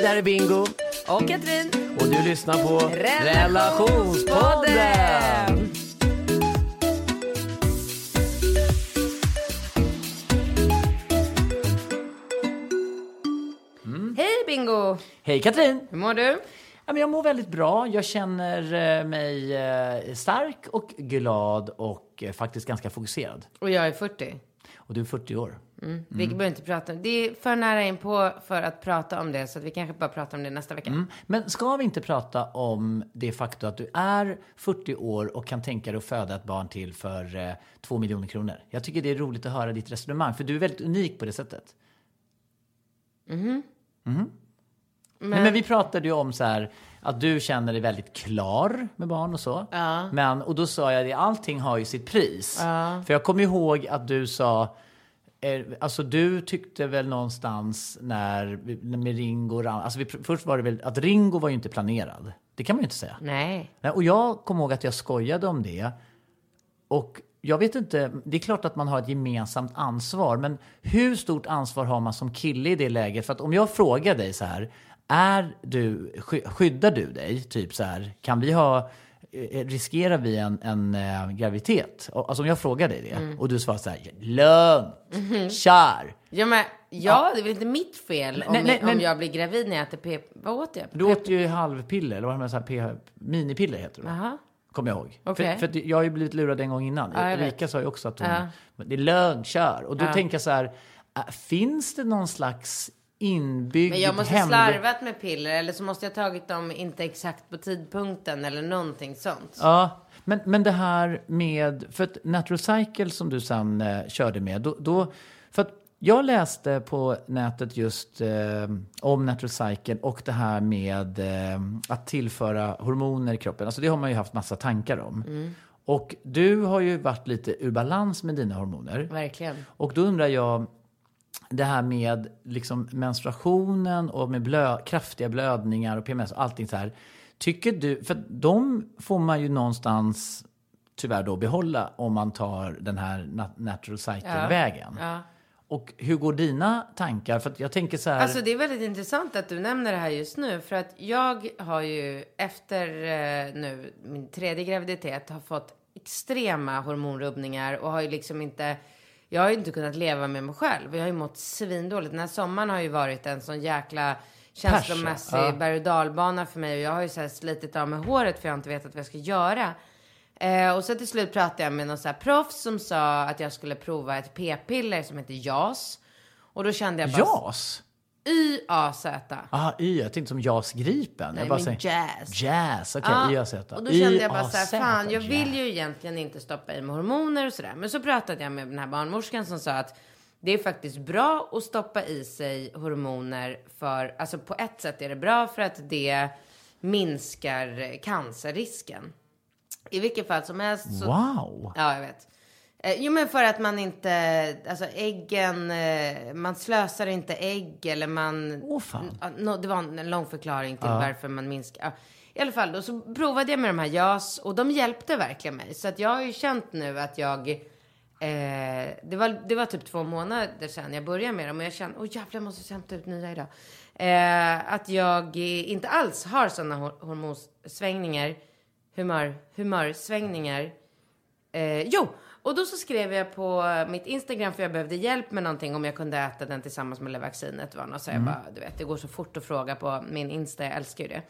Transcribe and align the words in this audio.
Hej, 0.00 0.08
där 0.08 0.16
är 0.16 0.22
Bingo. 0.22 0.66
Och 1.08 1.28
Katrin. 1.28 1.70
Och 2.00 2.06
du 2.06 2.22
lyssnar 2.28 2.54
på 2.54 2.78
Relationspodden. 2.78 4.74
Relationspodden. 4.74 5.70
Hej 14.16 14.44
Bingo! 14.46 14.96
Hej 15.22 15.40
Katrin. 15.42 15.80
Hur 15.90 15.98
mår 15.98 16.14
du? 16.14 16.40
Ja, 16.86 16.92
men 16.92 16.96
jag 16.96 17.10
mår 17.10 17.22
väldigt 17.22 17.48
bra. 17.48 17.86
Jag 17.86 18.04
känner 18.04 18.62
eh, 18.62 19.04
mig 19.06 19.56
eh, 19.56 20.14
stark 20.14 20.66
och 20.72 20.88
glad 20.98 21.68
och 21.68 22.22
eh, 22.22 22.32
faktiskt 22.32 22.66
ganska 22.66 22.90
fokuserad. 22.90 23.46
Och 23.58 23.70
jag 23.70 23.86
är 23.86 23.92
40. 23.92 24.36
Och 24.76 24.94
du 24.94 25.00
är 25.00 25.04
40 25.04 25.36
år. 25.36 25.58
Mm. 25.82 26.04
Vi 26.08 26.26
behöver 26.26 26.46
inte 26.46 26.62
prata 26.62 26.92
om 26.92 27.02
det. 27.02 27.08
är 27.08 27.34
för 27.34 27.56
nära 27.56 27.82
in 27.82 27.96
på 27.96 28.32
för 28.46 28.62
att 28.62 28.80
prata 28.80 29.20
om 29.20 29.32
det. 29.32 29.46
Så 29.46 29.58
att 29.58 29.64
vi 29.64 29.70
kanske 29.70 29.94
bara 29.98 30.08
pratar 30.08 30.38
om 30.38 30.44
det 30.44 30.50
nästa 30.50 30.74
vecka. 30.74 30.90
Mm. 30.90 31.06
Men 31.26 31.50
ska 31.50 31.76
vi 31.76 31.84
inte 31.84 32.00
prata 32.00 32.44
om 32.44 33.04
det 33.12 33.32
faktum 33.32 33.68
att 33.68 33.76
du 33.76 33.90
är 33.94 34.38
40 34.56 34.94
år 34.94 35.36
och 35.36 35.46
kan 35.46 35.62
tänka 35.62 35.92
dig 35.92 35.98
att 35.98 36.04
föda 36.04 36.36
ett 36.36 36.44
barn 36.44 36.68
till 36.68 36.94
för 36.94 37.36
eh, 37.36 37.52
2 37.80 37.98
miljoner 37.98 38.28
kronor? 38.28 38.54
Jag 38.70 38.84
tycker 38.84 39.02
det 39.02 39.10
är 39.10 39.14
roligt 39.14 39.46
att 39.46 39.52
höra 39.52 39.72
ditt 39.72 39.92
resonemang, 39.92 40.34
för 40.34 40.44
du 40.44 40.54
är 40.54 40.58
väldigt 40.58 40.80
unik 40.80 41.18
på 41.18 41.24
det 41.24 41.32
sättet. 41.32 41.74
Mhm. 43.26 43.62
Men, 45.22 45.42
men 45.42 45.52
vi 45.52 45.62
pratade 45.62 46.08
ju 46.08 46.14
om 46.14 46.32
så 46.32 46.44
här 46.44 46.70
att 47.00 47.20
du 47.20 47.40
känner 47.40 47.72
dig 47.72 47.82
väldigt 47.82 48.12
klar 48.12 48.88
med 48.96 49.08
barn 49.08 49.34
och 49.34 49.40
så. 49.40 49.66
Men, 50.12 50.42
och 50.42 50.54
då 50.54 50.66
sa 50.66 50.92
jag 50.92 51.06
det, 51.06 51.12
allting 51.12 51.60
har 51.60 51.78
ju 51.78 51.84
sitt 51.84 52.10
pris. 52.10 52.58
För 53.06 53.12
jag 53.12 53.22
kommer 53.22 53.42
ihåg 53.42 53.86
att 53.86 54.08
du 54.08 54.26
sa, 54.26 54.76
alltså 55.80 56.02
du 56.02 56.40
tyckte 56.40 56.86
väl 56.86 57.08
någonstans 57.08 57.98
när, 58.00 58.58
med 58.96 59.16
Ringo, 59.16 59.68
alltså 59.68 59.98
vi, 59.98 60.04
först 60.04 60.46
var 60.46 60.56
det 60.56 60.62
väl 60.62 60.80
att 60.84 60.98
Ringo 60.98 61.38
var 61.38 61.48
ju 61.48 61.54
inte 61.54 61.68
planerad. 61.68 62.32
Det 62.54 62.64
kan 62.64 62.76
man 62.76 62.80
ju 62.80 62.84
inte 62.84 62.94
säga. 62.94 63.16
Nej. 63.20 63.70
Nej, 63.80 63.92
och 63.92 64.02
jag 64.02 64.44
kommer 64.44 64.60
ihåg 64.60 64.72
att 64.72 64.84
jag 64.84 64.94
skojade 64.94 65.46
om 65.46 65.62
det. 65.62 65.90
Och 66.88 67.20
jag 67.40 67.58
vet 67.58 67.74
inte, 67.74 68.10
det 68.24 68.36
är 68.36 68.40
klart 68.40 68.64
att 68.64 68.76
man 68.76 68.88
har 68.88 68.98
ett 68.98 69.08
gemensamt 69.08 69.72
ansvar, 69.74 70.36
men 70.36 70.58
hur 70.82 71.16
stort 71.16 71.46
ansvar 71.46 71.84
har 71.84 72.00
man 72.00 72.12
som 72.12 72.30
kille 72.32 72.70
i 72.70 72.76
det 72.76 72.88
läget? 72.88 73.26
För 73.26 73.32
att 73.32 73.40
om 73.40 73.52
jag 73.52 73.70
frågar 73.70 74.14
dig 74.14 74.32
så 74.32 74.44
här, 74.44 74.70
är 75.08 75.56
du, 75.62 76.12
sky- 76.18 76.44
skyddar 76.44 76.90
du 76.90 77.12
dig? 77.12 77.42
Typ 77.42 77.74
så 77.74 77.84
här, 77.84 78.12
kan 78.20 78.40
vi 78.40 78.52
ha, 78.52 78.90
riskerar 79.52 80.18
vi 80.18 80.36
en, 80.36 80.58
en 80.62 80.94
eh, 80.94 81.30
graviditet? 81.30 82.10
Alltså 82.14 82.42
om 82.42 82.48
jag 82.48 82.58
frågar 82.58 82.88
dig 82.88 83.02
det 83.02 83.10
Mm. 83.10 83.38
och 83.40 83.48
du 83.48 83.58
svarar 83.58 83.78
så 83.78 83.90
här, 83.90 83.98
lugn, 84.20 85.50
kör. 85.50 86.14
Ja, 86.30 86.46
men, 86.46 86.64
ja, 86.90 87.30
det 87.34 87.40
är 87.40 87.42
väl 87.42 87.52
inte 87.52 87.64
mitt 87.66 87.96
fel 87.96 88.44
om, 88.46 88.52
Nej, 88.52 88.62
nej, 88.64 88.78
om 88.80 88.86
nej. 88.86 89.02
jag 89.02 89.18
blir 89.18 89.28
gravid 89.32 89.68
när 89.68 89.76
jag 89.76 89.82
äter 89.86 89.96
p... 89.98 90.18
Vad 90.34 90.54
åt 90.54 90.76
jag? 90.76 90.86
Du 90.92 91.04
åt 91.04 91.28
ju 91.28 91.46
halvpiller, 91.46 92.16
eller 92.16 92.26
vad 92.26 92.34
heter 92.36 92.42
det, 92.44 92.66
så 92.66 92.74
här, 92.74 92.90
P- 92.94 93.00
minipiller 93.14 93.78
heter 93.78 94.02
det. 94.02 94.08
Jaha. 94.08 94.38
Kommer 94.72 94.90
jag 94.90 94.98
ihåg. 94.98 95.20
Okej. 95.24 95.58
För, 95.58 95.66
för 95.68 95.86
jag 95.86 95.96
har 95.96 96.02
ju 96.02 96.10
blivit 96.10 96.34
lurad 96.34 96.60
en 96.60 96.70
gång 96.70 96.86
innan. 96.86 97.12
Ja. 97.14 97.30
Erika 97.30 97.68
sa 97.68 97.80
ju 97.80 97.86
också 97.86 98.08
att 98.08 98.18
hon, 98.20 98.28
Ja. 98.76 98.84
det 98.84 98.94
är 98.94 98.98
lugnt, 98.98 99.46
kör. 99.46 99.84
Och 99.86 99.96
då 99.96 100.04
Ja. 100.04 100.12
tänker 100.12 100.34
jag 100.34 100.42
så 100.42 100.50
här, 100.50 100.64
äh, 101.16 101.26
finns 101.30 101.94
det 101.94 102.04
någon 102.04 102.28
slags 102.28 102.90
inbyggd 103.20 103.90
Men 103.90 104.00
jag 104.00 104.14
måste 104.16 104.34
hemlig- 104.34 104.48
slarvat 104.48 105.02
med 105.02 105.20
piller 105.20 105.50
eller 105.50 105.72
så 105.72 105.82
måste 105.82 106.06
jag 106.06 106.14
tagit 106.14 106.48
dem 106.48 106.72
inte 106.72 107.04
exakt 107.04 107.50
på 107.50 107.56
tidpunkten 107.56 108.44
eller 108.44 108.62
någonting 108.62 109.14
sånt. 109.16 109.58
Ja, 109.60 110.06
men, 110.24 110.40
men 110.44 110.62
det 110.62 110.70
här 110.70 111.22
med, 111.26 111.84
för 111.90 112.04
att 112.04 112.16
Natural 112.24 112.58
Cycle 112.58 113.10
som 113.10 113.30
du 113.30 113.40
sen 113.40 113.80
eh, 113.80 114.08
körde 114.08 114.40
med, 114.40 114.60
då, 114.62 114.76
då, 114.78 115.12
för 115.50 115.62
att 115.62 115.70
jag 115.98 116.24
läste 116.24 116.80
på 116.80 117.16
nätet 117.26 117.76
just 117.76 118.20
eh, 118.20 118.28
om 119.02 119.26
Natural 119.26 119.48
Cycle 119.48 119.96
och 120.02 120.22
det 120.24 120.32
här 120.32 120.60
med 120.60 121.18
eh, 121.18 121.60
att 121.88 122.06
tillföra 122.06 122.76
hormoner 122.80 123.32
i 123.34 123.36
kroppen. 123.36 123.66
Alltså 123.66 123.80
det 123.80 123.88
har 123.88 123.96
man 123.96 124.10
ju 124.10 124.16
haft 124.16 124.32
massa 124.32 124.56
tankar 124.56 124.98
om. 124.98 125.24
Mm. 125.26 125.54
Och 125.84 126.14
du 126.22 126.62
har 126.62 126.80
ju 126.80 126.98
varit 126.98 127.26
lite 127.26 127.64
ur 127.64 127.70
balans 127.70 128.22
med 128.22 128.34
dina 128.34 128.54
hormoner. 128.54 129.00
Verkligen. 129.00 129.56
Och 129.68 129.92
då 129.94 130.00
undrar 130.00 130.26
jag, 130.26 130.66
det 131.50 131.64
här 131.64 131.82
med 131.82 132.28
liksom 132.42 132.88
menstruationen 132.92 134.10
och 134.10 134.30
med 134.30 134.42
blö, 134.42 134.78
kraftiga 134.86 135.28
blödningar 135.28 135.96
och 135.96 136.04
PMS 136.04 136.32
och 136.32 136.42
allting 136.42 136.68
så 136.68 136.76
här. 136.76 136.92
Tycker 137.38 137.72
du, 137.72 138.04
för 138.04 138.22
de 138.28 138.88
får 138.98 139.18
man 139.18 139.40
ju 139.40 139.48
någonstans 139.48 140.44
tyvärr 140.96 141.22
då 141.22 141.36
behålla 141.36 141.92
om 141.96 142.12
man 142.12 142.30
tar 142.30 142.76
den 142.80 142.98
här 142.98 143.18
nat- 143.18 143.54
natural 143.56 143.98
cycle-vägen. 143.98 144.96
Ja. 145.00 145.18
Och 145.68 145.92
hur 145.96 146.16
går 146.16 146.32
dina 146.32 146.86
tankar? 146.96 147.38
För 147.38 147.52
jag 147.56 147.72
tänker 147.72 147.98
så 147.98 148.10
här. 148.10 148.20
Alltså 148.20 148.40
det 148.40 148.52
är 148.52 148.58
väldigt 148.58 148.82
intressant 148.82 149.36
att 149.36 149.48
du 149.48 149.60
nämner 149.60 149.92
det 149.92 149.98
här 149.98 150.08
just 150.08 150.36
nu. 150.36 150.60
För 150.60 150.76
att 150.76 150.94
jag 150.96 151.48
har 151.58 151.80
ju 151.80 152.24
efter 152.36 152.86
eh, 152.86 153.54
nu 153.54 153.92
min 154.04 154.28
tredje 154.28 154.64
graviditet 154.64 155.30
har 155.30 155.40
fått 155.40 155.74
extrema 155.94 156.80
hormonrubbningar 156.80 157.78
och 157.78 157.90
har 157.90 158.00
ju 158.00 158.10
liksom 158.10 158.42
inte 158.42 158.76
jag 159.32 159.42
har 159.42 159.50
ju 159.50 159.54
inte 159.56 159.70
kunnat 159.70 159.94
leva 159.94 160.26
med 160.26 160.44
mig 160.44 160.54
själv. 160.54 160.94
Jag 160.94 161.02
har 161.02 161.06
ju 161.06 161.12
mått 161.12 161.36
svindåligt. 161.36 162.10
Den 162.10 162.20
här 162.20 162.26
sommaren 162.26 162.70
har 162.70 162.80
ju 162.80 162.88
varit 162.88 163.26
en 163.26 163.40
sån 163.40 163.60
jäkla 163.60 164.16
känslomässig 164.52 165.36
ja. 165.36 165.52
berg 165.52 165.76
och 165.76 165.82
dalbana 165.82 166.46
för 166.46 166.60
mig. 166.60 166.76
Och 166.76 166.82
jag 166.82 166.90
har 166.90 167.02
ju 167.02 167.08
så 167.08 167.20
här 167.20 167.28
slitit 167.28 167.76
av 167.76 167.88
mig 167.88 167.98
håret 167.98 168.38
för 168.38 168.48
jag 168.48 168.52
har 168.52 168.58
inte 168.58 168.68
vetat 168.68 168.94
vad 168.94 168.98
jag 168.98 169.06
ska 169.06 169.18
göra. 169.18 169.74
Eh, 170.34 170.76
och 170.76 170.84
så 170.84 170.94
till 170.94 171.08
slut 171.08 171.32
pratade 171.32 171.62
jag 171.62 171.72
med 171.72 171.86
någon 171.86 171.98
så 171.98 172.08
här 172.08 172.14
proffs 172.14 172.62
som 172.62 172.78
sa 172.78 173.22
att 173.22 173.40
jag 173.40 173.52
skulle 173.52 173.74
prova 173.74 174.18
ett 174.18 174.34
p-piller 174.34 175.02
som 175.02 175.18
heter 175.18 175.46
JAS. 175.46 175.98
Och 176.52 176.64
då 176.64 176.72
kände 176.72 177.02
jag 177.02 177.10
bara... 177.10 177.18
JAS? 177.18 177.82
Y-A-Z. 178.30 179.36
Ah, 179.50 179.72
Y, 179.78 180.00
jag 180.00 180.12
tänkte 180.12 180.28
som 180.28 180.40
JAS 180.40 180.72
Gripen. 180.72 181.34
Nej, 181.34 181.40
jag 181.42 181.48
bara 181.48 181.54
men 181.64 181.64
säger- 181.80 182.08
jazz. 182.18 182.42
Jazz, 182.42 182.96
okej. 182.96 183.10
Ja, 183.12 183.32
YAZ. 183.32 183.52
och 183.54 183.84
då 183.84 183.90
kände 183.92 184.14
jag 184.18 184.30
bara 184.30 184.44
så 184.44 184.56
här, 184.56 184.66
fan 184.66 185.10
jag 185.10 185.20
vill 185.20 185.54
ju 185.54 185.68
egentligen 185.70 186.18
inte 186.18 186.40
stoppa 186.40 186.74
i 186.74 186.82
mig 186.82 186.96
hormoner 186.96 187.46
och 187.46 187.52
sådär. 187.52 187.72
Men 187.76 187.90
så 187.90 188.00
pratade 188.00 188.42
jag 188.42 188.52
med 188.52 188.68
den 188.68 188.78
här 188.78 188.86
barnmorskan 188.86 189.46
som 189.46 189.58
sa 189.58 189.72
att 189.72 189.98
det 190.40 190.52
är 190.52 190.58
faktiskt 190.58 190.98
bra 190.98 191.48
att 191.52 191.62
stoppa 191.62 192.04
i 192.04 192.24
sig 192.24 192.72
hormoner 192.74 193.56
för, 193.78 194.14
alltså 194.18 194.38
på 194.38 194.54
ett 194.58 194.80
sätt 194.80 195.02
är 195.02 195.08
det 195.08 195.16
bra 195.16 195.46
för 195.46 195.62
att 195.62 195.88
det 195.88 196.28
minskar 196.80 197.96
cancerrisken. 198.02 199.12
I 199.90 200.00
vilket 200.00 200.26
fall 200.26 200.44
som 200.44 200.60
helst 200.60 200.98
så 200.98 201.06
Wow! 201.06 201.72
Ja, 201.76 201.94
jag 201.94 202.00
vet. 202.00 202.26
Eh, 202.82 202.94
jo, 203.02 203.12
men 203.12 203.28
för 203.28 203.44
att 203.44 203.58
man 203.58 203.78
inte, 203.78 204.56
alltså 204.68 204.84
äggen, 204.84 205.70
eh, 205.70 206.34
man 206.34 206.54
slösar 206.54 207.06
inte 207.06 207.34
ägg 207.34 207.86
eller 207.86 208.06
man... 208.06 208.62
Åh, 208.62 208.80
fan. 208.80 209.18
Ja, 209.20 209.30
no, 209.38 209.56
det 209.56 209.68
var 209.68 209.78
en 209.78 210.10
lång 210.10 210.26
förklaring 210.26 210.76
till 210.76 210.88
varför 210.88 211.28
man 211.28 211.48
minskar. 211.48 211.84
Ja. 211.84 211.90
I 212.34 212.40
alla 212.40 212.52
fall 212.52 212.72
då 212.72 212.82
så 212.82 213.00
provade 213.00 213.52
jag 213.52 213.58
med 213.60 213.70
de 213.70 213.78
här 213.78 213.86
JAS 213.86 214.38
och 214.38 214.54
de 214.54 214.70
hjälpte 214.70 215.16
verkligen 215.16 215.56
mig. 215.56 215.74
Så 215.74 215.88
att 215.88 215.98
jag 215.98 216.08
har 216.08 216.22
ju 216.22 216.32
känt 216.32 216.72
nu 216.72 217.00
att 217.00 217.18
jag, 217.18 217.48
eh, 217.50 217.56
det, 219.02 219.16
var, 219.16 219.48
det 219.48 219.54
var 219.54 219.66
typ 219.66 219.84
två 219.84 220.02
månader 220.02 220.68
sedan 220.68 220.94
jag 220.94 221.04
började 221.04 221.32
med 221.32 221.48
dem 221.48 221.58
och 221.58 221.64
jag 221.64 221.72
kände, 221.72 221.98
åh 221.98 222.06
jävlar 222.06 222.26
jag 222.30 222.42
måste 222.42 222.74
hämta 222.74 222.94
ut 222.94 223.06
nya 223.06 223.32
idag. 223.32 223.46
Eh, 223.94 224.72
att 224.74 224.88
jag 224.88 225.36
inte 225.36 225.88
alls 225.88 226.24
har 226.24 226.48
sådana 226.48 226.74
hor- 226.76 226.98
hormonsvängningar, 227.00 228.34
humör, 228.96 229.34
humörsvängningar. 229.56 230.70
Eh, 231.52 231.82
jo, 231.82 232.08
Och 232.42 232.54
då 232.54 232.64
så 232.64 232.76
skrev 232.76 233.12
jag 233.12 233.34
på 233.34 233.64
mitt 233.88 234.06
Instagram 234.06 234.52
för 234.52 234.62
jag 234.62 234.72
behövde 234.72 234.96
hjälp 234.96 235.30
med 235.30 235.42
någonting 235.42 235.74
om 235.74 235.84
jag 235.84 235.94
kunde 235.94 236.18
äta 236.18 236.44
den 236.44 236.62
tillsammans 236.62 237.00
med 237.00 237.20
vaccinet. 237.20 237.74
Var 237.74 237.86
något. 237.86 238.02
Så 238.02 238.10
Mm. 238.10 238.26
jag 238.26 238.34
bara, 238.34 238.50
du 238.54 238.60
vet, 238.60 238.78
det 238.78 238.84
går 238.84 238.96
så 238.96 239.08
fort 239.08 239.36
att 239.36 239.44
fråga 239.44 239.74
på 239.74 240.04
min 240.10 240.30
Insta, 240.30 240.64
jag 240.64 240.72
älskar 240.76 241.04
ju 241.04 241.08
det. 241.08 241.22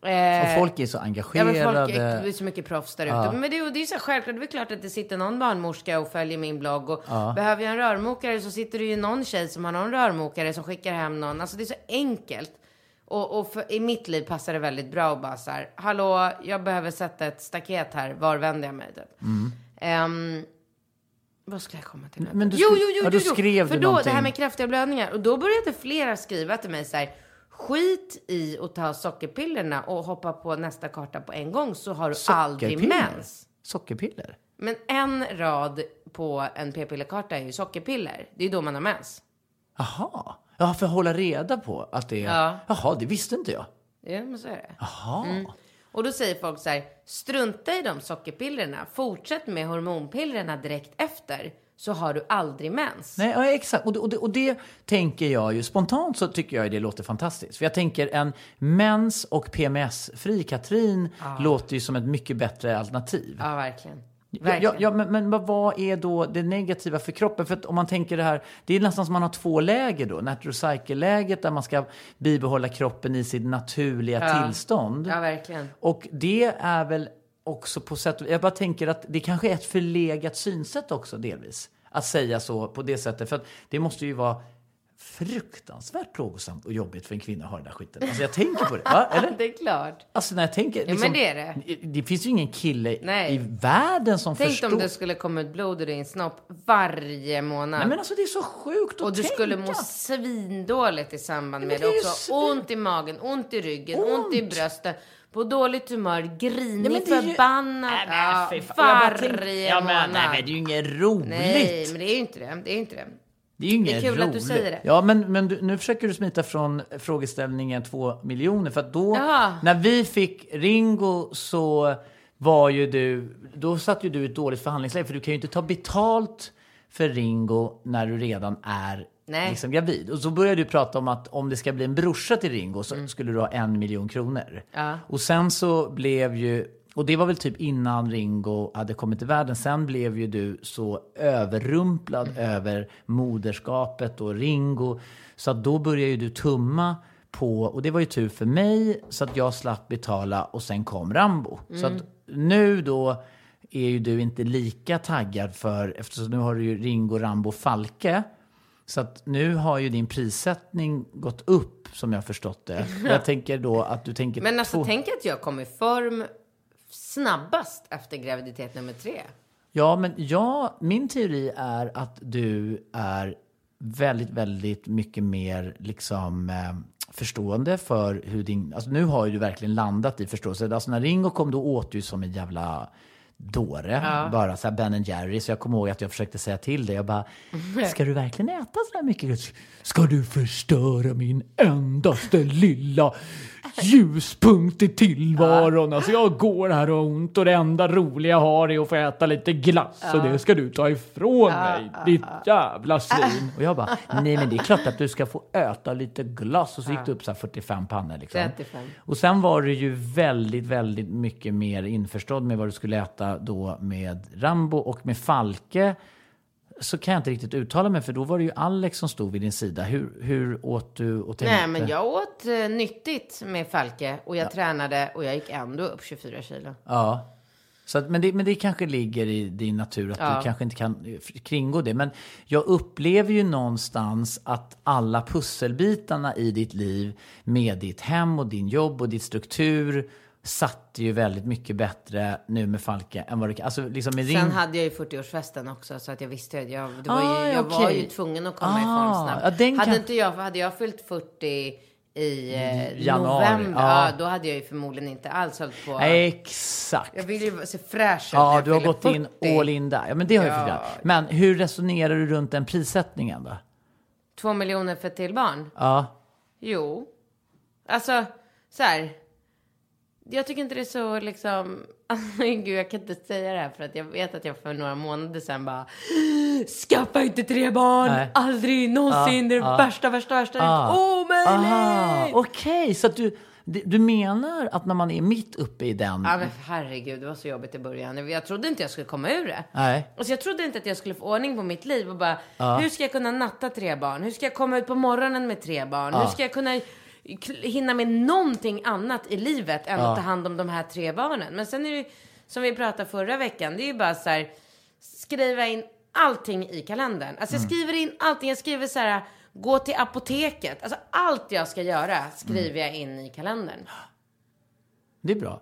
Och 0.00 0.08
Eh, 0.08 0.58
folk 0.58 0.78
är 0.80 0.86
så 0.86 0.96
Ja, 0.96 1.00
engagerade. 1.02 1.52
men 1.52 1.74
folk 1.86 1.90
är, 1.96 2.26
är 2.28 2.32
så 2.32 2.44
mycket 2.44 2.64
proffs 2.66 2.94
där 2.96 3.06
ute. 3.06 3.32
Men 3.38 3.50
det, 3.50 3.58
är- 3.58 3.70
det 3.70 3.78
är 3.78 3.80
ju 3.80 3.86
så 3.86 3.98
självklart, 3.98 4.36
det 4.36 4.42
är 4.42 4.46
klart 4.46 4.72
att 4.72 4.82
det 4.82 4.90
sitter 4.90 5.16
någon 5.16 5.38
barnmorska 5.38 5.98
och 6.00 6.12
följer 6.12 6.38
min 6.38 6.58
blogg. 6.58 6.90
Och 6.90 7.04
behöver 7.34 7.62
jag 7.62 7.70
en 7.72 7.76
rörmokare 7.78 8.40
så 8.40 8.50
sitter 8.50 8.78
det 8.78 8.84
ju 8.84 8.96
någon 8.96 9.24
tjej 9.24 9.48
som 9.48 9.64
har 9.64 9.72
någon 9.72 9.90
rörmokare 9.90 10.52
som 10.54 10.64
skickar 10.64 10.92
hem 10.92 11.20
någon. 11.20 11.40
Alltså 11.40 11.56
det 11.56 11.62
är 11.62 11.66
så 11.66 11.74
enkelt. 11.88 12.50
Och, 13.04 13.38
och 13.40 13.52
för, 13.52 13.72
i 13.72 13.80
mitt 13.80 14.08
liv 14.08 14.22
passar 14.22 14.52
det 14.52 14.58
väldigt 14.58 14.90
bra 14.90 15.12
att 15.12 15.22
bara 15.22 15.36
så 15.36 15.50
här, 15.50 15.70
hallå, 15.74 16.30
jag 16.42 16.62
behöver 16.62 16.90
sätta 16.90 17.26
ett 17.26 17.42
staket 17.42 17.94
här, 17.94 18.14
var 18.14 18.36
vänder 18.36 18.68
jag 18.68 18.74
mig? 18.74 18.88
Typ. 18.94 19.04
Ehm, 19.82 20.44
vad 21.44 21.62
skulle 21.62 21.78
jag 21.82 21.90
komma 21.90 22.08
till? 22.08 22.28
Men 22.32 22.48
du 22.50 22.56
jo, 22.60 22.68
skri- 22.68 22.78
jo, 22.80 22.86
jo, 22.96 23.00
ja, 23.04 23.10
då 23.10 23.18
jo, 23.24 23.34
skrev 23.34 23.68
För 23.68 23.74
då, 23.74 23.80
det 23.80 23.86
någonting. 23.86 24.12
här 24.12 24.22
med 24.22 24.34
kraftiga 24.34 24.68
blödningar. 24.68 25.10
Och 25.12 25.20
då 25.20 25.36
började 25.36 25.72
flera 25.72 26.16
skriva 26.16 26.56
till 26.56 26.70
mig 26.70 26.84
så 26.84 26.96
här, 26.96 27.14
skit 27.48 28.24
i 28.28 28.58
att 28.58 28.74
ta 28.74 28.94
sockerpillerna 28.94 29.82
och 29.82 30.04
hoppa 30.04 30.32
på 30.32 30.56
nästa 30.56 30.88
karta 30.88 31.20
på 31.20 31.32
en 31.32 31.52
gång 31.52 31.74
så 31.74 31.92
har 31.92 32.10
du 32.10 32.16
aldrig 32.32 32.88
mens. 32.88 33.46
Sockerpiller? 33.62 34.36
Men 34.56 34.74
en 34.88 35.24
rad 35.38 35.80
på 36.12 36.46
en 36.54 36.72
p-pillerkarta 36.72 37.36
är 37.36 37.44
ju 37.44 37.52
sockerpiller. 37.52 38.28
Det 38.34 38.44
är 38.44 38.50
då 38.50 38.62
man 38.62 38.74
har 38.74 38.80
mens. 38.80 39.22
Jaha. 39.78 40.34
Ja, 40.56 40.74
för 40.74 40.86
att 40.86 40.92
hålla 40.92 41.12
reda 41.12 41.56
på 41.56 41.88
att 41.92 42.08
det 42.08 42.24
är... 42.24 42.34
Ja. 42.34 42.58
Jaha, 42.66 42.96
det 43.00 43.06
visste 43.06 43.34
inte 43.34 43.52
jag. 43.52 43.64
Ja, 44.00 44.20
men 44.24 44.38
så 44.38 44.48
är 44.48 44.52
det. 44.52 44.74
Jaha. 44.80 45.44
Och 45.92 46.04
då 46.04 46.12
säger 46.12 46.34
folk 46.34 46.58
så 46.58 46.68
här, 46.68 46.84
strunta 47.04 47.72
i 47.72 47.82
de 47.82 48.00
sockerpillerna. 48.00 48.86
Fortsätt 48.94 49.46
med 49.46 49.66
hormonpillerna 49.66 50.56
direkt 50.56 50.90
efter. 50.96 51.52
Så 51.76 51.92
har 51.92 52.14
du 52.14 52.26
aldrig 52.28 52.72
mens. 52.72 53.18
Nej, 53.18 53.30
ja, 53.30 53.46
exakt. 53.46 53.86
Och 53.86 53.92
det, 53.92 53.98
och, 53.98 54.08
det, 54.08 54.16
och 54.16 54.30
det 54.30 54.58
tänker 54.84 55.26
jag 55.26 55.54
ju, 55.54 55.62
spontant 55.62 56.18
så 56.18 56.28
tycker 56.28 56.56
jag 56.56 56.70
det 56.70 56.80
låter 56.80 57.02
fantastiskt. 57.02 57.58
För 57.58 57.64
jag 57.64 57.74
tänker 57.74 58.08
en 58.14 58.32
mens 58.58 59.24
och 59.24 59.50
PMS-fri 59.52 60.42
Katrin 60.42 61.08
låter 61.40 61.74
ju 61.74 61.80
som 61.80 61.96
ett 61.96 62.04
mycket 62.04 62.36
bättre 62.36 62.78
alternativ. 62.78 63.36
Ja, 63.40 63.56
verkligen. 63.56 64.11
Ja, 64.34 64.44
Verkligen. 64.44 64.74
ja, 64.78 64.90
men, 64.90 65.12
men 65.30 65.30
vad- 65.46 65.78
är 65.78 65.96
då 65.96 66.24
det 66.26 66.42
negativa 66.42 66.98
för 66.98 67.12
kroppen? 67.12 67.46
För 67.46 67.54
att 67.54 67.64
om 67.64 67.74
man 67.74 67.86
tänker 67.86 68.16
det 68.16 68.22
här, 68.22 68.42
det 68.64 68.74
är 68.74 68.80
nästan 68.80 69.06
som 69.06 69.12
man 69.12 69.22
har 69.22 69.28
två 69.28 69.60
läger 69.60 70.06
då. 70.06 70.20
Natural 70.20 70.54
cycle-läget 70.54 71.42
där 71.42 71.50
man 71.50 71.62
ska 71.62 71.84
bibehålla 72.18 72.68
kroppen 72.68 73.14
i 73.14 73.24
sitt 73.24 73.46
naturliga 73.46 74.42
tillstånd. 74.44 75.06
Ja, 75.06 75.20
verkligen. 75.20 75.68
Och 75.80 76.08
det 76.12 76.44
är 76.58 76.84
väl 76.84 77.08
också 77.44 77.80
på 77.80 77.96
sätt 77.96 78.22
Jag 78.28 78.40
bara 78.40 78.50
tänker 78.50 78.88
att 78.88 79.04
det 79.08 79.20
kanske 79.20 79.48
är 79.50 79.54
ett 79.54 79.64
förlegat 79.64 80.36
synsätt 80.36 80.92
också 80.92 81.16
delvis. 81.16 81.70
Att 81.90 82.04
säga 82.04 82.40
så 82.40 82.68
på 82.68 82.82
det 82.82 82.98
sättet. 82.98 83.28
För 83.28 83.40
det 83.68 83.78
måste 83.78 84.06
ju 84.06 84.12
vara 84.12 84.36
fruktansvärt 85.02 86.12
plågosamt 86.12 86.64
och 86.64 86.72
jobbigt 86.72 87.06
för 87.06 87.14
en 87.14 87.20
kvinna 87.20 87.44
att 87.44 87.50
ha 87.50 87.56
den 87.56 87.64
där 87.64 87.72
skiten. 87.72 88.02
Alltså 88.02 88.22
jag 88.22 88.32
tänker 88.32 88.64
på 88.64 88.76
det. 88.76 88.82
Va? 88.84 89.04
Eller? 89.12 89.34
Det 89.38 89.44
är 89.44 89.52
klart. 89.58 90.06
Alltså 90.12 90.34
när 90.34 90.42
jag 90.42 90.52
tänker... 90.52 90.80
liksom, 90.86 91.00
men 91.00 91.12
det 91.12 91.26
är 91.26 91.34
det. 91.34 91.76
Det 91.82 92.02
finns 92.02 92.26
ju 92.26 92.30
ingen 92.30 92.48
kille 92.52 92.98
Nej. 93.02 93.34
i 93.34 93.38
världen 93.62 94.18
som 94.18 94.36
Tänk 94.36 94.50
förstår... 94.50 94.72
om 94.72 94.78
det 94.78 94.88
skulle 94.88 95.14
komma 95.14 95.40
ut 95.40 95.52
blod 95.52 95.82
ur 95.82 95.86
din 95.86 96.04
snopp 96.04 96.40
varje 96.66 97.42
månad. 97.42 97.80
Nej 97.80 97.88
men 97.88 97.98
alltså 97.98 98.14
det 98.14 98.22
är 98.22 98.26
så 98.26 98.42
sjukt 98.42 98.94
att 98.94 99.00
och 99.00 99.12
du 99.12 99.22
tänka. 99.22 99.34
skulle 99.34 99.56
må 99.56 99.74
svindåligt 99.74 101.12
i 101.12 101.18
samband 101.18 101.66
med 101.66 101.80
det 101.80 101.86
det 101.86 101.92
ju 101.92 101.98
också. 101.98 102.08
svin- 102.32 102.50
Ont 102.50 102.70
i 102.70 102.76
magen, 102.76 103.16
ont 103.20 103.52
i 103.54 103.60
ryggen, 103.60 103.98
ont, 104.00 104.24
Ont. 104.26 104.34
i 104.34 104.42
bröstet. 104.42 104.96
På 105.32 105.44
dåligt 105.44 105.90
humör, 105.90 106.36
grinig, 106.38 106.92
Ja, 106.92 106.98
ju- 106.98 107.06
förbannad. 107.06 107.90
Nej, 108.08 108.50
men 108.50 108.58
ja, 108.68 108.74
varje 108.76 109.68
ja, 109.68 109.74
men, 109.80 109.86
månad. 109.86 110.10
nej, 110.12 110.28
men 110.32 110.44
det 110.46 110.50
är 110.50 110.52
ju 110.52 110.58
inget 110.58 110.86
roligt. 111.00 111.28
Nej, 111.28 111.86
men 111.90 111.98
det 111.98 112.04
är 112.04 112.14
ju 112.14 112.16
inte 112.20 112.38
det. 112.38 112.62
Det 112.64 112.70
är 112.70 112.74
ju 112.74 112.80
inte 112.80 112.94
det. 112.94 113.06
Det 113.62 113.68
är 113.68 113.70
ju 113.70 113.76
inget 113.76 114.00
Det 114.02 114.08
är 114.08 114.12
kul 114.12 114.22
att 114.22 114.26
du 114.28 114.32
roligt. 114.38 114.46
säger 114.46 114.70
det. 114.70 114.80
Ja, 114.84 115.02
men, 115.02 115.20
men 115.32 115.48
du, 115.48 115.62
nu 115.62 115.78
försöker 115.78 116.08
du 116.08 116.14
smita 116.14 116.42
från 116.42 116.82
frågeställningen 116.98 117.82
två 117.82 118.14
miljoner. 118.22 118.70
För 118.70 118.80
att 118.80 118.92
då, 118.92 119.16
Jaha. 119.16 119.54
när 119.62 119.74
vi 119.74 120.04
fick 120.04 120.48
Ringo 120.52 121.28
så 121.34 121.94
var 122.38 122.68
ju 122.70 122.86
du, 122.90 123.36
då 123.54 123.78
satt 123.78 124.04
ju 124.04 124.08
du 124.10 124.22
i 124.22 124.24
ett 124.24 124.34
dåligt 124.36 124.60
förhandlingsläge. 124.62 125.06
För 125.06 125.14
du 125.14 125.20
kan 125.20 125.32
ju 125.32 125.36
inte 125.36 125.48
ta 125.48 125.62
betalt 125.62 126.52
för 126.90 127.08
Ringo 127.08 127.80
när 127.82 128.06
du 128.06 128.18
redan 128.18 128.56
är 128.62 129.06
Nej. 129.26 129.50
liksom 129.50 129.70
gravid. 129.70 130.10
Och 130.10 130.18
så 130.18 130.30
började 130.30 130.56
du 130.56 130.64
prata 130.64 130.98
om 130.98 131.08
att 131.08 131.28
om 131.28 131.48
det 131.48 131.56
ska 131.56 131.72
bli 131.72 131.84
en 131.84 131.94
brorsa 131.94 132.36
till 132.36 132.50
Ringo 132.50 132.82
så 132.82 132.94
Mm. 132.94 133.08
skulle 133.08 133.32
du 133.32 133.38
ha 133.40 133.48
en 133.48 133.78
miljon 133.78 134.08
kronor. 134.08 134.62
Ja. 134.74 134.98
Och 135.08 135.20
sen 135.20 135.50
så 135.50 135.90
blev 135.90 136.36
ju, 136.36 136.66
och 136.94 137.06
det 137.06 137.16
var 137.16 137.26
väl 137.26 137.36
typ 137.36 137.60
innan 137.60 138.10
Ringo 138.10 138.70
hade 138.74 138.94
kommit 138.94 139.18
till 139.18 139.28
världen. 139.28 139.56
Sen 139.56 139.86
blev 139.86 140.18
ju 140.18 140.26
du 140.26 140.58
så 140.62 141.00
överrumplad 141.14 142.38
över 142.38 142.88
moderskapet 143.06 144.20
och 144.20 144.34
Ringo. 144.34 145.00
Så 145.36 145.50
att 145.50 145.64
då 145.64 145.78
började 145.78 146.10
ju 146.10 146.16
du 146.16 146.30
tumma 146.30 146.96
på, 147.30 147.62
och 147.62 147.82
det 147.82 147.90
var 147.90 148.00
ju 148.00 148.06
tur 148.06 148.28
för 148.28 148.46
mig, 148.46 149.00
så 149.08 149.24
att 149.24 149.36
jag 149.36 149.54
slapp 149.54 149.88
betala 149.88 150.44
och 150.44 150.62
sen 150.62 150.84
kom 150.84 151.14
Rambo. 151.14 151.58
Så 151.74 151.86
att 151.86 152.02
nu 152.26 152.82
då 152.82 153.22
är 153.70 153.88
ju 153.88 153.98
du 153.98 154.20
inte 154.20 154.44
lika 154.44 154.98
taggad 154.98 155.54
för, 155.54 155.94
eftersom 155.98 156.30
nu 156.30 156.36
har 156.36 156.54
du 156.54 156.64
ju 156.64 156.82
Ringo, 156.82 157.18
Rambo, 157.18 157.52
Falke. 157.52 158.22
Så 158.86 159.00
att 159.00 159.26
nu 159.26 159.54
har 159.54 159.78
ju 159.78 159.88
din 159.88 160.06
prissättning 160.06 161.04
gått 161.12 161.42
upp 161.48 161.88
som 161.92 162.12
jag 162.12 162.24
förstått 162.24 162.66
det. 162.66 162.86
Jag 163.04 163.24
tänker 163.24 163.58
då 163.58 163.82
att 163.82 164.04
du 164.04 164.14
tänker 164.14 164.42
Men 164.42 164.58
alltså 164.58 164.84
tänk 164.84 165.08
att 165.08 165.24
jag 165.24 165.40
kom 165.40 165.60
i 165.60 165.64
form 165.64 166.24
snabbast 166.94 167.86
efter 167.90 168.16
graviditet 168.16 168.74
nummer 168.74 168.92
tre. 168.92 169.22
Ja, 169.72 169.96
men 169.96 170.12
ja, 170.16 170.76
min 170.80 171.08
teori 171.08 171.52
är 171.56 171.90
att 171.94 172.18
du 172.20 172.82
är 172.92 173.34
väldigt, 173.78 174.30
väldigt 174.30 174.86
mycket 174.86 175.24
mer 175.24 175.76
liksom 175.78 176.50
eh, 176.50 176.74
förstående 177.08 177.78
för 177.78 178.22
hur 178.24 178.42
din... 178.42 178.74
Alltså 178.74 178.90
nu 178.90 179.04
har 179.04 179.26
ju 179.26 179.32
du 179.32 179.38
verkligen 179.38 179.74
landat 179.74 180.20
i 180.20 180.26
förståelse. 180.26 180.74
Alltså 180.74 180.90
när 180.90 181.00
Ringo 181.00 181.30
kom 181.30 181.50
då 181.50 181.62
åt 181.64 181.92
du 181.92 182.02
som 182.02 182.22
en 182.22 182.32
jävla 182.32 182.90
dåre. 183.42 184.28
Bara 184.32 184.56
så 184.56 184.68
här 184.68 184.76
Ben 184.76 185.02
Jerry. 185.02 185.40
Så 185.40 185.50
jag 185.50 185.58
kommer 185.58 185.78
ihåg 185.78 185.90
att 185.90 186.00
jag 186.00 186.10
försökte 186.10 186.38
säga 186.38 186.58
till 186.58 186.86
dig. 186.86 186.96
Jag 186.96 187.06
bara, 187.06 187.24
ska 187.90 188.04
du 188.04 188.12
verkligen 188.12 188.48
äta 188.48 188.80
så 188.92 188.98
här 188.98 189.02
mycket? 189.02 189.54
Ska 189.82 190.02
du 190.02 190.24
förstöra 190.24 191.14
min 191.14 191.42
endaste 191.56 192.36
lilla 192.36 193.14
ljuspunkt 193.82 194.82
i 194.82 194.88
tillvaron? 194.88 195.92
Alltså 195.92 196.12
jag 196.12 196.38
går 196.38 196.68
här 196.68 196.90
och 196.90 196.96
har 196.96 197.04
ont 197.04 197.38
och 197.38 197.44
det 197.44 197.52
enda 197.52 197.88
roliga 197.88 198.30
jag 198.30 198.40
har 198.40 198.68
är 198.68 198.82
att 198.82 198.88
få 198.88 198.94
äta 198.94 199.26
lite 199.26 199.52
glass. 199.52 200.04
Och 200.14 200.22
det 200.22 200.38
ska 200.38 200.54
du 200.54 200.70
ta 200.70 200.90
ifrån 200.90 201.52
mig, 201.52 201.90
ditt 202.06 202.22
jävla 202.46 203.00
svin. 203.00 203.50
Och 203.56 203.62
jag 203.62 203.76
bara, 203.76 203.98
nej 204.22 204.36
men 204.36 204.50
det 204.50 204.56
är 204.56 204.64
klart 204.64 204.86
att 204.86 204.98
du 204.98 205.08
ska 205.08 205.26
få 205.26 205.42
äta 205.52 205.92
lite 205.92 206.24
glass. 206.24 206.78
Och 206.78 206.84
så 206.84 206.90
gick 206.90 207.00
det 207.06 207.12
upp 207.12 207.24
så 207.24 207.30
här 207.30 207.38
45 207.38 207.86
pannor 207.86 208.18
liksom. 208.18 208.40
35. 208.56 208.82
Och 208.98 209.16
sen 209.16 209.40
var 209.40 209.62
du 209.62 209.72
ju 209.72 209.94
väldigt, 209.94 210.66
väldigt 210.66 211.08
mycket 211.08 211.54
mer 211.54 211.82
införstådd 211.82 212.42
med 212.42 212.58
vad 212.58 212.68
du 212.68 212.72
skulle 212.72 213.02
äta 213.02 213.31
då 213.38 213.78
med 213.80 214.26
Rambo 214.34 214.76
och 214.78 215.06
med 215.06 215.18
Falke. 215.18 215.94
Så 216.80 216.98
kan 216.98 217.12
jag 217.14 217.20
inte 217.20 217.30
riktigt 217.30 217.54
uttala 217.54 217.88
mig 217.88 218.00
för 218.02 218.12
då 218.12 218.24
var 218.24 218.38
det 218.38 218.44
ju 218.44 218.50
Alex 218.56 218.98
som 218.98 219.08
stod 219.08 219.32
vid 219.32 219.40
din 219.42 219.52
sida. 219.52 219.82
Hur, 219.82 220.12
hur 220.22 220.66
åt 220.66 220.96
du 220.96 221.20
och 221.22 221.38
tänkte? 221.38 221.56
Nej, 221.56 221.66
men 221.68 221.88
jag 221.88 222.06
åt 222.06 222.46
eh, 222.46 222.68
nyttigt 222.70 223.42
med 223.46 223.66
Falke 223.66 224.18
och 224.24 224.36
jag 224.36 224.50
tränade 224.50 225.12
och 225.14 225.24
jag 225.24 225.34
gick 225.34 225.50
ändå 225.50 225.84
upp 225.84 226.02
24 226.02 226.42
kilo. 226.42 226.74
Ja. 226.84 227.28
Så 227.84 227.98
att, 227.98 228.10
men, 228.10 228.20
det, 228.20 228.32
men 228.32 228.44
det 228.46 228.54
kanske 228.54 228.86
ligger 228.86 229.26
i 229.26 229.48
din 229.48 229.76
natur 229.76 230.10
att 230.10 230.18
Ja. 230.20 230.36
du 230.36 230.42
kanske 230.42 230.64
inte 230.64 230.76
kan 230.76 230.96
eh, 231.06 231.40
kringgå 231.42 231.82
det. 231.82 231.94
Men 231.94 232.10
jag 232.44 232.64
upplever 232.64 233.32
ju 233.32 233.42
någonstans 233.44 234.40
att 234.44 234.78
alla 234.82 235.22
pusselbitarna 235.22 236.36
i 236.36 236.50
ditt 236.50 236.74
liv 236.74 237.18
med 237.44 237.78
ditt 237.78 238.00
hem 238.00 238.38
och 238.38 238.46
din 238.46 238.68
jobb 238.68 239.00
och 239.02 239.08
ditt 239.08 239.22
struktur 239.22 240.10
satt 240.44 240.90
ju 240.94 241.12
väldigt 241.12 241.44
mycket 241.44 241.76
bättre 241.76 242.40
nu 242.46 242.66
med 242.66 242.80
Falke 242.80 243.20
än 243.28 243.40
vad 243.40 243.48
det. 243.56 243.62
Alltså 243.62 243.88
liksom 243.88 244.12
med 244.16 244.26
Sen 244.26 244.34
din... 244.34 244.50
hade 244.50 244.76
jag 244.78 244.84
ju 244.84 244.90
40-årsfesten 244.90 245.72
också 245.72 245.98
så 245.98 246.12
att 246.12 246.20
jag 246.20 246.28
visste 246.28 246.60
att 246.60 246.70
jag, 246.70 246.90
det 247.04 247.10
var 247.10 247.16
Ah, 247.22 247.46
ju, 247.46 247.52
jag 247.52 247.62
var 247.62 247.84
okej. 247.84 248.00
ju 248.02 248.08
tvungen 248.08 248.46
att 248.46 248.56
komma 248.56 248.80
i 248.80 248.82
Ah, 248.86 249.14
form 249.14 249.26
snabbt. 249.28 249.40
ja, 249.60 249.68
hade 249.74 249.84
kan- 249.84 249.94
inte 250.00 250.14
jag, 250.14 250.32
hade 250.32 250.58
jag 250.58 250.78
fyllt 250.78 251.00
40 251.08 251.74
i 252.14 252.54
eh, 252.54 253.02
Januari, 253.02 253.44
november, 253.44 253.80
ja. 253.80 254.06
ja. 254.10 254.12
då 254.18 254.24
hade 254.24 254.48
jag 254.48 254.56
ju 254.56 254.62
förmodligen 254.62 255.08
inte 255.08 255.30
alls 255.30 255.58
hållit 255.58 255.86
på. 255.86 255.98
Exakt. 256.00 257.10
Jag 257.14 257.22
vill 257.24 257.42
ju 257.42 257.66
se 257.66 257.78
fräsch 257.78 258.26
ut 258.26 258.32
Ja, 258.32 258.54
jag 258.54 258.64
du 258.64 258.72
har 258.72 258.80
gått 258.80 259.04
in 259.04 259.26
40. 259.40 259.58
all 259.58 259.68
in 259.68 259.88
där. 259.88 260.04
Ja, 260.08 260.14
men 260.14 260.26
det 260.26 260.36
har 260.36 260.44
jag 260.46 260.68
Ja. 260.68 260.78
förstått. 260.78 261.04
Men 261.04 261.24
hur 261.26 261.54
resonerar 261.58 262.14
du 262.14 262.26
runt 262.26 262.50
den 262.50 262.64
prissättningen 262.66 263.44
då? 263.44 263.56
Två 264.40 264.52
miljoner 264.52 264.94
för 264.96 265.08
ett 265.08 265.16
till 265.16 265.34
barn? 265.34 265.70
Ja. 265.76 266.06
Jo. 266.60 267.06
Alltså, 267.88 268.24
så 268.70 268.82
här. 268.82 269.10
Jag 270.30 270.46
tycker 270.46 270.62
inte 270.62 270.74
det 270.74 270.80
är 270.80 270.84
så 270.84 271.20
liksom... 271.20 271.86
Alltså, 272.06 272.42
gud, 272.42 272.68
jag 272.68 272.90
kan 272.90 273.00
inte 273.00 273.14
säga 273.14 273.52
det 273.52 273.58
här 273.58 273.70
för 273.76 273.84
att 273.84 273.94
jag 273.94 274.04
vet 274.04 274.34
att 274.34 274.44
jag 274.44 274.58
för 274.58 274.74
några 274.74 274.94
månader 274.94 275.40
sedan 275.40 275.64
bara... 275.64 275.86
Skaffa 276.88 277.22
inte 277.22 277.42
tre 277.42 277.70
barn! 277.70 278.10
Nej. 278.10 278.30
Aldrig 278.34 278.90
någonsin! 278.90 279.48
det 279.48 279.54
är 279.54 279.60
det 279.60 279.66
ja. 279.66 279.76
värsta, 279.76 280.10
värsta, 280.10 280.34
värsta. 280.34 280.58
Ah. 280.62 280.96
Omöjligt! 280.96 282.34
Okej. 282.34 282.94
Så 282.94 283.06
att 283.06 283.16
du, 283.16 283.36
du 283.64 283.98
menar 283.98 284.68
att 284.72 284.86
när 284.86 284.94
man 284.94 285.10
är 285.10 285.20
mitt 285.20 285.56
uppe 285.56 285.84
i 285.84 285.92
den... 285.92 286.24
Ja, 286.24 286.36
men 286.36 286.48
herregud, 286.66 287.20
det 287.20 287.26
var 287.26 287.34
så 287.34 287.48
jobbigt 287.48 287.74
i 287.74 287.78
början. 287.78 288.28
Jag 288.28 288.46
trodde 288.46 288.68
inte 288.68 288.82
jag 288.82 288.90
skulle 288.90 289.06
komma 289.06 289.30
ur 289.30 289.46
det. 289.46 289.64
Nej. 289.72 290.08
Alltså 290.16 290.32
jag 290.32 290.40
trodde 290.40 290.64
inte 290.64 290.78
att 290.78 290.86
jag 290.86 290.96
skulle 290.96 291.14
få 291.14 291.34
ordning 291.34 291.56
på 291.56 291.62
mitt 291.62 291.84
liv 291.84 292.08
och 292.08 292.16
bara, 292.16 292.38
hur 292.78 292.88
ska 292.88 293.02
jag 293.02 293.12
kunna 293.12 293.30
natta 293.30 293.70
tre 293.70 293.96
barn? 293.96 294.22
Hur 294.22 294.30
ska 294.30 294.46
jag 294.46 294.54
komma 294.54 294.78
ut 294.78 294.86
på 294.86 294.94
morgonen 294.94 295.46
med 295.46 295.62
tre 295.62 295.84
barn? 295.84 296.14
Hur 296.14 296.26
ska 296.26 296.42
jag 296.42 296.52
kunna 296.52 296.80
hinna 297.62 297.94
med 297.94 298.08
någonting 298.08 298.82
annat 298.84 299.26
i 299.28 299.36
livet 299.36 299.86
än 299.86 300.00
att 300.00 300.16
ta 300.16 300.22
hand 300.22 300.46
om 300.46 300.56
de 300.56 300.68
här 300.68 300.82
tre 300.82 301.12
barnen? 301.12 301.54
Men 301.54 301.66
sen 301.66 301.86
är 301.86 301.90
det 301.90 301.96
ju, 301.96 302.04
som 302.46 302.62
vi 302.62 302.76
pratade 302.76 303.08
förra 303.10 303.36
veckan, 303.36 303.76
det 303.76 303.82
är 303.82 303.86
ju 303.86 303.94
bara 303.94 304.14
så 304.14 304.30
här, 304.30 304.50
skriva 305.00 305.66
in 305.66 305.84
allting 306.12 306.68
i 306.70 306.82
kalendern. 306.82 307.36
Alltså 307.40 307.56
jag 307.56 307.62
skriver 307.64 307.92
in 307.92 308.12
allting, 308.18 308.48
jag 308.48 308.58
skriver 308.58 308.86
så 308.86 308.98
här, 308.98 309.22
gå 309.52 309.78
till 309.78 309.94
apoteket. 309.98 310.82
Alltså 310.82 310.98
allt 311.10 311.52
jag 311.52 311.68
ska 311.68 311.82
göra 311.82 312.30
skriver 312.36 312.80
jag 312.80 312.94
in 312.96 313.18
i 313.20 313.28
kalendern. 313.30 313.88
Det 315.20 315.32
är 315.32 315.40
bra. 315.40 315.60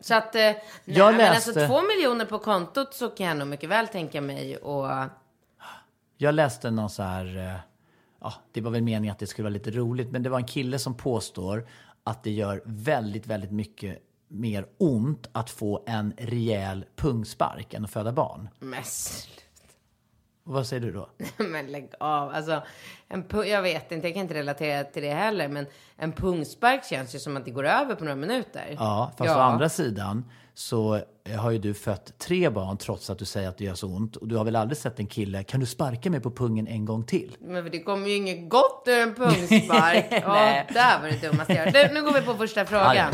Så 0.00 0.14
att, 0.14 0.34
eh, 0.34 0.40
nej, 0.40 0.62
Jag 0.84 1.14
men 1.16 1.32
alltså 1.32 1.50
läste- 1.52 1.66
två 1.66 1.82
miljoner 1.82 2.24
på 2.24 2.38
kontot 2.38 2.94
så 2.94 3.08
kan 3.08 3.26
jag 3.26 3.36
nog 3.36 3.48
mycket 3.48 3.68
väl 3.68 3.88
tänka 3.88 4.20
mig 4.20 4.56
och 4.56 4.88
Jag 6.16 6.34
läste 6.34 6.70
någon 6.70 6.90
så 6.90 7.02
här, 7.02 7.36
eh, 7.36 7.60
ja, 8.20 8.34
det 8.52 8.60
var 8.60 8.70
väl 8.70 8.82
meningen 8.82 9.12
att 9.12 9.18
det 9.18 9.26
skulle 9.26 9.44
vara 9.44 9.52
lite 9.52 9.70
roligt, 9.70 10.10
men 10.10 10.22
det 10.22 10.30
var 10.30 10.38
en 10.38 10.46
kille 10.46 10.78
som 10.78 10.94
påstår 10.94 11.66
att 12.04 12.22
det 12.22 12.30
gör 12.30 12.62
väldigt, 12.64 13.26
väldigt 13.26 13.50
mycket 13.52 13.98
mer 14.28 14.66
ont 14.78 15.28
att 15.32 15.50
få 15.50 15.82
en 15.86 16.14
rejäl 16.18 16.84
pungspark 16.96 17.74
än 17.74 17.84
att 17.84 17.90
föda 17.90 18.12
barn. 18.12 18.48
mest. 18.58 19.28
Och 20.44 20.52
vad 20.52 20.66
säger 20.66 20.82
du 20.82 20.92
då? 20.92 21.08
Men 21.44 21.66
lägg 21.66 21.92
av. 22.00 22.30
Alltså, 22.30 22.62
en 23.08 23.24
jag 23.46 23.62
vet 23.62 23.92
inte, 23.92 24.06
jag 24.06 24.14
kan 24.14 24.22
inte 24.22 24.34
relatera 24.34 24.84
till 24.84 25.02
det 25.02 25.14
heller. 25.14 25.48
Men 25.48 25.66
en 25.96 26.12
pungspark 26.12 26.84
känns 26.84 27.14
ju 27.14 27.18
som 27.18 27.36
att 27.36 27.44
det 27.44 27.50
går 27.50 27.66
över 27.66 27.94
på 27.94 28.04
några 28.04 28.16
minuter. 28.16 28.74
Ja, 28.78 29.12
fast 29.16 29.30
å 29.36 29.38
andra 29.38 29.68
sidan 29.68 30.24
så 30.58 30.94
eh, 31.24 31.36
har 31.38 31.50
ju 31.50 31.58
du 31.58 31.74
fött 31.74 32.18
tre 32.18 32.50
barn 32.50 32.76
trots 32.76 33.10
att 33.10 33.18
du 33.18 33.24
säger 33.24 33.48
att 33.48 33.58
det 33.58 33.64
gör 33.64 33.74
så 33.74 33.86
ont. 33.86 34.16
Och 34.16 34.28
du 34.28 34.36
har 34.36 34.44
väl 34.44 34.56
aldrig 34.56 34.78
sett 34.78 34.98
en 34.98 35.06
kille, 35.06 35.42
kan 35.42 35.60
du 35.60 35.66
sparka 35.66 36.10
mig 36.10 36.20
på 36.20 36.30
pungen 36.30 36.66
en 36.66 36.84
gång 36.84 37.04
till? 37.04 37.36
Men 37.40 37.70
det 37.70 37.82
kommer 37.82 38.08
ju 38.08 38.14
inget 38.14 38.48
gott 38.50 38.84
ur 38.86 38.98
en 38.98 39.14
pungspark. 39.14 40.06
Ja, 40.10 40.32
Nej. 40.34 40.66
där 40.74 41.00
var 41.02 41.08
det 41.08 41.28
dummaste 41.28 41.52
jag. 41.52 41.72
Du, 41.72 41.94
Nu 41.94 42.02
går 42.02 42.12
vi 42.12 42.22
på 42.22 42.34
första 42.34 42.64
frågan. 42.64 43.12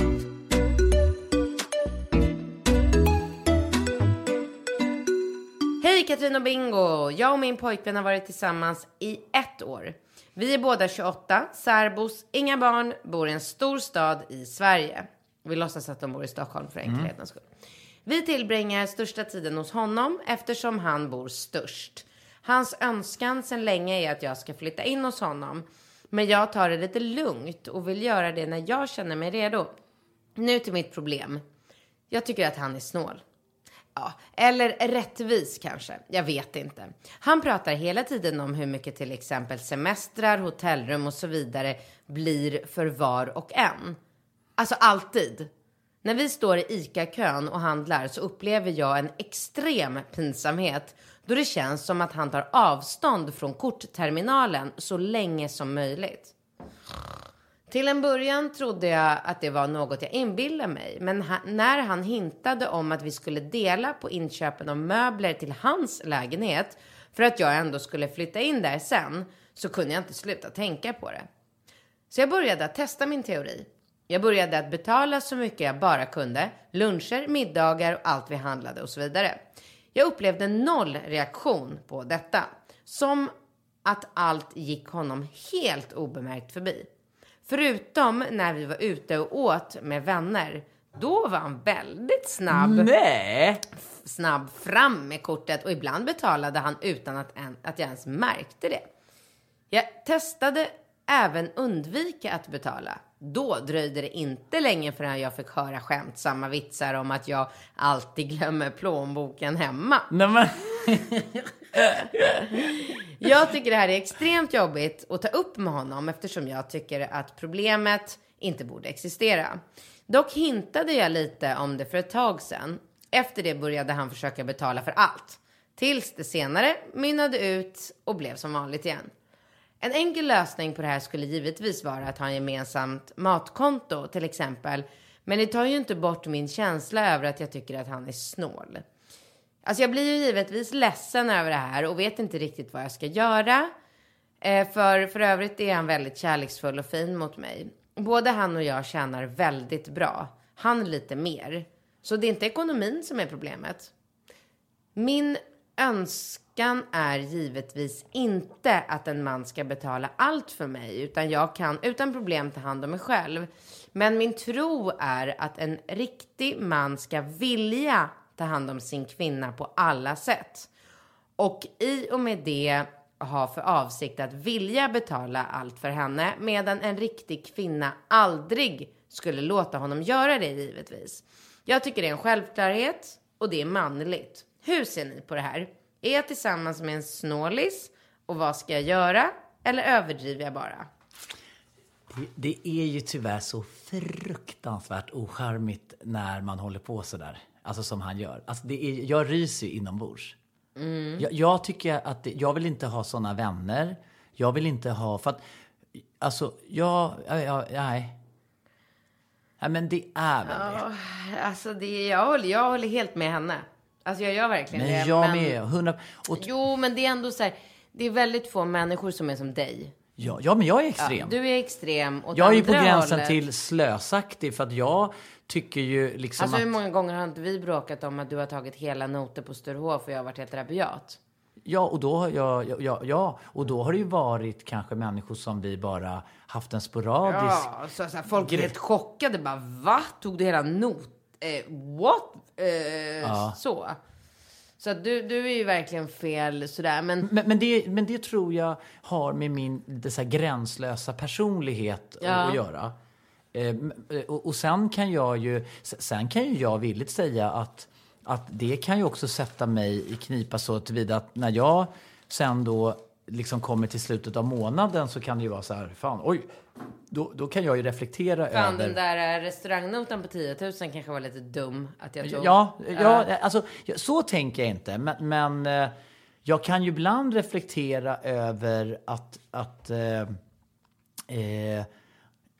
Hej 5.85 6.07
Katrin 6.07 6.37
och 6.37 6.43
Bingo! 6.43 7.11
Jag 7.11 7.33
och 7.33 7.39
min 7.39 7.57
pojkvän 7.57 7.97
har 7.97 8.03
varit 8.03 8.25
tillsammans 8.25 8.87
i 8.99 9.13
ett 9.33 9.63
år. 9.63 9.95
Vi 10.35 10.55
är 10.55 10.59
båda 10.59 10.89
28, 10.89 11.49
särbos, 11.55 12.25
inga 12.33 12.57
barn, 12.57 12.95
bor 13.05 13.29
i 13.29 13.33
en 13.33 13.41
stor 13.41 13.79
stad 13.79 14.23
i 14.29 14.45
Sverige. 14.45 15.07
Vi 15.43 15.57
låtsas 15.57 15.89
att 15.89 16.01
de 16.01 16.13
bor 16.13 16.25
i 16.25 16.29
Stockholm 16.29 16.71
för 16.71 16.81
enkelhetens 16.81 17.29
skull. 17.29 17.43
Vi 18.05 18.23
tillbringar 18.23 18.87
största 18.87 19.25
tiden 19.25 19.57
hos 19.57 19.71
honom 19.71 20.21
eftersom 20.27 20.79
han 20.79 21.11
bor 21.11 21.29
störst. 21.29 22.07
Hans 22.43 22.75
önskan 22.81 23.43
sedan 23.43 23.65
länge 23.65 24.01
är 24.01 24.13
att 24.13 24.23
jag 24.23 24.39
ska 24.39 24.55
flytta 24.55 24.83
in 24.83 25.05
hos 25.05 25.21
honom. 25.21 25.63
Men 26.11 26.27
jag 26.27 26.53
tar 26.53 26.71
det 26.71 26.77
lite 26.77 27.01
lugnt 27.01 27.69
och 27.69 27.89
vill 27.89 28.03
göra 28.03 28.33
det 28.33 28.47
när 28.47 28.65
jag 28.67 28.89
känner 28.89 29.17
mig 29.17 29.31
redo. 29.31 29.67
Nu 30.35 30.59
till 30.59 30.73
mitt 30.73 30.93
problem. 30.93 31.41
Jag 32.09 32.27
tycker 32.27 32.49
att 32.49 32.57
han 32.57 32.77
är 32.77 32.81
snål. 32.81 33.23
Ja, 33.95 34.13
eller 34.37 34.89
rättvis 34.89 35.59
kanske. 35.63 35.99
Jag 36.09 36.23
vet 36.23 36.57
inte. 36.57 36.87
Han 37.21 37.41
pratar 37.41 37.73
hela 37.73 38.05
tiden 38.05 38.41
om 38.41 38.55
hur 38.55 38.67
mycket 38.67 38.97
till 38.97 39.13
exempel 39.13 39.59
semestrar, 39.59 40.39
hotellrum 40.39 41.07
och 41.07 41.15
så 41.15 41.27
vidare 41.27 41.77
blir 42.07 42.67
för 42.67 42.87
var 42.87 43.39
och 43.39 43.53
en. 43.55 43.97
Alltså 44.55 44.75
alltid. 44.75 45.49
När 46.03 46.15
vi 46.15 46.29
står 46.29 46.59
i 46.59 46.65
ICA-kön 46.69 47.49
och 47.49 47.61
handlar 47.61 48.09
så 48.09 48.21
upplever 48.21 48.71
jag 48.71 48.99
en 48.99 49.11
extrem 49.19 49.99
pinsamhet 50.15 50.95
då 51.27 51.35
det 51.35 51.45
känns 51.45 51.85
som 51.85 52.01
att 52.01 52.13
han 52.13 52.31
tar 52.31 52.49
avstånd 52.53 53.35
från 53.35 53.55
kortterminalen 53.55 54.73
så 54.77 54.97
länge 54.97 55.49
som 55.49 55.75
möjligt. 55.75 56.35
Till 57.71 57.89
en 57.89 58.03
början 58.03 58.53
trodde 58.53 58.87
jag 58.87 59.19
att 59.25 59.41
det 59.41 59.51
var 59.51 59.69
något 59.69 60.03
jag 60.03 60.13
inbillade 60.13 60.73
mig. 60.73 60.99
Men 61.01 61.23
ha, 61.23 61.37
när 61.47 61.79
han 61.79 62.03
hintade 62.03 62.69
om 62.69 62.93
att 62.93 63.03
vi 63.03 63.11
skulle 63.11 63.41
dela 63.41 63.93
på 63.93 64.11
inköpen 64.11 64.69
av 64.69 64.77
möbler 64.77 65.35
till 65.35 65.55
hans 65.61 66.03
lägenhet 66.05 66.79
för 67.13 67.23
att 67.23 67.41
jag 67.41 67.57
ändå 67.57 67.79
skulle 67.79 68.09
flytta 68.09 68.41
in 68.41 68.63
där 68.63 68.79
sen 68.79 69.25
så 69.55 69.69
kunde 69.69 69.95
jag 69.95 70.01
inte 70.01 70.15
sluta 70.15 70.51
tänka 70.51 70.93
på 70.93 71.11
det. 71.11 71.23
Så 72.09 72.21
jag 72.21 72.31
började 72.31 72.65
att 72.65 72.75
testa 72.75 73.07
min 73.07 73.23
teori. 73.23 73.67
Jag 74.13 74.23
började 74.23 74.59
att 74.59 74.71
betala 74.71 75.21
så 75.21 75.37
mycket 75.37 75.61
jag 75.61 75.79
bara 75.79 76.07
kunde. 76.07 76.51
Luncher, 76.71 77.29
middagar 77.29 77.95
och 77.95 78.01
allt 78.05 78.31
vi 78.31 78.37
handlade 78.37 78.83
och 78.83 78.89
så 78.89 79.01
vidare. 79.01 79.39
Jag 79.93 80.07
upplevde 80.07 80.49
noll 80.49 80.97
reaktion 81.07 81.79
på 81.89 82.03
detta. 82.03 82.45
Som 82.85 83.31
att 83.83 84.05
allt 84.15 84.57
gick 84.57 84.89
honom 84.89 85.27
helt 85.53 85.93
obemärkt 85.93 86.53
förbi. 86.53 86.87
Förutom 87.49 88.25
när 88.31 88.55
vi 88.55 88.65
var 88.65 88.83
ute 88.83 89.19
och 89.19 89.39
åt 89.39 89.83
med 89.83 90.05
vänner. 90.05 90.65
Då 91.01 91.29
var 91.29 91.39
han 91.39 91.63
väldigt 91.65 92.29
snabb, 92.29 92.71
Nej! 92.71 93.61
snabb 94.05 94.51
fram 94.51 95.09
med 95.09 95.23
kortet 95.23 95.65
och 95.65 95.73
ibland 95.73 96.05
betalade 96.05 96.59
han 96.59 96.77
utan 96.81 97.17
att, 97.17 97.39
en, 97.39 97.57
att 97.63 97.79
jag 97.79 97.87
ens 97.87 98.07
märkte 98.07 98.69
det. 98.69 98.83
Jag 99.71 100.05
testade 100.05 100.69
även 101.07 101.51
undvika 101.57 102.33
att 102.33 102.49
betala. 102.49 102.99
Då 103.19 103.59
dröjde 103.59 104.01
det 104.01 104.17
inte 104.17 104.61
länge 104.61 104.93
förrän 104.93 105.21
jag 105.21 105.37
fick 105.37 105.49
höra 105.51 105.81
skämtsamma 105.81 106.49
vitsar 106.49 106.95
om 106.95 107.11
att 107.11 107.29
jag 107.29 107.51
alltid 107.77 108.29
glömmer 108.29 108.71
plånboken 108.71 109.57
hemma. 109.57 110.01
Nej 110.11 110.29
men, 110.29 110.49
Jag 113.19 113.53
tycker 113.53 113.71
det 113.71 113.77
här 113.77 113.89
är 113.89 113.97
extremt 113.97 114.55
jobbigt 114.55 115.11
att 115.11 115.23
ta 115.23 115.29
upp 115.29 115.57
med 115.57 115.73
honom 115.73 116.09
eftersom 116.09 116.49
jag 116.49 116.71
tycker 116.71 117.13
att 117.13 117.37
problemet 117.37 118.19
inte 118.39 118.65
borde 118.65 118.89
existera. 118.89 119.61
Dock 120.07 120.33
hintade 120.33 120.93
jag 120.93 121.13
lite 121.13 121.57
om 121.57 121.77
det 121.77 121.85
för 121.85 121.99
ett 121.99 122.11
tag 122.11 122.43
sedan. 122.43 122.79
Efter 123.11 123.43
det 123.43 123.55
började 123.55 123.93
han 123.93 124.11
försöka 124.11 124.45
betala 124.45 124.83
för 124.83 124.93
allt. 124.97 125.39
Tills 125.75 126.15
det 126.15 126.25
senare 126.25 126.77
mynnade 126.95 127.39
ut 127.39 127.93
och 128.05 128.17
blev 128.17 128.37
som 128.37 128.53
vanligt 128.53 128.85
igen. 128.85 129.11
En 129.85 129.93
enkel 129.93 130.27
lösning 130.27 130.75
på 130.75 130.83
det 130.83 130.89
här 130.89 131.01
skulle 131.01 131.27
givetvis 131.27 131.85
vara 131.85 132.09
att 132.09 132.19
ha 132.19 132.27
en 132.27 132.35
gemensamt 132.35 133.13
matkonto 133.17 134.07
till 134.07 134.25
exempel. 134.25 134.83
Men 135.25 135.39
det 135.39 135.47
tar 135.47 135.65
ju 135.65 135.77
inte 135.77 135.95
bort 135.95 136.27
min 136.27 136.49
känsla 136.49 137.15
över 137.15 137.25
att 137.25 137.41
jag 137.41 137.53
tycker 137.53 137.79
att 137.81 137.89
han 137.89 138.09
är 138.09 138.13
snål. 138.13 138.79
Alltså 139.65 139.83
jag 139.83 139.91
blir 139.91 140.03
ju 140.03 140.25
givetvis 140.25 140.75
ledsen 140.75 141.31
över 141.31 141.51
det 141.51 141.57
här 141.57 141.87
och 141.87 141.99
vet 141.99 142.19
inte 142.19 142.39
riktigt 142.39 142.73
vad 142.73 142.83
jag 142.83 142.93
ska 142.93 143.07
göra. 143.07 143.71
Eh, 144.41 144.69
för, 144.69 145.07
för 145.07 145.21
övrigt 145.21 145.61
är 145.61 145.75
han 145.75 145.87
väldigt 145.87 146.19
kärleksfull 146.19 146.79
och 146.79 146.87
fin 146.87 147.17
mot 147.17 147.37
mig. 147.37 147.67
Både 147.95 148.31
han 148.31 148.57
och 148.57 148.63
jag 148.63 148.87
tjänar 148.87 149.25
väldigt 149.25 149.89
bra. 149.89 150.29
Han 150.55 150.91
lite 150.91 151.17
mer. 151.17 151.69
Så 152.03 152.17
det 152.17 152.27
är 152.27 152.29
inte 152.29 152.47
ekonomin 152.47 153.03
som 153.03 153.21
är 153.21 153.27
problemet. 153.27 153.91
Min 154.95 155.37
önskan 155.77 156.42
är 156.93 157.19
givetvis 157.19 158.05
inte 158.13 158.79
att 158.89 159.09
en 159.09 159.23
man 159.23 159.47
ska 159.47 159.65
betala 159.65 160.11
allt 160.17 160.51
för 160.51 160.67
mig, 160.67 161.03
utan 161.03 161.31
jag 161.31 161.57
kan 161.57 161.79
utan 161.83 162.13
problem 162.13 162.51
ta 162.51 162.61
hand 162.61 162.85
om 162.85 162.91
mig 162.91 163.01
själv. 163.01 163.47
Men 163.93 164.19
min 164.19 164.35
tro 164.35 164.93
är 164.99 165.35
att 165.39 165.59
en 165.59 165.79
riktig 165.89 166.61
man 166.61 166.99
ska 166.99 167.21
vilja 167.21 168.11
ta 168.37 168.45
hand 168.45 168.71
om 168.71 168.81
sin 168.81 169.05
kvinna 169.05 169.53
på 169.53 169.73
alla 169.77 170.17
sätt. 170.17 170.69
Och 171.37 171.67
i 171.79 172.09
och 172.11 172.21
med 172.21 172.39
det 172.39 172.85
ha 173.19 173.49
för 173.49 173.61
avsikt 173.61 174.21
att 174.21 174.33
vilja 174.33 174.89
betala 174.89 175.45
allt 175.45 175.79
för 175.79 175.91
henne, 175.91 176.35
medan 176.41 176.81
en 176.81 176.97
riktig 176.97 177.55
kvinna 177.55 177.93
aldrig 178.09 178.95
skulle 179.09 179.43
låta 179.43 179.79
honom 179.79 180.03
göra 180.03 180.39
det 180.39 180.51
givetvis. 180.51 181.25
Jag 181.65 181.85
tycker 181.85 182.03
det 182.03 182.09
är 182.09 182.13
en 182.13 182.19
självklarhet 182.19 183.19
och 183.39 183.51
det 183.51 183.61
är 183.61 183.65
manligt. 183.65 184.45
Hur 184.65 184.85
ser 184.85 185.05
ni 185.05 185.21
på 185.21 185.35
det 185.35 185.41
här? 185.41 185.69
Är 186.05 186.15
jag 186.15 186.29
tillsammans 186.29 186.81
med 186.81 186.95
en 186.95 187.03
snålis? 187.03 187.91
Och 188.27 188.37
vad 188.37 188.57
ska 188.57 188.73
jag 188.73 188.83
göra? 188.83 189.31
Eller 189.65 189.83
överdriver 189.83 190.45
jag 190.45 190.53
bara? 190.55 190.87
det, 192.17 192.27
det 192.35 192.69
är 192.69 192.87
ju 192.87 193.01
tyvärr 193.01 193.41
så 193.41 193.63
fruktansvärt 193.63 195.11
ocharmigt 195.13 195.95
när 196.05 196.41
man 196.41 196.59
håller 196.59 196.79
på 196.79 197.03
sådär. 197.03 197.39
Alltså 197.63 197.83
som 197.83 198.01
han 198.01 198.19
gör. 198.19 198.43
Alltså 198.47 198.67
det 198.67 198.85
är, 198.85 199.05
jag 199.05 199.31
ryser 199.31 199.67
ju 199.67 199.73
inombords. 199.73 200.37
Jag, 201.19 201.33
jag 201.33 201.65
tycker 201.65 202.07
att 202.07 202.25
det, 202.25 202.31
jag 202.31 202.55
vill 202.55 202.67
inte 202.67 202.87
ha 202.87 203.05
såna 203.05 203.35
vänner. 203.35 203.97
Jag 204.33 204.53
vill 204.53 204.67
inte 204.67 204.91
ha, 204.91 205.19
för 205.19 205.31
att, 205.31 205.43
alltså, 206.19 206.55
jag, 206.69 207.15
jag, 207.29 207.65
nej. 207.73 208.19
Nej 209.59 209.71
men 209.71 209.89
det 209.89 210.05
är 210.15 210.45
väl 210.45 210.59
det. 210.59 211.43
Alltså, 211.43 211.75
det, 211.75 212.07
jag, 212.07 212.27
håller, 212.27 212.49
jag 212.49 212.71
håller 212.71 212.89
helt 212.89 213.15
med 213.15 213.33
henne. 213.33 213.59
Alltså 214.03 214.25
jag 214.25 214.35
gör 214.35 214.49
verkligen 214.49 214.87
det. 214.87 214.93
Men 214.93 215.09
jag 215.09 215.31
med. 215.31 215.63
Hundra, 215.63 215.95
och, 216.29 216.39
Jo, 216.43 216.77
men 216.77 216.95
det 216.95 217.07
är 217.07 217.11
ändå 217.11 217.31
så 217.31 217.43
här. 217.43 217.55
Det 217.93 218.05
är 218.05 218.11
väldigt 218.11 218.51
få 218.51 218.65
människor 218.65 219.11
som 219.11 219.31
är 219.31 219.37
som 219.37 219.55
dig. 219.55 219.93
Ja, 220.15 220.39
ja 220.43 220.55
men 220.55 220.67
jag 220.67 220.85
är 220.85 220.89
extrem. 220.89 221.29
Du 221.31 221.49
är 221.49 221.59
extrem 221.59 222.25
åt 222.25 222.39
jag 222.39 222.51
är 222.51 222.57
ju 222.57 222.65
på 222.65 222.73
gränsen 222.73 223.11
hållet. 223.11 223.29
till 223.29 223.53
slösaktig 223.53 224.55
för 224.55 224.65
att 224.65 224.73
jag 224.73 225.13
tycker 225.47 225.81
ju 225.81 226.17
liksom 226.17 226.45
Alltså 226.45 226.59
hur 226.59 226.71
många 226.71 226.91
gånger 226.91 227.15
har 227.15 227.25
inte 227.25 227.41
vi 227.41 227.59
bråkat 227.59 228.05
om 228.05 228.19
att 228.19 228.31
du 228.31 228.37
har 228.37 228.47
tagit 228.47 228.75
hela 228.75 229.07
noter 229.07 229.43
på 229.43 229.55
Sturehof 229.55 230.03
och 230.05 230.13
jag 230.13 230.17
har 230.17 230.25
varit 230.25 230.39
helt 230.39 230.55
rabiat? 230.55 231.19
Ja, 231.65 231.81
och 231.81 232.01
då 232.01 232.17
har 232.17 232.29
jag, 232.29 232.69
ja, 232.69 232.77
ja, 232.79 233.01
ja, 233.05 233.39
och 233.43 233.67
då 233.67 233.83
har 233.83 233.93
det 233.93 233.99
ju 233.99 234.05
varit 234.05 234.65
kanske 234.65 234.95
människor 234.95 235.35
som 235.35 235.61
vi 235.61 235.77
bara 235.77 236.23
haft 236.47 236.73
en 236.73 236.81
sporadisk... 236.81 237.45
Ja, 237.45 237.87
så, 237.89 238.09
så 238.09 238.17
här, 238.17 238.23
folk 238.23 238.53
är 238.53 238.59
helt 238.59 238.77
chockade. 238.77 239.39
Bara, 239.39 239.57
va? 239.57 240.01
Tog 240.21 240.39
du 240.39 240.45
hela 240.45 240.63
not? 240.63 241.09
Eh, 241.43 241.65
what? 242.01 242.23
Eh, 242.57 243.55
Så. 243.55 243.89
Så 244.79 244.91
att 244.91 245.05
du, 245.05 245.23
du 245.23 245.47
är 245.51 245.57
ju 245.57 245.65
verkligen 245.65 246.09
fel 246.09 246.69
sådär. 246.69 247.03
Men 247.03 247.29
Men, 247.33 247.49
men, 247.49 247.59
det, 247.59 247.87
men 247.87 248.07
det 248.07 248.23
tror 248.23 248.55
jag 248.55 248.77
har 249.03 249.33
med 249.33 249.51
min 249.51 250.03
så 250.11 250.21
här 250.23 250.29
gränslösa 250.29 251.13
personlighet 251.13 252.17
Ja. 252.21 252.31
att 252.33 252.55
göra. 252.55 252.93
Eh, 253.53 253.67
m- 253.69 253.93
och, 254.29 254.47
och 254.47 254.55
sen 254.55 254.89
kan 254.89 255.13
jag 255.13 255.37
ju, 255.39 255.65
sen 255.83 256.29
kan 256.29 256.45
ju 256.45 256.59
jag 256.61 256.79
villigt 256.79 257.11
säga 257.11 257.51
att, 257.51 257.89
att 258.25 258.47
det 258.51 258.77
kan 258.77 258.99
ju 258.99 259.05
också 259.05 259.29
sätta 259.29 259.67
mig 259.67 260.13
i 260.13 260.17
knipa 260.17 260.59
så 260.59 260.81
tillvida 260.81 261.17
att 261.17 261.35
när 261.37 261.51
jag 261.51 261.87
sen 262.29 262.65
då 262.65 262.97
liksom 263.33 263.61
kommer 263.61 263.87
till 263.87 264.01
slutet 264.01 264.37
av 264.37 264.45
månaden 264.45 265.09
så 265.09 265.21
kan 265.21 265.39
det 265.39 265.43
ju 265.43 265.49
vara 265.49 265.63
så 265.63 265.75
här, 265.75 265.89
fan 265.89 266.21
oj, 266.25 266.47
då, 267.09 267.33
då 267.35 267.47
kan 267.47 267.65
jag 267.65 267.77
ju 267.77 267.83
reflektera 267.83 268.47
fan, 268.47 268.75
över... 268.75 268.87
den 268.87 268.95
där 268.95 269.39
eh, 269.39 269.43
restaurangnotan 269.43 270.23
på 270.23 270.29
10 270.29 270.57
000 270.61 270.73
kanske 270.73 271.11
var 271.11 271.21
lite 271.21 271.41
dum 271.41 271.89
att 271.99 272.17
jag 272.17 272.31
tog. 272.31 272.45
Ja, 272.45 272.79
ja, 273.01 273.37
alltså 273.37 273.63
ja, 273.85 273.99
så 273.99 274.23
tänker 274.23 274.63
jag 274.63 274.71
inte. 274.71 274.99
Men, 274.99 275.29
men 275.29 275.67
eh, 275.67 275.89
jag 276.43 276.65
kan 276.65 276.83
ju 276.83 276.89
ibland 276.89 277.35
reflektera 277.35 278.17
över 278.17 279.01
att, 279.05 279.39
att 279.51 279.91
eh, 279.91 280.21
eh, 281.39 281.85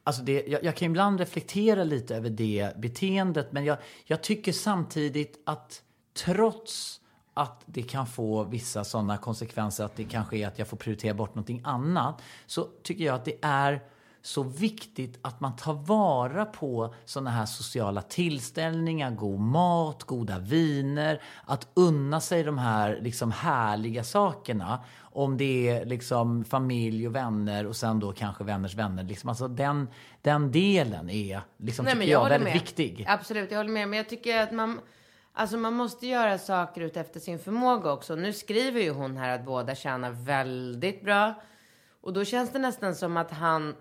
Alltså 0.05 0.23
det, 0.23 0.47
jag, 0.47 0.65
jag 0.65 0.77
kan 0.77 0.87
ibland 0.87 1.21
reflektera 1.21 1.85
lite 1.85 2.17
över 2.17 2.31
det 2.31 2.77
beteendet 2.77 3.53
men 3.53 3.65
jag, 3.65 3.77
jag 4.05 4.23
tycker 4.23 4.53
samtidigt 4.53 5.43
att 5.47 5.83
trots 6.25 7.01
att 7.35 7.63
det 7.67 7.83
kan 7.83 8.07
få 8.07 8.45
vissa 8.45 8.85
sådana 8.85 9.17
konsekvenser 9.19 9.85
att 9.85 9.97
det 9.97 10.05
kanske 10.05 10.37
är 10.37 10.47
att 10.47 10.59
jag 10.59 10.69
får 10.69 10.77
prioritera 10.77 11.15
bort 11.15 11.35
någonting 11.35 11.61
annat 11.65 12.23
så 12.47 12.69
tycker 12.83 13.05
jag 13.05 13.15
att 13.15 13.25
det 13.25 13.39
är 13.43 13.81
så 14.23 14.43
viktigt 14.43 15.19
att 15.23 15.41
man 15.41 15.57
tar 15.57 15.75
vara 15.75 16.45
på 16.45 16.95
sådana 17.05 17.31
här 17.31 17.47
sociala 17.47 18.03
tillställningar, 18.03 19.11
god 19.11 19.41
mat, 19.41 20.03
goda 20.03 20.39
viner, 20.39 21.23
att 21.45 21.69
unna 21.75 22.21
sig 22.21 22.43
de 22.43 22.59
här 22.59 22.99
liksom 23.03 23.31
härliga 23.33 24.05
sakerna. 24.05 24.85
Om 25.01 25.37
det 25.37 25.69
är 25.69 25.85
liksom 25.85 26.45
familj 26.45 27.07
och 27.07 27.15
vänner 27.15 27.67
och 27.67 27.77
sen 27.77 28.01
då 28.01 28.13
kanske 28.13 28.45
vänners 28.45 28.75
vänner. 28.75 29.03
Liksom, 29.03 29.29
alltså 29.29 29.49
den, 29.49 29.89
den 30.23 30.53
delen 30.53 31.11
är 31.11 31.41
liksom, 31.57 31.85
Nej, 31.85 31.95
men 31.95 32.01
tycker 32.01 32.13
jag 32.13 32.25
jag, 32.25 32.29
väldigt 32.29 32.49
med. 32.49 32.53
viktig. 32.53 33.05
Absolut, 33.09 33.51
jag 33.51 33.59
håller 33.59 33.71
med. 33.71 33.89
Men 33.89 33.97
jag 33.97 34.09
tycker 34.09 34.43
att 34.43 34.53
man, 34.53 34.81
alltså 35.33 35.57
man 35.57 35.73
måste 35.75 36.07
göra 36.07 36.39
saker 36.39 36.81
ut 36.81 36.97
efter 36.97 37.21
sin 37.21 37.39
förmåga 37.39 37.93
också. 37.93 38.15
Nu 38.15 38.33
skriver 38.33 38.81
ju 38.81 38.91
hon 38.91 39.17
här 39.17 39.35
att 39.35 39.45
båda 39.45 39.75
tjänar 39.75 40.11
väldigt 40.11 41.05
bra. 41.05 41.35
Och 42.01 42.13
då 42.13 42.25
känns 42.25 42.51
det 42.53 42.59
nästan 42.59 42.95
som 42.95 43.17
att 43.17 43.31
han 43.31 43.75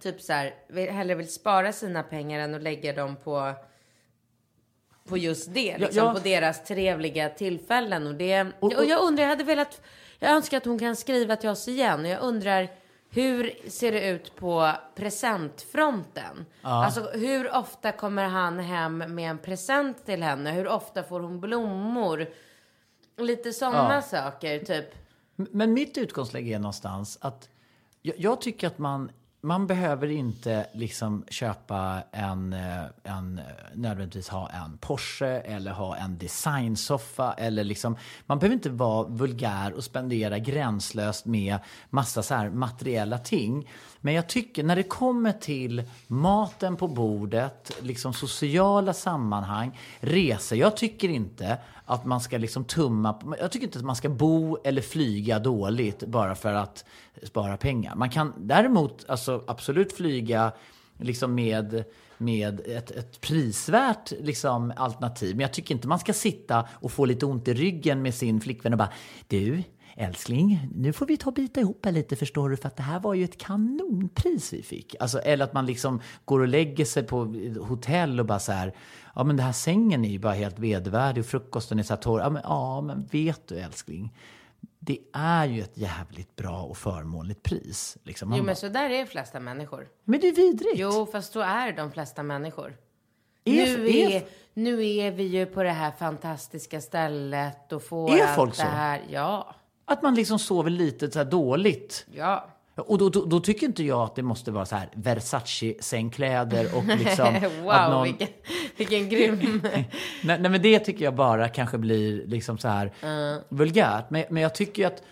typ 0.00 0.20
så 0.20 0.32
här, 0.32 0.54
vill- 0.68 0.90
hellre 0.90 1.14
vill 1.14 1.32
spara 1.32 1.72
sina 1.72 2.02
pengar 2.02 2.40
än 2.40 2.54
att 2.54 2.62
lägga 2.62 2.92
dem 2.92 3.16
på 3.16 3.52
på 5.08 5.16
just 5.16 5.54
det, 5.54 5.78
liksom, 5.78 6.04
ja. 6.06 6.12
på 6.12 6.18
deras 6.18 6.64
trevliga 6.64 7.28
tillfällen. 7.28 8.06
Och, 8.06 8.14
det, 8.14 8.42
Och- 8.42 8.52
och, 8.60 8.72
och- 8.78 8.84
jag 8.84 9.02
undrar, 9.02 9.22
jag 9.22 9.28
hade 9.30 9.44
velat, 9.44 9.80
jag 10.18 10.30
önskar 10.30 10.56
att 10.56 10.64
hon 10.64 10.78
kan 10.78 10.96
skriva 10.96 11.36
till 11.36 11.48
oss 11.50 11.68
igen. 11.68 12.00
Och 12.00 12.06
jag 12.06 12.20
undrar, 12.22 12.68
hur 13.14 13.68
ser 13.70 13.92
det 13.92 14.08
ut 14.10 14.36
på 14.36 14.72
presentfronten? 14.94 16.46
Alltså 16.62 17.00
hur 17.14 17.56
ofta 17.56 17.92
kommer 17.92 18.24
han 18.24 18.58
hem 18.58 18.98
med 18.98 19.30
en 19.30 19.38
present 19.38 20.06
till 20.06 20.22
henne? 20.22 20.50
Hur 20.52 20.68
ofta 20.68 21.02
får 21.02 21.20
hon 21.20 21.40
blommor? 21.40 22.26
Lite 23.16 23.52
sådana 23.52 23.94
Ja. 23.94 24.02
saker, 24.02 24.58
typ. 24.58 24.86
Men 25.36 25.72
mitt 25.72 25.98
utgångsläge 25.98 26.54
är 26.54 26.58
någonstans 26.58 27.18
att 27.20 27.48
jag, 28.02 28.14
jag 28.18 28.40
tycker 28.40 28.66
att 28.66 28.78
man, 28.78 29.10
man 29.44 29.66
behöver 29.66 30.10
inte 30.10 30.66
liksom 30.72 31.24
köpa 31.28 32.02
en, 32.12 32.52
eh, 32.52 32.84
en, 33.02 33.38
eh, 33.38 33.44
nödvändigtvis 33.74 34.28
ha 34.28 34.48
en 34.48 34.78
Porsche 34.78 35.40
eller 35.40 35.70
ha 35.70 35.96
en 35.96 36.18
designsoffa 36.18 37.32
eller 37.32 37.64
liksom, 37.64 37.96
man 38.26 38.38
behöver 38.38 38.54
inte 38.54 38.70
vara 38.70 39.08
vulgär 39.08 39.72
och 39.72 39.84
spendera 39.84 40.38
gränslöst 40.38 41.26
med 41.26 41.58
massa 41.90 42.22
så 42.22 42.34
här 42.34 42.50
materiella 42.50 43.18
ting. 43.18 43.68
Men 44.04 44.14
jag 44.14 44.28
tycker 44.28 44.64
när 44.64 44.76
det 44.76 44.82
kommer 44.82 45.32
till 45.32 45.82
maten 46.06 46.76
på 46.76 46.88
bordet, 46.88 47.76
liksom 47.82 48.12
sociala 48.12 48.92
sammanhang, 48.92 49.78
resor. 50.00 50.58
Jag 50.58 50.76
tycker 50.76 51.08
inte 51.08 51.58
att 51.84 52.04
man 52.04 52.20
ska 52.20 52.38
liksom 52.38 52.64
tumma 52.64 53.12
på, 53.12 53.36
jag 53.40 53.52
tycker 53.52 53.66
inte 53.66 53.78
att 53.78 53.84
man 53.84 53.96
ska 53.96 54.08
bo 54.08 54.56
eller 54.64 54.82
flyga 54.82 55.38
dåligt 55.38 56.06
bara 56.06 56.34
för 56.34 56.54
att 56.54 56.84
spara 57.22 57.56
pengar. 57.56 57.94
Man 57.94 58.10
kan 58.10 58.32
däremot 58.38 59.04
alltså, 59.08 59.44
absolut 59.46 59.92
flyga 59.92 60.52
liksom 60.98 61.34
med, 61.34 61.84
med 62.18 62.60
ett, 62.60 62.90
ett 62.90 63.20
prisvärt 63.20 64.12
liksom, 64.20 64.72
alternativ. 64.76 65.36
Men 65.36 65.40
jag 65.40 65.52
tycker 65.52 65.74
inte 65.74 65.88
man 65.88 65.98
ska 65.98 66.12
sitta 66.12 66.68
och 66.72 66.92
få 66.92 67.04
lite 67.04 67.26
ont 67.26 67.48
i 67.48 67.54
ryggen 67.54 68.02
med 68.02 68.14
sin 68.14 68.40
flickvän 68.40 68.72
och 68.72 68.78
bara 68.78 68.92
du, 69.28 69.62
älskling, 69.96 70.68
nu 70.74 70.92
får 70.92 71.06
vi 71.06 71.16
ta 71.16 71.28
och 71.30 71.34
bita 71.34 71.60
ihop 71.60 71.84
här 71.84 71.92
lite 71.92 72.16
förstår 72.16 72.48
du 72.50 72.56
för 72.56 72.66
att 72.68 72.76
det 72.76 72.82
här 72.82 73.00
var 73.00 73.14
ju 73.14 73.24
ett 73.24 73.38
kanonpris 73.38 74.52
vi 74.52 74.62
fick. 74.62 74.94
Alltså, 75.00 75.18
eller 75.18 75.44
att 75.44 75.52
man 75.52 75.66
liksom 75.66 76.00
går 76.24 76.40
och 76.40 76.48
lägger 76.48 76.84
sig 76.84 77.02
på 77.02 77.18
hotell 77.68 78.20
och 78.20 78.26
bara 78.26 78.38
så 78.38 78.52
här, 78.52 78.72
ja 79.14 79.24
men 79.24 79.36
den 79.36 79.46
här 79.46 79.52
sängen 79.52 80.04
är 80.04 80.08
ju 80.08 80.18
bara 80.18 80.32
helt 80.32 80.58
vedervärdig 80.58 81.20
och 81.20 81.26
frukosten 81.26 81.78
är 81.78 81.82
så 81.82 81.94
här 81.94 82.00
torr. 82.00 82.20
Ja 82.20 82.30
men, 82.30 82.42
ja 82.44 82.80
men 82.80 83.06
vet 83.12 83.48
du 83.48 83.58
älskling, 83.58 84.14
det 84.78 84.98
är 85.12 85.46
ju 85.46 85.60
ett 85.60 85.78
jävligt 85.78 86.36
bra 86.36 86.62
och 86.62 86.76
förmånligt 86.76 87.42
pris. 87.42 87.96
Liksom. 88.04 88.28
Man 88.28 88.38
Jo, 88.38 88.42
bara, 88.44 88.46
men 88.46 88.56
så 88.56 88.68
där 88.68 88.90
är 88.90 88.98
de 88.98 89.06
flesta 89.06 89.40
människor. 89.40 89.88
men 90.04 90.20
det 90.20 90.28
är 90.28 90.34
vidrigt. 90.36 90.74
Jo, 90.78 91.06
fast 91.12 91.32
så 91.32 91.40
är 91.40 91.72
de 91.72 91.90
flesta 91.92 92.22
människor. 92.22 92.76
Är- 93.44 93.52
nu, 93.78 93.88
är- 93.88 94.10
är, 94.10 94.22
nu 94.54 94.86
är 94.86 95.10
vi 95.10 95.22
ju 95.22 95.46
på 95.46 95.62
det 95.62 95.70
här 95.70 95.90
fantastiska 95.90 96.80
stället 96.80 97.72
och 97.72 97.82
får 97.82 98.10
Är 98.10 98.22
allt 98.26 98.34
folk 98.36 98.50
det 98.50 98.56
så? 98.56 98.62
här. 98.66 99.02
Ja, 99.10 99.54
Att 99.84 100.02
man 100.02 100.14
liksom 100.14 100.38
sover 100.38 100.70
lite 100.70 101.10
så 101.10 101.24
dåligt. 101.24 102.06
ja. 102.14 102.48
Och 102.74 102.98
då, 102.98 103.08
då, 103.08 103.24
då 103.24 103.40
tycker 103.40 103.66
inte 103.66 103.84
jag 103.84 104.00
att 104.00 104.14
det 104.14 104.22
måste 104.22 104.50
vara 104.50 104.66
så 104.66 104.76
här 104.76 104.88
Versace-sängkläder 104.94 106.76
och 106.76 106.84
liksom... 106.98 107.34
wow, 107.62 107.70
att 107.70 107.90
någon, 107.90 108.04
vilken, 108.04 108.28
vilken 108.76 109.08
grym... 109.08 109.62
nej, 110.22 110.40
nej, 110.40 110.50
men 110.50 110.62
det 110.62 110.78
tycker 110.78 111.04
jag 111.04 111.14
bara 111.14 111.48
kanske 111.48 111.78
blir 111.78 112.26
liksom 112.26 112.58
så 112.58 112.68
här 112.68 112.92
vulgärt. 113.48 114.10
Men, 114.10 114.24
men 114.30 114.42
jag 114.42 114.54
tycker 114.54 114.86
att 114.86 115.02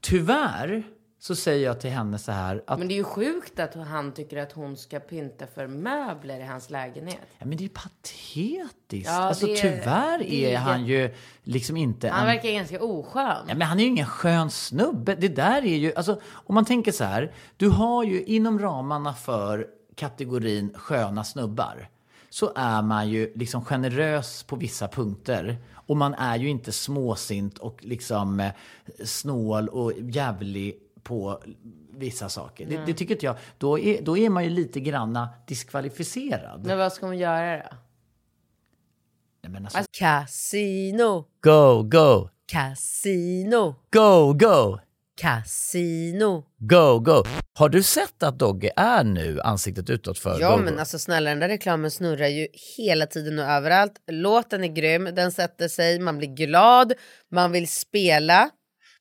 tyvärr 0.00 0.82
så 1.22 1.34
säger 1.36 1.66
jag 1.66 1.80
till 1.80 1.90
henne 1.90 2.18
så 2.18 2.32
här 2.32 2.62
att 2.66 2.78
Men 2.78 2.88
det 2.88 2.94
är 2.94 2.96
ju 2.96 3.04
sjukt 3.04 3.58
att 3.60 3.74
han 3.74 4.12
tycker 4.12 4.36
att 4.36 4.52
hon 4.52 4.76
ska 4.76 5.00
pynta 5.00 5.46
för 5.46 5.66
möbler 5.66 6.40
i 6.40 6.42
hans 6.42 6.70
lägenhet. 6.70 7.18
ja, 7.38 7.46
men 7.46 7.56
det 7.58 7.64
är 7.64 7.68
patetiskt. 7.68 9.06
Ja, 9.10 9.12
alltså 9.12 9.46
det 9.46 9.52
är- 9.52 9.62
tyvärr 9.62 10.18
det 10.18 10.54
är 10.54 10.58
han 10.58 10.86
ju 10.86 11.14
liksom 11.42 11.76
inte 11.76 12.08
Han 12.08 12.20
en... 12.20 12.26
verkar 12.36 12.50
ganska 12.52 12.82
oskön. 12.84 13.44
Ja, 13.48 13.54
men 13.54 13.62
han 13.62 13.78
är 13.78 13.82
ju 13.82 13.88
ingen 13.88 14.06
skön 14.06 14.50
snubbe. 14.50 15.14
Det 15.14 15.28
där 15.28 15.62
är 15.64 15.76
ju, 15.76 15.94
alltså 15.94 16.20
om 16.32 16.54
man 16.54 16.64
tänker 16.64 16.92
så 16.92 17.04
här. 17.04 17.32
Du 17.56 17.68
har 17.68 18.04
ju 18.04 18.22
inom 18.24 18.58
ramarna 18.58 19.14
för 19.14 19.66
kategorin 19.94 20.72
sköna 20.74 21.24
snubbar. 21.24 21.88
Så 22.30 22.52
är 22.56 22.82
man 22.82 23.08
ju 23.08 23.32
liksom 23.34 23.64
generös 23.64 24.42
på 24.42 24.56
vissa 24.56 24.88
punkter. 24.88 25.56
Och 25.86 25.96
man 25.96 26.14
är 26.14 26.36
ju 26.36 26.48
inte 26.48 26.72
småsint 26.72 27.58
och 27.58 27.78
liksom 27.84 28.40
eh, 28.40 28.52
snål 29.04 29.68
och 29.68 29.92
jävlig 29.98 30.78
på 31.02 31.42
vissa 31.90 32.28
saker. 32.28 32.66
Det, 32.66 32.86
det 32.86 32.94
tycker 32.94 33.14
inte 33.14 33.26
jag. 33.26 33.36
Då 33.58 33.78
är, 33.78 34.02
då 34.02 34.18
är 34.18 34.30
man 34.30 34.44
ju 34.44 34.50
lite 34.50 34.80
granna 34.80 35.28
diskvalificerad. 35.46 36.66
Men 36.66 36.78
vad 36.78 36.92
ska 36.92 37.06
hon 37.06 37.18
göra 37.18 37.56
då? 37.56 37.76
Nej, 39.42 39.52
men 39.52 39.64
alltså, 39.64 39.84
Casino, 39.90 41.24
go, 41.40 41.82
go, 41.82 42.28
casino, 42.46 43.74
go, 43.90 44.32
go! 44.32 44.78
casino. 45.22 46.44
Go, 46.58 46.98
go! 46.98 47.24
Har 47.54 47.68
du 47.68 47.82
sett 47.82 48.22
att 48.22 48.38
Dogge 48.38 48.70
är 48.76 49.04
nu 49.04 49.40
ansiktet 49.40 49.90
utåt 49.90 50.18
för 50.18 50.40
Ja 50.40 50.56
Go, 50.56 50.62
men 50.62 50.74
Go? 50.74 50.80
alltså 50.80 50.98
snälla 50.98 51.30
den 51.30 51.40
där 51.40 51.48
reklamen 51.48 51.90
snurrar 51.90 52.26
ju 52.26 52.46
hela 52.76 53.06
tiden 53.06 53.38
och 53.38 53.44
överallt. 53.44 53.92
Låten 54.10 54.64
är 54.64 54.68
grym, 54.68 55.04
den 55.04 55.32
sätter 55.32 55.68
sig, 55.68 55.98
man 55.98 56.18
blir 56.18 56.28
glad, 56.28 56.92
man 57.30 57.52
vill 57.52 57.68
spela 57.68 58.50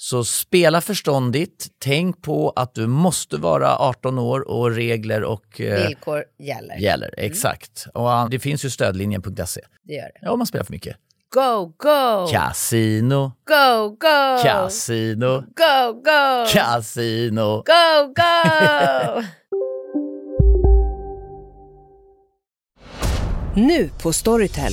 Så 0.00 0.24
spela 0.24 0.80
förståndigt. 0.80 1.66
Tänk 1.78 2.22
på 2.22 2.50
att 2.56 2.74
du 2.74 2.86
måste 2.86 3.36
vara 3.36 3.76
18 3.76 4.18
år 4.18 4.48
och 4.48 4.70
regler 4.70 5.22
och 5.24 5.60
eh, 5.60 5.86
Villkor 5.88 6.24
gäller. 6.38 6.76
gäller. 6.76 7.14
Exakt. 7.16 7.86
Och 7.94 8.30
det 8.30 8.38
finns 8.38 8.64
ju 8.64 8.70
stödlinjen.se. 8.70 9.60
Det 9.84 9.92
gör 9.94 10.02
det. 10.02 10.18
Ja, 10.22 10.30
om 10.30 10.38
man 10.38 10.46
spelar 10.46 10.64
för 10.64 10.72
mycket. 10.72 10.96
Go, 11.34 11.72
go! 11.76 12.26
Casino, 12.32 13.32
Go, 13.48 13.88
go! 13.88 14.42
casino, 14.42 15.40
Go, 15.40 15.92
go! 15.92 16.46
casino. 16.52 17.56
Go, 17.66 18.14
go! 18.16 19.22
Nu 23.54 23.90
på 24.02 24.12
Storytel. 24.12 24.72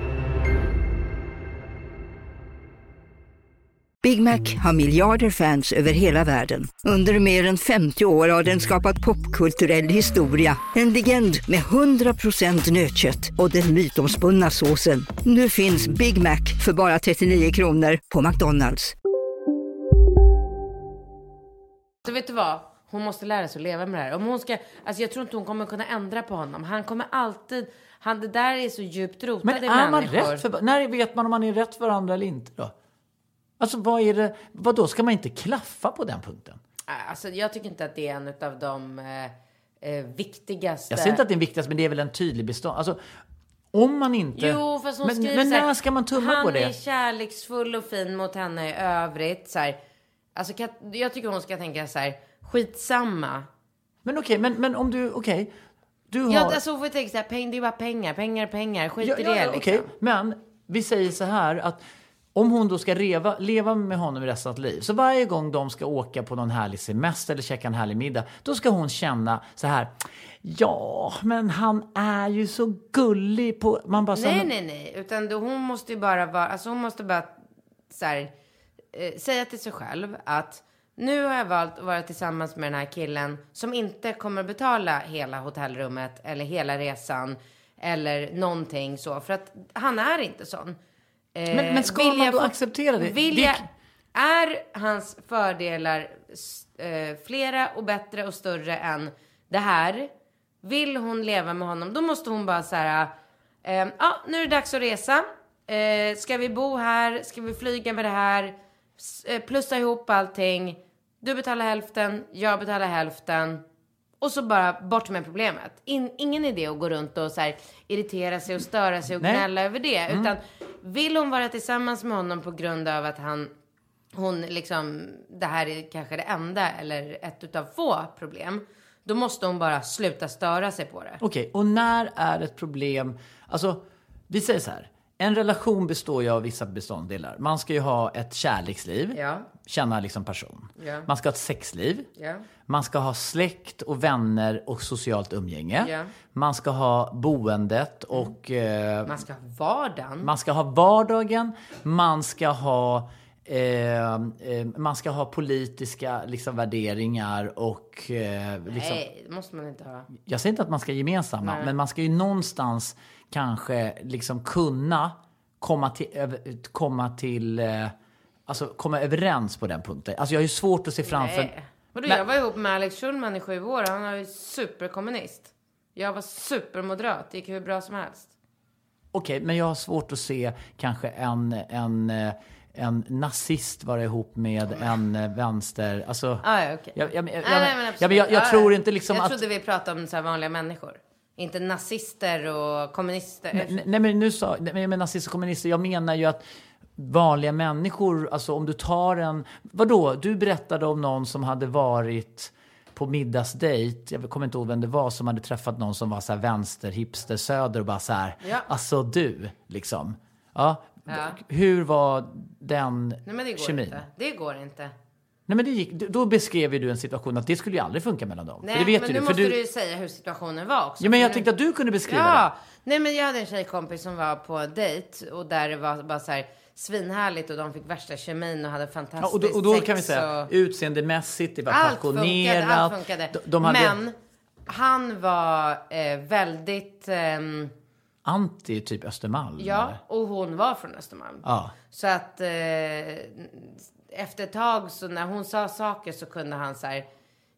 Big 4.03 4.21
Mac 4.21 4.39
har 4.63 4.73
miljarder 4.73 5.29
fans 5.29 5.71
över 5.71 5.93
hela 5.93 6.23
världen. 6.23 6.67
Under 6.83 7.19
mer 7.19 7.45
än 7.45 7.57
50 7.57 8.05
år 8.05 8.29
har 8.29 8.43
den 8.43 8.59
skapat 8.59 9.01
popkulturell 9.01 9.89
historia. 9.89 10.57
En 10.75 10.93
legend 10.93 11.35
med 11.47 11.59
100% 11.59 12.71
nötkött 12.71 13.29
och 13.37 13.49
den 13.49 13.73
mytomspunna 13.73 14.49
såsen. 14.49 15.05
Nu 15.25 15.49
finns 15.49 15.87
Big 15.87 16.17
Mac 16.17 16.37
för 16.65 16.73
bara 16.73 16.99
39 16.99 17.51
kronor 17.51 17.99
på 18.13 18.21
McDonalds. 18.21 18.93
Så 22.05 22.11
vet 22.13 22.27
du 22.27 22.33
vad? 22.33 22.59
Hon 22.91 23.01
måste 23.01 23.25
lära 23.25 23.47
sig 23.47 23.59
att 23.59 23.63
leva 23.63 23.85
med 23.85 23.99
det 23.99 24.03
här. 24.03 24.15
Om 24.15 24.25
hon 24.25 24.39
ska, 24.39 24.57
alltså 24.85 25.01
jag 25.01 25.11
tror 25.11 25.23
inte 25.23 25.37
hon 25.37 25.45
kommer 25.45 25.65
kunna 25.65 25.85
ändra 25.85 26.21
på 26.23 26.35
honom. 26.35 26.63
Han 26.63 26.83
kommer 26.83 27.05
alltid, 27.11 27.65
han, 27.99 28.19
det 28.21 28.27
där 28.27 28.55
är 28.55 28.69
så 28.69 28.81
djupt 28.81 29.23
rotat 29.23 29.43
Men 29.43 29.63
i 29.63 29.67
är 29.67 29.69
man 29.69 29.91
människor. 29.91 30.31
rätt 30.31 30.41
för, 30.41 30.61
när 30.61 30.87
vet 30.87 31.15
man 31.15 31.25
om 31.25 31.29
man 31.29 31.43
är 31.43 31.53
rätt 31.53 31.75
för 31.75 31.85
varandra 31.85 32.13
eller 32.13 32.25
inte 32.25 32.51
då? 32.55 32.71
Alltså 33.61 33.77
vad 33.77 34.01
är 34.01 34.13
det, 34.13 34.35
vad 34.51 34.75
då 34.75 34.87
ska 34.87 35.03
man 35.03 35.11
inte 35.11 35.29
klaffa 35.29 35.91
på 35.91 36.03
den 36.03 36.21
punkten? 36.21 36.59
Alltså 37.09 37.29
jag 37.29 37.53
tycker 37.53 37.67
inte 37.67 37.85
att 37.85 37.95
det 37.95 38.07
är 38.07 38.15
en 38.15 38.33
av 38.41 38.59
de 38.59 38.99
eh, 38.99 39.25
eh, 39.91 40.05
viktigaste. 40.05 40.93
Jag 40.93 40.99
säger 40.99 41.11
inte 41.11 41.21
att 41.21 41.27
det 41.27 41.33
är 41.33 41.39
viktigast, 41.39 41.69
men 41.69 41.77
det 41.77 41.85
är 41.85 41.89
väl 41.89 41.99
en 41.99 42.11
tydlig 42.11 42.45
bestånd. 42.45 42.77
Alltså, 42.77 42.99
om 43.71 43.99
man 43.99 44.15
inte... 44.15 44.47
Jo, 44.47 44.79
fast 44.83 44.97
hon 44.97 45.07
men, 45.07 45.15
skriver 45.15 45.35
men 45.35 45.49
när 45.49 45.73
ska 45.73 45.91
man 45.91 46.05
tumma 46.05 46.33
han 46.33 46.45
på 46.45 46.51
det? 46.51 46.63
är 46.63 46.73
kärleksfull 46.73 47.75
och 47.75 47.85
fin 47.85 48.15
mot 48.15 48.35
henne 48.35 48.69
i 48.69 48.73
övrigt. 48.73 49.49
Så 49.49 49.59
här, 49.59 49.79
alltså, 50.33 50.53
jag 50.93 51.13
tycker 51.13 51.29
hon 51.29 51.41
ska 51.41 51.57
tänka 51.57 51.87
så 51.87 51.99
här, 51.99 52.13
skitsamma. 52.51 53.43
Men 54.03 54.17
okej, 54.17 54.37
men, 54.37 54.53
men 54.53 54.75
om 54.75 54.91
du, 54.91 55.11
okej. 55.11 55.53
Du 56.09 56.21
har... 56.21 56.33
Ja, 56.33 56.39
alltså 56.39 56.71
hon 56.71 56.79
får 56.79 56.89
tänka 56.89 57.09
så 57.09 57.17
här, 57.17 57.23
peng, 57.23 57.51
det 57.51 57.57
är 57.57 57.61
bara 57.61 57.71
pengar, 57.71 58.13
pengar, 58.13 58.47
pengar, 58.47 58.89
skit 58.89 59.07
Ja, 59.07 59.17
i 59.17 59.23
ja, 59.23 59.29
det 59.29 59.37
ja, 59.37 59.51
liksom. 59.51 59.73
okej. 59.73 59.81
Men 59.99 60.33
vi 60.67 60.83
säger 60.83 61.11
så 61.11 61.23
här 61.23 61.55
att 61.55 61.81
om 62.33 62.51
hon 62.51 62.67
då 62.67 62.77
ska 62.77 62.93
leva, 62.93 63.37
leva 63.39 63.75
med 63.75 63.97
honom 63.97 64.23
i 64.23 64.27
resten 64.27 64.49
av 64.49 64.53
sitt 64.55 64.61
liv. 64.63 64.81
Så 64.81 64.93
varje 64.93 65.25
gång 65.25 65.51
de 65.51 65.69
ska 65.69 65.85
åka 65.85 66.23
på 66.23 66.35
någon 66.35 66.51
härlig 66.51 66.79
semester 66.79 67.33
eller 67.33 67.43
käka 67.43 67.67
en 67.67 67.73
härlig 67.73 67.97
middag. 67.97 68.23
Då 68.43 68.55
ska 68.55 68.69
hon 68.69 68.89
känna 68.89 69.43
så 69.55 69.67
här. 69.67 69.87
Ja, 70.41 71.13
men 71.23 71.49
han 71.49 71.91
är 71.95 72.29
ju 72.29 72.47
så 72.47 72.73
gullig 72.91 73.59
på... 73.59 73.81
Man 73.85 74.05
bara 74.05 74.15
här, 74.15 74.23
Nej, 74.23 74.37
men- 74.37 74.47
nej, 74.47 74.61
nej. 74.61 74.93
Utan 74.95 75.27
då, 75.29 75.37
hon 75.39 75.59
måste 75.61 75.93
ju 75.93 75.99
bara 75.99 76.25
vara, 76.25 76.47
alltså 76.47 76.69
hon 76.69 76.77
måste 76.77 77.03
bara 77.03 77.23
så 77.93 78.05
här, 78.05 78.31
eh, 78.93 79.19
säga 79.19 79.45
till 79.45 79.59
sig 79.59 79.71
själv 79.71 80.17
att 80.25 80.63
nu 80.95 81.23
har 81.23 81.33
jag 81.35 81.45
valt 81.45 81.77
att 81.79 81.85
vara 81.85 82.01
tillsammans 82.01 82.55
med 82.55 82.71
den 82.71 82.79
här 82.79 82.91
killen 82.91 83.37
som 83.53 83.73
inte 83.73 84.13
kommer 84.13 84.43
betala 84.43 84.99
hela 84.99 85.39
hotellrummet 85.39 86.21
eller 86.23 86.45
hela 86.45 86.77
resan 86.77 87.35
eller 87.81 88.33
någonting 88.33 88.97
så. 88.97 89.19
För 89.19 89.33
att 89.33 89.53
han 89.73 89.99
är 89.99 90.17
inte 90.19 90.45
sån. 90.45 90.75
Eh, 91.33 91.55
Men- 91.55 91.73
men 91.73 91.83
ska 91.83 92.03
man 92.03 92.31
då 92.31 92.39
få- 92.39 92.45
acceptera 92.45 92.97
det? 92.97 93.09
Vill 93.09 93.35
Det- 93.35 93.55
är 94.13 94.79
hans 94.79 95.17
fördelar 95.27 95.99
eh, 96.77 97.17
flera 97.25 97.69
och 97.75 97.83
bättre 97.83 98.27
och 98.27 98.33
större 98.33 98.77
än 98.77 99.09
det 99.49 99.57
här? 99.57 100.07
Vill 100.61 100.97
hon 100.97 101.23
leva 101.23 101.53
med 101.53 101.67
honom, 101.67 101.93
då 101.93 102.01
måste 102.01 102.29
hon 102.29 102.45
bara 102.45 102.63
så 102.63 102.75
här, 102.75 103.07
eh, 103.63 103.87
ja 103.99 104.15
nu 104.27 104.37
är 104.37 104.41
det 104.47 104.55
dags 104.55 104.73
att 104.73 104.81
resa. 104.81 105.23
Eh, 105.67 106.15
ska 106.17 106.37
vi 106.37 106.49
bo 106.49 106.75
här? 106.77 107.21
Ska 107.23 107.41
vi 107.41 107.53
flyga 107.53 107.93
med 107.93 108.05
det 108.05 108.09
här? 108.09 108.53
Eh, 109.27 109.41
plussa 109.41 109.77
ihop 109.77 110.09
allting. 110.09 110.77
Du 111.19 111.35
betalar 111.35 111.65
hälften, 111.65 112.23
jag 112.31 112.59
betalar 112.59 112.87
hälften. 112.87 113.59
Och 114.19 114.31
så 114.31 114.41
bara 114.41 114.73
bort 114.81 115.09
med 115.09 115.23
problemet. 115.23 115.71
In, 115.85 116.11
ingen 116.17 116.45
idé 116.45 116.65
att 116.67 116.79
gå 116.79 116.89
runt 116.89 117.17
och 117.17 117.31
så 117.31 117.51
irritera 117.87 118.39
sig 118.39 118.55
och 118.55 118.61
störa 118.61 119.01
sig 119.01 119.15
och 119.15 119.21
Nej. 119.21 119.33
gnälla 119.33 119.61
över 119.61 119.79
det. 119.79 119.97
Mm. 119.97 120.21
Utan 120.21 120.37
vill 120.83 121.17
hon 121.17 121.29
vara 121.29 121.49
tillsammans 121.49 122.03
med 122.03 122.17
honom 122.17 122.41
på 122.41 122.51
grund 122.51 122.87
av 122.87 123.05
att 123.05 123.17
han, 123.17 123.49
hon 124.13 124.41
liksom, 124.41 125.09
det 125.29 125.45
här 125.45 125.67
är 125.67 125.91
kanske 125.91 126.15
det 126.15 126.21
enda 126.23 126.71
eller 126.71 127.17
ett 127.21 127.43
utav 127.43 127.65
få 127.75 128.05
problem. 128.19 128.65
Då 129.03 129.15
måste 129.15 129.45
hon 129.45 129.59
bara 129.59 129.81
sluta 129.81 130.27
störa 130.27 130.71
sig 130.71 130.85
på 130.85 131.03
det. 131.03 131.17
Okej, 131.21 131.51
och 131.53 131.65
när 131.65 132.11
är 132.15 132.39
ett 132.41 132.55
problem... 132.55 133.17
Alltså, 133.47 133.83
vi 134.27 134.41
säger 134.41 134.59
så 134.59 134.71
här. 134.71 134.87
En 135.17 135.35
relation 135.35 135.87
består 135.87 136.23
ju 136.23 136.29
av 136.29 136.41
vissa 136.41 136.65
beståndsdelar. 136.65 137.35
Man 137.39 137.59
ska 137.59 137.73
ju 137.73 137.79
ha 137.79 138.11
ett 138.11 138.33
kärleksliv, 138.33 139.13
Ja. 139.17 139.41
känna 139.65 139.99
liksom 139.99 140.25
person. 140.25 140.67
Ja. 140.83 141.01
Man 141.07 141.17
ska 141.17 141.29
ha 141.29 141.31
ett 141.31 141.37
sexliv. 141.39 142.05
Ja. 142.17 142.35
Man 142.71 142.83
ska 142.83 142.99
ha 142.99 143.13
släkt 143.13 143.81
och 143.81 144.03
vänner 144.03 144.63
och 144.67 144.81
socialt 144.81 145.33
umgänge. 145.33 145.85
Ja. 145.89 146.03
Man 146.33 146.53
ska 146.53 146.71
ha 146.71 147.13
boendet 147.13 148.03
och... 148.03 148.51
Eh, 148.51 149.07
Man 149.07 149.17
ska 149.17 149.33
ha 149.33 149.39
vardagen. 149.57 150.25
man 150.25 150.37
ska 150.37 150.51
ha 150.51 150.63
vardagen. 150.63 151.51
Man 151.83 152.23
ska 152.23 152.49
ha... 152.49 153.09
Eh, 153.43 154.13
eh, 154.13 154.17
man 154.77 154.95
ska 154.95 155.09
ha 155.09 155.25
politiska 155.25 156.21
liksom, 156.25 156.55
värderingar 156.55 157.59
och... 157.59 158.11
Eh, 158.11 158.59
liksom, 158.65 158.95
Nej, 158.95 159.23
det 159.29 159.35
måste 159.35 159.55
man 159.55 159.67
inte 159.67 159.83
ha. 159.83 160.05
jag 160.25 160.41
säger 160.41 160.51
inte 160.53 160.61
att 160.63 160.69
man 160.69 160.79
ska 160.79 160.91
gemensamma, 160.91 161.53
Nej. 161.55 161.65
men 161.65 161.75
man 161.75 161.87
ska 161.87 162.01
ju 162.01 162.09
någonstans 162.09 162.95
kanske 163.31 163.97
liksom 164.03 164.43
kunna 164.43 165.11
komma 165.59 165.89
till, 165.89 166.07
komma 166.71 167.09
till 167.09 167.59
eh, 167.59 167.87
alltså 168.45 168.65
komma 168.67 169.01
överens 169.01 169.57
på 169.57 169.67
den 169.67 169.81
punkten. 169.81 170.15
Alltså 170.17 170.33
jag 170.35 170.39
har 170.39 170.43
ju 170.43 170.47
svårt 170.47 170.87
att 170.87 170.93
se 170.93 171.03
framför... 171.03 171.37
Nej. 171.41 171.65
Vadå, 171.93 172.07
jag 172.07 172.25
var 172.25 172.35
ihop 172.35 172.55
med 172.55 172.71
Alex 172.71 172.99
Schulman 173.01 173.35
i 173.35 173.39
sju 173.39 173.63
år. 173.63 173.83
Han 173.87 174.01
var 174.01 174.13
ju 174.13 174.25
superkommunist. 174.25 175.41
Jag 175.93 176.13
var 176.13 176.21
supermoderat. 176.21 177.31
Det 177.31 177.37
gick 177.37 177.49
hur 177.49 177.61
bra 177.61 177.81
som 177.81 177.95
helst. 177.95 178.27
Okej, 179.11 179.39
men 179.41 179.55
jag 179.57 179.65
har 179.65 179.75
svårt 179.75 180.11
att 180.11 180.19
se 180.19 180.51
kanske 180.77 181.07
en, 181.09 181.53
en, 181.69 182.09
eh, 182.09 182.33
en 182.73 183.05
nazist 183.07 183.83
vara 183.83 184.03
ihop 184.03 184.35
med 184.35 184.71
en 184.81 185.15
eh, 185.15 185.35
vänster... 185.35 186.05
Alltså, 186.07 186.39
Ah, 186.43 186.63
ja, 186.63 186.73
okej. 186.73 186.93
jag, 186.95 187.07
jag, 187.07 187.15
jag, 187.15 187.25
Nej, 187.25 187.43
nej, 187.45 187.75
men 187.75 187.85
jag, 187.85 187.93
jag, 187.99 188.11
jag, 188.13 188.31
jag 188.31 188.43
Ja, 188.43 188.49
tror 188.49 188.73
inte 188.73 188.91
liksom 188.91 189.15
jag 189.15 189.23
att... 189.25 189.29
trodde 189.31 189.47
vi 189.47 189.59
pratade 189.59 190.01
om 190.01 190.07
så 190.07 190.15
här 190.15 190.23
vanliga 190.23 190.49
människor. 190.49 190.97
Inte 191.35 191.59
nazister 191.59 192.45
och 192.55 192.93
kommunister. 192.93 193.51
Nej, 193.53 193.83
nej 193.85 193.99
men 193.99 194.19
nu 194.19 194.31
sa 194.31 194.57
nej, 194.59 194.87
men 194.87 194.99
nazister 194.99 195.29
och 195.29 195.31
kommunister, 195.31 195.69
jag 195.69 195.79
menar 195.79 196.15
ju 196.15 196.25
att 196.25 196.43
vanliga 196.95 197.51
människor, 197.51 198.29
alltså 198.31 198.53
om 198.53 198.65
du 198.65 198.73
tar 198.73 199.17
en, 199.17 199.45
vadå, 199.61 200.13
du 200.13 200.35
berättade 200.35 200.85
om 200.85 201.01
någon 201.01 201.25
som 201.25 201.43
hade 201.43 201.65
varit 201.67 202.53
på 202.93 203.05
middagsdejt, 203.05 204.15
jag 204.15 204.29
kommer 204.29 204.45
inte 204.45 204.57
ihåg 204.57 204.67
vem 204.67 204.81
det 204.81 204.87
var, 204.87 205.09
som 205.09 205.27
hade 205.27 205.41
träffat 205.41 205.77
någon 205.79 205.95
som 205.95 206.09
var 206.09 206.19
så 206.21 206.33
här 206.33 206.39
vänster, 206.39 206.91
hipster, 206.91 207.37
söder 207.37 207.79
och 207.79 207.85
bara 207.85 207.99
så 207.99 208.13
här, 208.13 208.35
Ja. 208.49 208.57
alltså 208.67 209.03
du, 209.03 209.49
liksom. 209.67 210.15
Ja, 210.53 210.83
Ja. 211.05 211.13
hur 211.47 211.83
var 211.83 212.27
den 212.59 213.09
Nej, 213.09 213.21
men 213.25 213.45
det 213.45 213.51
går 213.51 213.57
kemin? 213.57 213.85
inte. 213.85 214.01
Det 214.17 214.31
går 214.31 214.55
inte. 214.55 214.89
Nej 215.45 215.55
men 215.55 215.65
det 215.65 215.71
gick, 215.71 215.91
då 215.93 216.25
beskrev 216.25 216.73
ju 216.73 216.79
du 216.79 216.89
en 216.91 216.97
situation 216.97 217.37
att 217.37 217.47
det 217.47 217.55
skulle 217.55 217.75
ju 217.75 217.81
aldrig 217.81 218.03
funka 218.03 218.25
mellan 218.25 218.45
dem. 218.45 218.61
Nej, 218.65 218.73
för 218.77 218.85
det 218.85 218.91
vet 218.91 219.01
men 219.01 219.07
ju 219.09 219.13
nu 219.13 219.19
du. 219.19 219.25
Måste 219.25 219.41
du, 219.43 219.57
ju 219.59 219.65
säga 219.65 219.97
hur 219.97 220.07
situationen 220.07 220.67
var 220.67 220.85
också. 220.87 221.03
ja, 221.03 221.09
men 221.09 221.19
jag 221.19 221.33
tänkte 221.33 221.51
att 221.51 221.57
du 221.57 221.73
kunde 221.73 221.91
beskriva 221.91 222.23
Ja, 222.23 222.55
nej 222.83 222.99
men 222.99 223.15
jag 223.15 223.25
hade 223.25 223.39
en 223.39 223.45
tjejkompis 223.45 224.01
som 224.01 224.15
var 224.15 224.35
på 224.35 224.65
dejt 224.75 225.29
och 225.31 225.45
där 225.45 225.69
det 225.69 225.77
var 225.77 226.03
bara 226.03 226.19
så 226.19 226.31
här 226.31 226.45
svinhärligt 226.75 227.49
och 227.49 227.57
de 227.57 227.73
fick 227.73 227.89
värsta 227.89 228.17
kemin 228.17 228.65
och 228.65 228.71
hade 228.71 228.83
Ja, 228.83 228.89
fantastiskt 228.91 229.33
och 229.33 229.39
då, 229.39 229.47
och 229.47 229.63
då 229.63 229.73
sex 229.73 229.85
kan 229.85 229.95
vi 229.95 230.01
säga 230.01 230.43
och... 230.43 230.47
utseendemässigt, 230.51 231.55
det 231.55 231.61
var 231.61 231.71
Allt 231.71 231.99
funkade, 231.99 232.65
allt 232.65 232.93
funkade. 232.93 233.29
De, 233.33 233.39
de 233.45 233.63
hade, 233.63 233.79
Men 233.79 234.11
han 234.65 235.21
var 235.21 235.71
eh, 235.89 236.19
väldigt, 236.19 237.07
ehm, 237.07 237.69
anti 238.23 238.81
typ 238.81 239.05
Östermalm. 239.05 239.59
Ja, 239.63 239.83
eller? 239.83 239.97
och 240.07 240.27
hon 240.27 240.57
var 240.57 240.75
från 240.75 240.95
Östermalm. 240.95 241.41
Ja. 241.43 241.71
Så 241.89 242.07
att 242.07 242.41
eh, 242.41 242.47
efter 244.09 244.43
ett 244.43 244.53
tag 244.53 244.91
så 244.91 245.07
när 245.07 245.25
hon 245.25 245.45
sa 245.45 245.67
saker 245.67 246.11
så 246.11 246.25
kunde 246.25 246.55
han 246.55 246.75
så 246.75 246.87
här. 246.87 247.05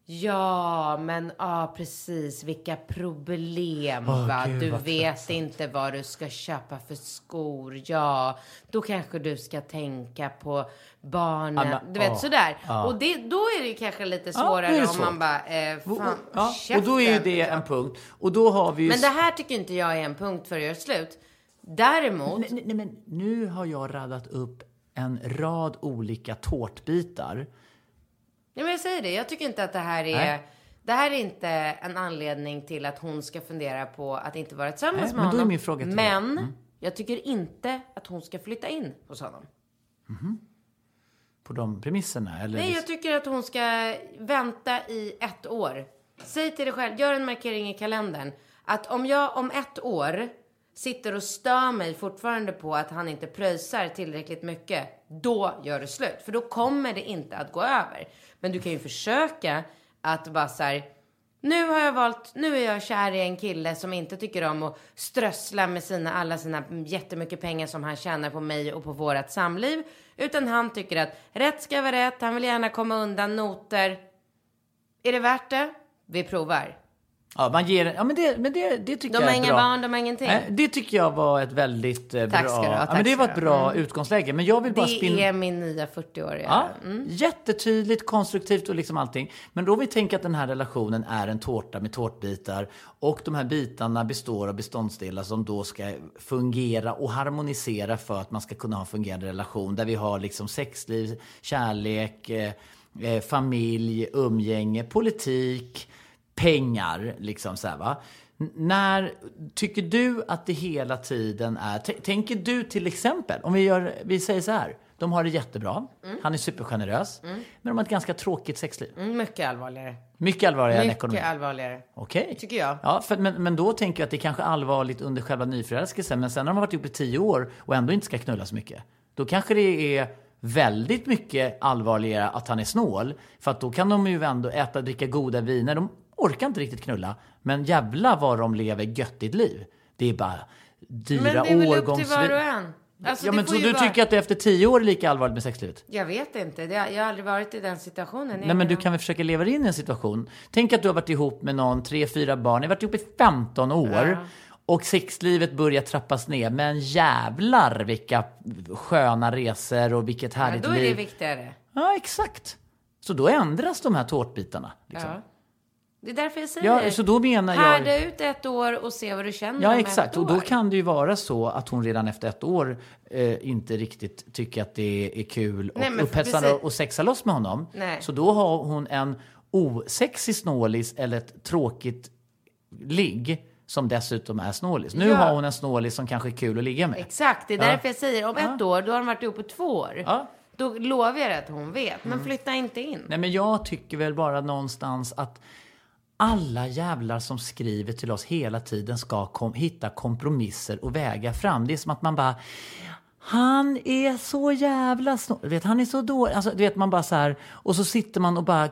Ja, 0.06 0.96
men 0.96 1.32
ja, 1.38 1.74
precis. 1.76 2.44
Vilka 2.44 2.76
problem, 2.76 4.04
Åh, 4.08 4.28
va? 4.28 4.44
gud, 4.46 4.60
du 4.60 4.70
vet 4.70 5.30
inte 5.30 5.66
vad 5.66 5.92
du 5.92 6.02
ska 6.02 6.28
köpa 6.28 6.78
för 6.78 6.94
skor. 6.94 7.80
Ja, 7.84 8.38
då 8.70 8.80
kanske 8.82 9.18
du 9.18 9.36
ska 9.36 9.60
tänka 9.60 10.28
på 10.28 10.64
barnen. 11.00 11.68
Ja, 11.70 11.80
men, 11.84 11.92
du 11.92 12.00
vet, 12.00 12.10
åh, 12.12 12.18
sådär. 12.18 12.58
ja. 12.66 12.84
Och 12.84 12.98
det, 12.98 13.16
då 13.16 13.36
är 13.36 13.62
det 13.62 13.68
ju 13.68 13.74
kanske 13.74 14.04
lite 14.04 14.30
Ja, 14.34 14.40
svårare 14.40 14.80
det 14.80 14.86
om 14.86 14.98
man 15.00 15.18
bara, 15.18 15.46
eh, 15.46 15.76
Och, 15.84 15.96
fan, 15.96 16.18
ja, 16.34 16.54
och 16.76 16.82
då 16.82 17.00
är 17.00 17.12
ju 17.12 17.18
det 17.18 17.36
liksom. 17.36 17.54
en 17.58 17.62
punkt. 17.62 17.98
Och 18.08 18.32
då 18.32 18.50
har 18.50 18.72
vi. 18.72 18.88
Men 18.88 19.00
det 19.00 19.08
här 19.08 19.30
tycker 19.32 19.54
inte 19.54 19.74
jag 19.74 19.98
är 19.98 20.02
en 20.02 20.14
punkt 20.14 20.48
för 20.48 20.56
att 20.56 20.62
göra 20.62 20.74
slut. 20.74 21.18
Däremot, 21.60 22.38
Nej, 22.40 22.62
nej, 22.64 22.76
men 22.76 22.96
nu 23.06 23.46
har 23.46 23.64
jag 23.66 23.94
radat 23.94 24.26
upp 24.26 24.62
en 24.94 25.20
rad 25.24 25.76
olika 25.80 26.34
tårtbitar. 26.34 27.46
Nej, 28.54 28.64
men 28.64 28.70
jag 28.70 28.80
säger 28.80 29.02
det. 29.02 29.12
Jag 29.14 29.28
tycker 29.28 29.44
inte 29.44 29.64
att 29.64 29.72
det 29.72 29.78
här 29.78 30.04
är... 30.04 30.16
Nej. 30.16 30.48
Det 30.82 30.92
här 30.92 31.10
är 31.10 31.14
inte 31.14 31.48
en 31.48 31.96
anledning 31.96 32.66
till 32.66 32.86
att 32.86 32.98
hon 32.98 33.22
ska 33.22 33.40
fundera 33.40 33.86
på 33.86 34.16
att 34.16 34.36
inte 34.36 34.54
vara 34.54 34.72
tillsammans 34.72 35.12
Nej, 35.12 35.14
med 35.14 35.16
men 35.16 35.24
då 35.24 35.28
är 35.28 35.32
honom. 35.32 35.48
min 35.48 35.58
fråga 35.58 35.84
till 35.84 35.96
dig. 35.96 36.06
Mm. 36.06 36.34
men 36.34 36.56
jag 36.78 36.96
tycker 36.96 37.26
inte 37.26 37.80
att 37.94 38.06
hon 38.06 38.22
ska 38.22 38.38
flytta 38.38 38.68
in 38.68 38.94
hos 39.08 39.20
honom. 39.20 39.46
På 41.44 41.52
de 41.52 41.80
premisserna? 41.80 42.42
Eller 42.42 42.58
Nej, 42.58 42.72
jag 42.72 42.86
tycker 42.86 43.16
att 43.16 43.26
hon 43.26 43.42
ska 43.42 43.94
vänta 44.18 44.88
i 44.88 45.16
ett 45.20 45.46
år. 45.46 45.84
Säg 46.24 46.56
till 46.56 46.64
dig 46.64 46.74
själv, 46.74 47.00
gör 47.00 47.12
en 47.12 47.24
markering 47.24 47.70
i 47.70 47.74
kalendern. 47.74 48.32
Att 48.64 48.86
om 48.86 49.06
jag 49.06 49.36
om 49.36 49.50
ett 49.50 49.84
år 49.84 50.28
sitter 50.74 51.14
och 51.14 51.22
stör 51.22 51.72
mig 51.72 51.94
fortfarande 51.94 52.52
på 52.52 52.74
att 52.74 52.90
han 52.90 53.08
inte 53.08 53.26
pröjsar 53.26 53.88
tillräckligt 53.88 54.42
mycket, 54.42 54.88
då 55.08 55.60
gör 55.64 55.80
det 55.80 55.86
slut. 55.86 56.22
För 56.24 56.32
då 56.32 56.40
kommer 56.40 56.92
det 56.94 57.02
inte 57.02 57.36
att 57.36 57.52
gå 57.52 57.62
över. 57.62 58.08
Men 58.44 58.52
du 58.52 58.60
kan 58.60 58.72
ju 58.72 58.78
försöka 58.78 59.64
att 60.00 60.28
bara 60.28 60.48
så 60.48 60.62
här, 60.62 60.84
nu 61.40 61.64
har 61.64 61.80
jag 61.80 61.92
valt, 61.92 62.32
nu 62.34 62.56
är 62.56 62.64
jag 62.72 62.82
kär 62.82 63.12
i 63.12 63.20
en 63.20 63.36
kille 63.36 63.74
som 63.74 63.92
inte 63.92 64.16
tycker 64.16 64.42
om 64.42 64.62
att 64.62 64.78
strössla 64.94 65.66
med 65.66 65.84
sina, 65.84 66.12
alla 66.12 66.38
sina 66.38 66.64
jättemycket 66.86 67.40
pengar 67.40 67.66
som 67.66 67.84
han 67.84 67.96
tjänar 67.96 68.30
på 68.30 68.40
mig 68.40 68.72
och 68.72 68.84
på 68.84 68.92
vårat 68.92 69.32
samliv. 69.32 69.82
Utan 70.16 70.48
han 70.48 70.72
tycker 70.72 70.96
att 70.96 71.16
rätt 71.32 71.62
ska 71.62 71.82
vara 71.82 71.92
rätt, 71.92 72.20
han 72.20 72.34
vill 72.34 72.44
gärna 72.44 72.68
komma 72.68 72.96
undan 72.96 73.36
noter. 73.36 73.98
Är 75.02 75.12
det 75.12 75.20
värt 75.20 75.50
det? 75.50 75.74
Vi 76.06 76.24
provar. 76.24 76.83
Ja, 77.36 77.48
man 77.52 77.66
ger, 77.66 77.92
ja 77.96 78.04
men 78.04 78.16
det, 78.16 78.38
men 78.38 78.52
det, 78.52 78.76
det 78.76 78.96
tycker 78.96 79.14
De 79.18 79.22
jag 79.24 79.28
har 79.30 79.32
är 79.32 79.36
inga 79.36 79.46
bra. 79.46 79.56
barn, 79.56 79.80
de 79.82 79.92
har 79.92 79.98
ingenting. 80.00 80.26
Nej, 80.28 80.46
det 80.50 80.68
tycker 80.68 80.96
jag 80.96 81.10
var 81.10 81.42
ett 81.42 81.52
väldigt 81.52 82.14
eh, 82.14 82.28
Tack 82.30 82.42
bra... 82.42 82.50
ska 82.50 82.60
du 82.62 82.66
ha, 82.66 82.74
ja, 82.74 82.86
tack 82.86 82.94
men 82.94 83.04
det 83.04 83.16
var 83.16 83.24
ett 83.24 83.34
bra 83.34 83.70
Mm. 83.70 83.82
utgångsläge. 83.82 84.32
Men 84.32 84.44
jag 84.44 84.60
vill 84.60 84.72
bara 84.72 84.86
Det 84.86 84.92
spinna... 84.92 85.20
är 85.22 85.32
min 85.32 85.60
nya 85.60 85.86
40-åriga. 85.86 86.44
Ja, 86.44 86.68
Mm. 86.84 87.06
Jättetydligt, 87.10 88.06
konstruktivt 88.06 88.68
och 88.68 88.74
liksom 88.74 88.96
allting. 88.96 89.32
Men 89.52 89.64
då 89.64 89.76
vi 89.76 89.86
tänker 89.86 90.16
att 90.16 90.22
den 90.22 90.34
här 90.34 90.46
relationen 90.46 91.04
är 91.08 91.28
en 91.28 91.38
tårta 91.38 91.80
med 91.80 91.92
tårtbitar 91.92 92.68
och 93.00 93.20
de 93.24 93.34
här 93.34 93.44
bitarna 93.44 94.04
består 94.04 94.48
av 94.48 94.54
beståndsdelar 94.54 95.22
som 95.22 95.44
då 95.44 95.64
ska 95.64 95.92
fungera 96.18 96.92
och 96.92 97.10
harmonisera 97.10 97.96
för 97.96 98.20
att 98.20 98.30
man 98.30 98.40
ska 98.40 98.54
kunna 98.54 98.76
ha 98.76 98.80
en 98.82 98.86
fungerande 98.86 99.26
relation 99.26 99.74
där 99.74 99.84
vi 99.84 99.94
har 99.94 100.18
liksom 100.20 100.48
sexliv, 100.48 101.20
kärlek, 101.42 102.30
eh, 102.30 102.52
eh, 103.02 103.20
familj, 103.20 104.06
umgänge, 104.12 104.84
politik, 104.84 105.88
pengar, 106.34 107.14
liksom 107.18 107.56
så 107.56 107.68
här 107.68 107.76
va. 107.76 107.96
N- 108.40 108.50
När 108.54 109.12
tycker 109.54 109.82
du 109.82 110.24
att 110.28 110.46
det 110.46 110.52
hela 110.52 110.96
tiden 110.96 111.56
är... 111.56 111.78
Tänker 111.78 112.34
du 112.36 112.62
till 112.62 112.86
exempel, 112.86 113.40
om 113.42 113.52
vi, 113.52 113.60
gör, 113.60 113.94
vi 114.04 114.20
säger 114.20 114.40
så 114.40 114.50
här. 114.52 114.76
De 114.98 115.12
har 115.12 115.24
det 115.24 115.30
jättebra. 115.30 115.86
Han 116.22 116.34
är 116.34 116.38
supergenerös. 116.38 117.20
Men 117.22 117.42
de 117.62 117.76
har 117.78 117.84
ett 117.84 117.90
ganska 117.90 118.14
tråkigt 118.14 118.58
sexliv. 118.58 118.90
Mm, 118.98 119.16
mycket 119.16 119.48
allvarligare. 119.48 119.94
Mycket 120.16 120.48
allvarligare 120.48 120.82
än 120.84 120.90
ekonomi. 120.90 121.14
Mycket 121.16 121.28
allvarligare. 121.30 121.82
Okej. 121.94 122.36
Tycker 122.40 122.56
jag. 122.56 122.78
Ja, 122.82 123.00
för, 123.00 123.16
men, 123.16 123.42
men 123.42 123.56
då 123.56 123.72
tänker 123.72 124.00
jag 124.02 124.04
att 124.06 124.10
det 124.10 124.16
är 124.16 124.20
kanske 124.20 124.42
allvarligt 124.42 125.00
under 125.00 125.22
själva 125.22 125.44
nyförälskelsen. 125.44 126.20
Men 126.20 126.30
sen 126.30 126.46
har 126.46 126.54
de 126.54 126.60
varit 126.60 126.72
ihop 126.72 126.86
i 126.86 126.88
tio 126.88 127.18
år 127.18 127.52
och 127.58 127.74
ändå 127.74 127.92
inte 127.92 128.06
ska 128.06 128.18
knulla 128.18 128.46
så 128.46 128.54
mycket. 128.54 128.82
Då 129.14 129.24
kanske 129.24 129.54
det 129.54 129.98
är 129.98 130.08
väldigt 130.40 131.06
mycket 131.06 131.58
allvarligare 131.60 132.28
att 132.28 132.48
han 132.48 132.58
är 132.58 132.64
snål. 132.64 133.14
För 133.40 133.50
att 133.50 133.60
då 133.60 133.70
kan 133.70 133.88
de 133.88 134.06
ju 134.06 134.24
ändå 134.24 134.48
äta 134.48 134.78
och 134.78 134.84
dricka 134.84 135.06
goda 135.06 135.40
viner. 135.40 135.74
De 135.74 135.88
orkar 136.16 136.46
inte 136.46 136.60
riktigt 136.60 136.82
knulla. 136.82 137.16
Men 137.42 137.64
jävla 137.64 138.16
vad 138.16 138.38
de 138.38 138.54
lever 138.54 138.84
göttigt 138.84 139.34
liv. 139.34 139.64
Det 139.96 140.08
är 140.10 140.14
bara 140.14 140.40
dyra 140.88 141.22
Men 141.22 141.32
det 141.32 141.50
är 141.50 141.56
väl 141.56 141.78
upp 141.88 141.96
till 141.96 142.06
var 142.06 142.30
och 142.30 142.38
en. 142.40 142.72
Alltså, 143.06 143.26
ja, 143.26 143.32
men 143.32 143.46
så 143.46 143.54
du 143.54 143.72
vara- 143.72 143.82
tycker 143.82 144.02
att 144.02 144.10
det 144.10 144.16
efter 144.18 144.34
tio 144.34 144.66
år 144.66 144.80
är 144.80 144.84
lika 144.84 145.10
allvarligt 145.10 145.34
med 145.34 145.42
sexlivet? 145.42 145.84
Jag 145.86 146.06
vet 146.06 146.36
inte. 146.36 146.66
Det, 146.66 146.74
jag 146.74 147.02
har 147.02 147.08
aldrig 147.08 147.24
varit 147.24 147.54
i 147.54 147.60
den 147.60 147.78
situationen. 147.78 148.40
Nej, 148.40 148.54
men 148.54 148.68
du 148.68 148.76
kan 148.76 148.92
väl 148.92 148.98
försöka 148.98 149.22
leva 149.22 149.46
in 149.46 149.64
i 149.64 149.66
en 149.66 149.74
situation. 149.74 150.28
Tänk 150.50 150.72
att 150.72 150.82
du 150.82 150.88
har 150.88 150.94
varit 150.94 151.08
ihop 151.08 151.42
med 151.42 151.54
någon, 151.54 151.82
tre, 151.82 152.06
fyra 152.06 152.36
barn. 152.36 152.60
Ni 152.60 152.66
har 152.66 152.74
varit 152.74 152.82
ihop 152.82 152.94
i 152.94 153.00
15 153.18 153.72
år. 153.72 154.18
Och 154.66 154.84
sexlivet 154.84 155.52
börjar 155.52 155.82
trappas 155.82 156.28
ner. 156.28 156.50
Men 156.50 156.80
jävlar 156.80 157.80
vilka 157.84 158.24
sköna 158.74 159.32
resor 159.36 159.94
och 159.94 160.08
vilket 160.08 160.34
ja, 160.36 160.42
härligt 160.42 160.62
Då 160.62 160.70
är 160.70 160.74
det 160.74 160.80
liv. 160.80 160.96
viktigare. 160.96 161.52
Ja, 161.72 161.96
exakt. 161.96 162.56
Så 163.00 163.12
då 163.12 163.28
ändras 163.28 163.80
de 163.80 163.94
här 163.94 164.04
tårtbitarna. 164.04 164.72
Liksom. 164.86 165.10
Ja. 165.10 165.22
Det 166.04 166.10
är 166.10 166.14
därför 166.14 166.40
jag 166.40 166.48
säger 166.50 166.66
Ja, 166.84 166.90
så 166.90 167.02
då 167.02 167.18
menar 167.18 167.54
jag... 167.54 167.62
Härda 167.62 167.98
ut 168.06 168.20
ett 168.20 168.46
år 168.46 168.84
och 168.84 168.92
se 168.92 169.14
vad 169.14 169.24
du 169.24 169.32
känner 169.32 169.62
Ja, 169.62 169.78
exakt. 169.78 170.16
Och 170.16 170.26
då 170.26 170.40
kan 170.40 170.70
det 170.70 170.76
ju 170.76 170.82
vara 170.82 171.16
så 171.16 171.46
att 171.46 171.68
hon 171.68 171.84
redan 171.84 172.08
efter 172.08 172.28
ett 172.28 172.44
år 172.44 172.78
eh, 173.10 173.48
inte 173.48 173.76
riktigt 173.76 174.34
tycker 174.34 174.62
att 174.62 174.74
det 174.74 175.12
är 175.20 175.22
kul 175.22 175.70
och 175.70 175.80
Nej, 175.80 175.90
upphetsande 176.00 176.48
precis. 176.48 176.64
och 176.64 176.72
sexa 176.72 177.02
loss 177.02 177.24
med 177.24 177.34
honom. 177.34 177.66
Nej. 177.74 177.98
Så 178.02 178.12
då 178.12 178.32
har 178.32 178.58
hon 178.58 178.86
en 178.86 179.14
osexig 179.50 180.36
snålis 180.36 180.94
eller 180.96 181.16
ett 181.16 181.44
tråkigt 181.44 182.10
ligg 182.80 183.42
som 183.66 183.88
dessutom 183.88 184.40
är 184.40 184.52
snålis. 184.52 184.94
Nu 184.94 185.08
Ja. 185.08 185.16
har 185.16 185.34
hon 185.34 185.44
en 185.44 185.52
snålis 185.52 185.94
som 185.94 186.06
kanske 186.06 186.28
är 186.28 186.36
kul 186.36 186.58
att 186.58 186.64
ligga 186.64 186.88
med. 186.88 186.98
Exakt, 186.98 187.48
det 187.48 187.54
är 187.54 187.58
Ja. 187.58 187.64
därför 187.64 187.88
jag 187.88 187.96
säger 187.96 188.28
om 188.28 188.36
ett 188.36 188.62
år, 188.62 188.82
då 188.82 188.92
har 188.92 188.98
de 188.98 189.06
varit 189.06 189.22
ihop 189.22 189.38
i 189.38 189.42
två 189.42 189.76
år. 189.76 190.02
Ja. 190.06 190.14
Mm. 190.14 190.26
Då 190.56 190.74
lovar 190.78 191.18
jag 191.18 191.32
att 191.32 191.48
hon 191.48 191.72
vet, 191.72 192.04
men 192.04 192.24
flytta 192.24 192.52
inte 192.54 192.80
in. 192.80 193.02
Nej, 193.08 193.18
men 193.18 193.32
jag 193.32 193.64
tycker 193.64 193.96
väl 193.96 194.14
bara 194.14 194.40
någonstans 194.40 195.14
att 195.16 195.40
alla 196.16 196.66
jävlar 196.66 197.18
som 197.18 197.38
skriver 197.38 197.92
till 197.92 198.10
oss 198.10 198.24
hela 198.24 198.60
tiden 198.60 198.98
ska 198.98 199.26
kom- 199.26 199.54
hitta 199.54 199.90
kompromisser 199.90 200.84
och 200.84 200.96
väga 200.96 201.32
fram. 201.32 201.66
Det 201.66 201.72
är 201.72 201.76
som 201.76 201.90
att 201.90 202.02
man 202.02 202.14
bara 202.14 202.34
han 203.26 203.78
är 203.84 204.16
så 204.16 204.52
jävla. 204.52 205.18
Du 205.42 205.48
vet, 205.48 205.64
han 205.64 205.80
är 205.80 205.84
så 205.84 206.02
dålig. 206.02 206.34
Alltså, 206.34 206.50
du 206.50 206.56
vet, 206.56 206.76
man 206.76 206.90
bara 206.90 207.02
så 207.02 207.14
här, 207.14 207.36
och 207.50 207.76
så 207.76 207.84
sitter 207.84 208.20
man 208.20 208.36
och 208.36 208.44
bara 208.44 208.68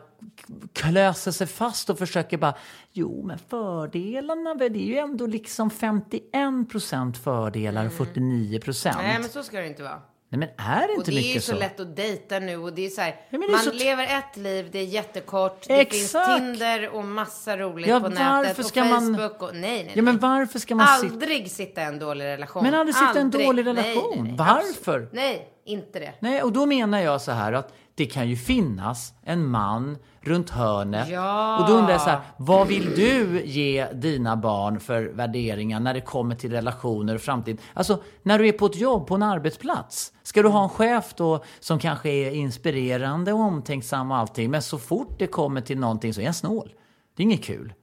klöser 0.72 1.30
sig 1.30 1.46
fast 1.46 1.90
och 1.90 1.98
försöker 1.98 2.38
bara, 2.38 2.54
jo 2.92 3.22
men 3.26 3.38
fördelarna, 3.38 4.54
det 4.54 4.64
är 4.64 4.70
ju 4.76 4.96
ändå 4.98 5.26
liksom 5.26 5.70
51 5.70 6.68
procent 6.70 7.18
fördelar 7.18 7.86
och 7.86 7.92
49 7.92 8.60
procent. 8.60 8.96
Nej, 9.02 9.18
men 9.20 9.28
så 9.28 9.42
ska 9.42 9.60
det 9.60 9.66
inte 9.66 9.82
vara. 9.82 10.00
Nej 10.32 10.38
men 10.38 10.66
är 10.66 10.80
det 10.88 10.92
Och 10.92 10.98
inte 10.98 11.10
det 11.10 11.16
är 11.18 11.34
ju 11.34 11.40
så, 11.40 11.52
så? 11.52 11.58
lätt 11.58 11.80
att 11.80 11.96
dejta 11.96 12.38
nu 12.38 12.56
och 12.56 12.72
det 12.72 12.86
är 12.86 12.90
så 12.90 13.00
här, 13.00 13.16
det 13.30 13.36
är 13.36 13.50
man 13.50 13.60
så- 13.60 13.72
lever 13.72 14.04
ett 14.04 14.36
liv, 14.36 14.68
det 14.72 14.78
är 14.78 14.84
jättekort, 14.84 15.64
det 15.68 15.90
finns 15.90 16.04
Exakt. 16.04 16.38
Tinder 16.38 16.88
och 16.94 17.04
massa 17.04 17.56
roligt 17.56 17.86
Ja, 17.88 18.00
på 18.00 18.08
nätet 18.08 18.58
och 18.58 18.64
ska 18.66 18.84
man- 18.84 19.16
Facebook 19.16 19.42
och 19.42 19.50
nej, 19.54 19.60
nej, 19.60 19.82
nej. 19.84 19.92
Ja 19.94 20.02
men 20.02 20.18
varför 20.18 20.58
ska 20.58 20.74
man. 20.74 20.86
Aldrig 20.88 21.50
sitta 21.50 21.80
i 21.82 21.84
en 21.84 21.98
dålig 21.98 22.24
relation. 22.24 22.62
Men 22.62 22.74
aldrig 22.74 22.94
sitta 22.96 23.18
i 23.18 23.20
en 23.20 23.30
dålig 23.30 23.66
relation. 23.66 24.12
nej, 24.14 24.22
nej. 24.22 24.34
Varför? 24.38 25.08
Nej, 25.12 25.48
inte 25.64 25.98
det. 25.98 26.12
Nej, 26.20 26.42
och 26.42 26.52
då 26.52 26.66
menar 26.66 27.00
jag 27.00 27.20
så 27.20 27.32
här 27.32 27.52
att 27.52 27.72
det 27.94 28.06
kan 28.06 28.28
ju 28.28 28.36
finnas 28.36 29.14
en 29.22 29.46
man 29.46 29.98
runt 30.20 30.50
hörnet. 30.50 31.08
Ja. 31.08 31.58
Och 31.58 31.68
då 31.68 31.72
undrar 31.72 31.92
jag 31.92 32.00
så 32.00 32.10
här, 32.10 32.20
vad 32.36 32.66
vill 32.66 32.94
du 32.96 33.42
ge 33.44 33.86
dina 33.92 34.36
barn 34.36 34.80
för 34.80 35.02
värderingar 35.02 35.80
när 35.80 35.94
det 35.94 36.00
kommer 36.00 36.34
till 36.34 36.52
relationer 36.52 37.14
och 37.14 37.20
framtid? 37.20 37.60
Alltså, 37.74 38.02
när 38.22 38.38
du 38.38 38.48
är 38.48 38.52
på 38.52 38.66
ett 38.66 38.76
jobb, 38.76 39.06
på 39.06 39.14
en 39.14 39.22
arbetsplats. 39.22 40.12
Ska 40.22 40.42
du 40.42 40.48
ha 40.48 40.62
en 40.62 40.68
chef 40.68 41.14
då 41.14 41.44
som 41.60 41.78
kanske 41.78 42.10
är 42.10 42.30
inspirerande 42.30 43.32
och 43.32 43.40
omtänksam 43.40 44.10
och 44.10 44.16
allting, 44.16 44.50
men 44.50 44.62
så 44.62 44.78
fort 44.78 45.18
det 45.18 45.26
kommer 45.26 45.60
till 45.60 45.78
någonting 45.78 46.14
så 46.14 46.20
är 46.20 46.24
han 46.24 46.34
snål. 46.34 46.74
Det 47.16 47.22
är 47.22 47.24
inget 47.24 47.44
kul. 47.44 47.74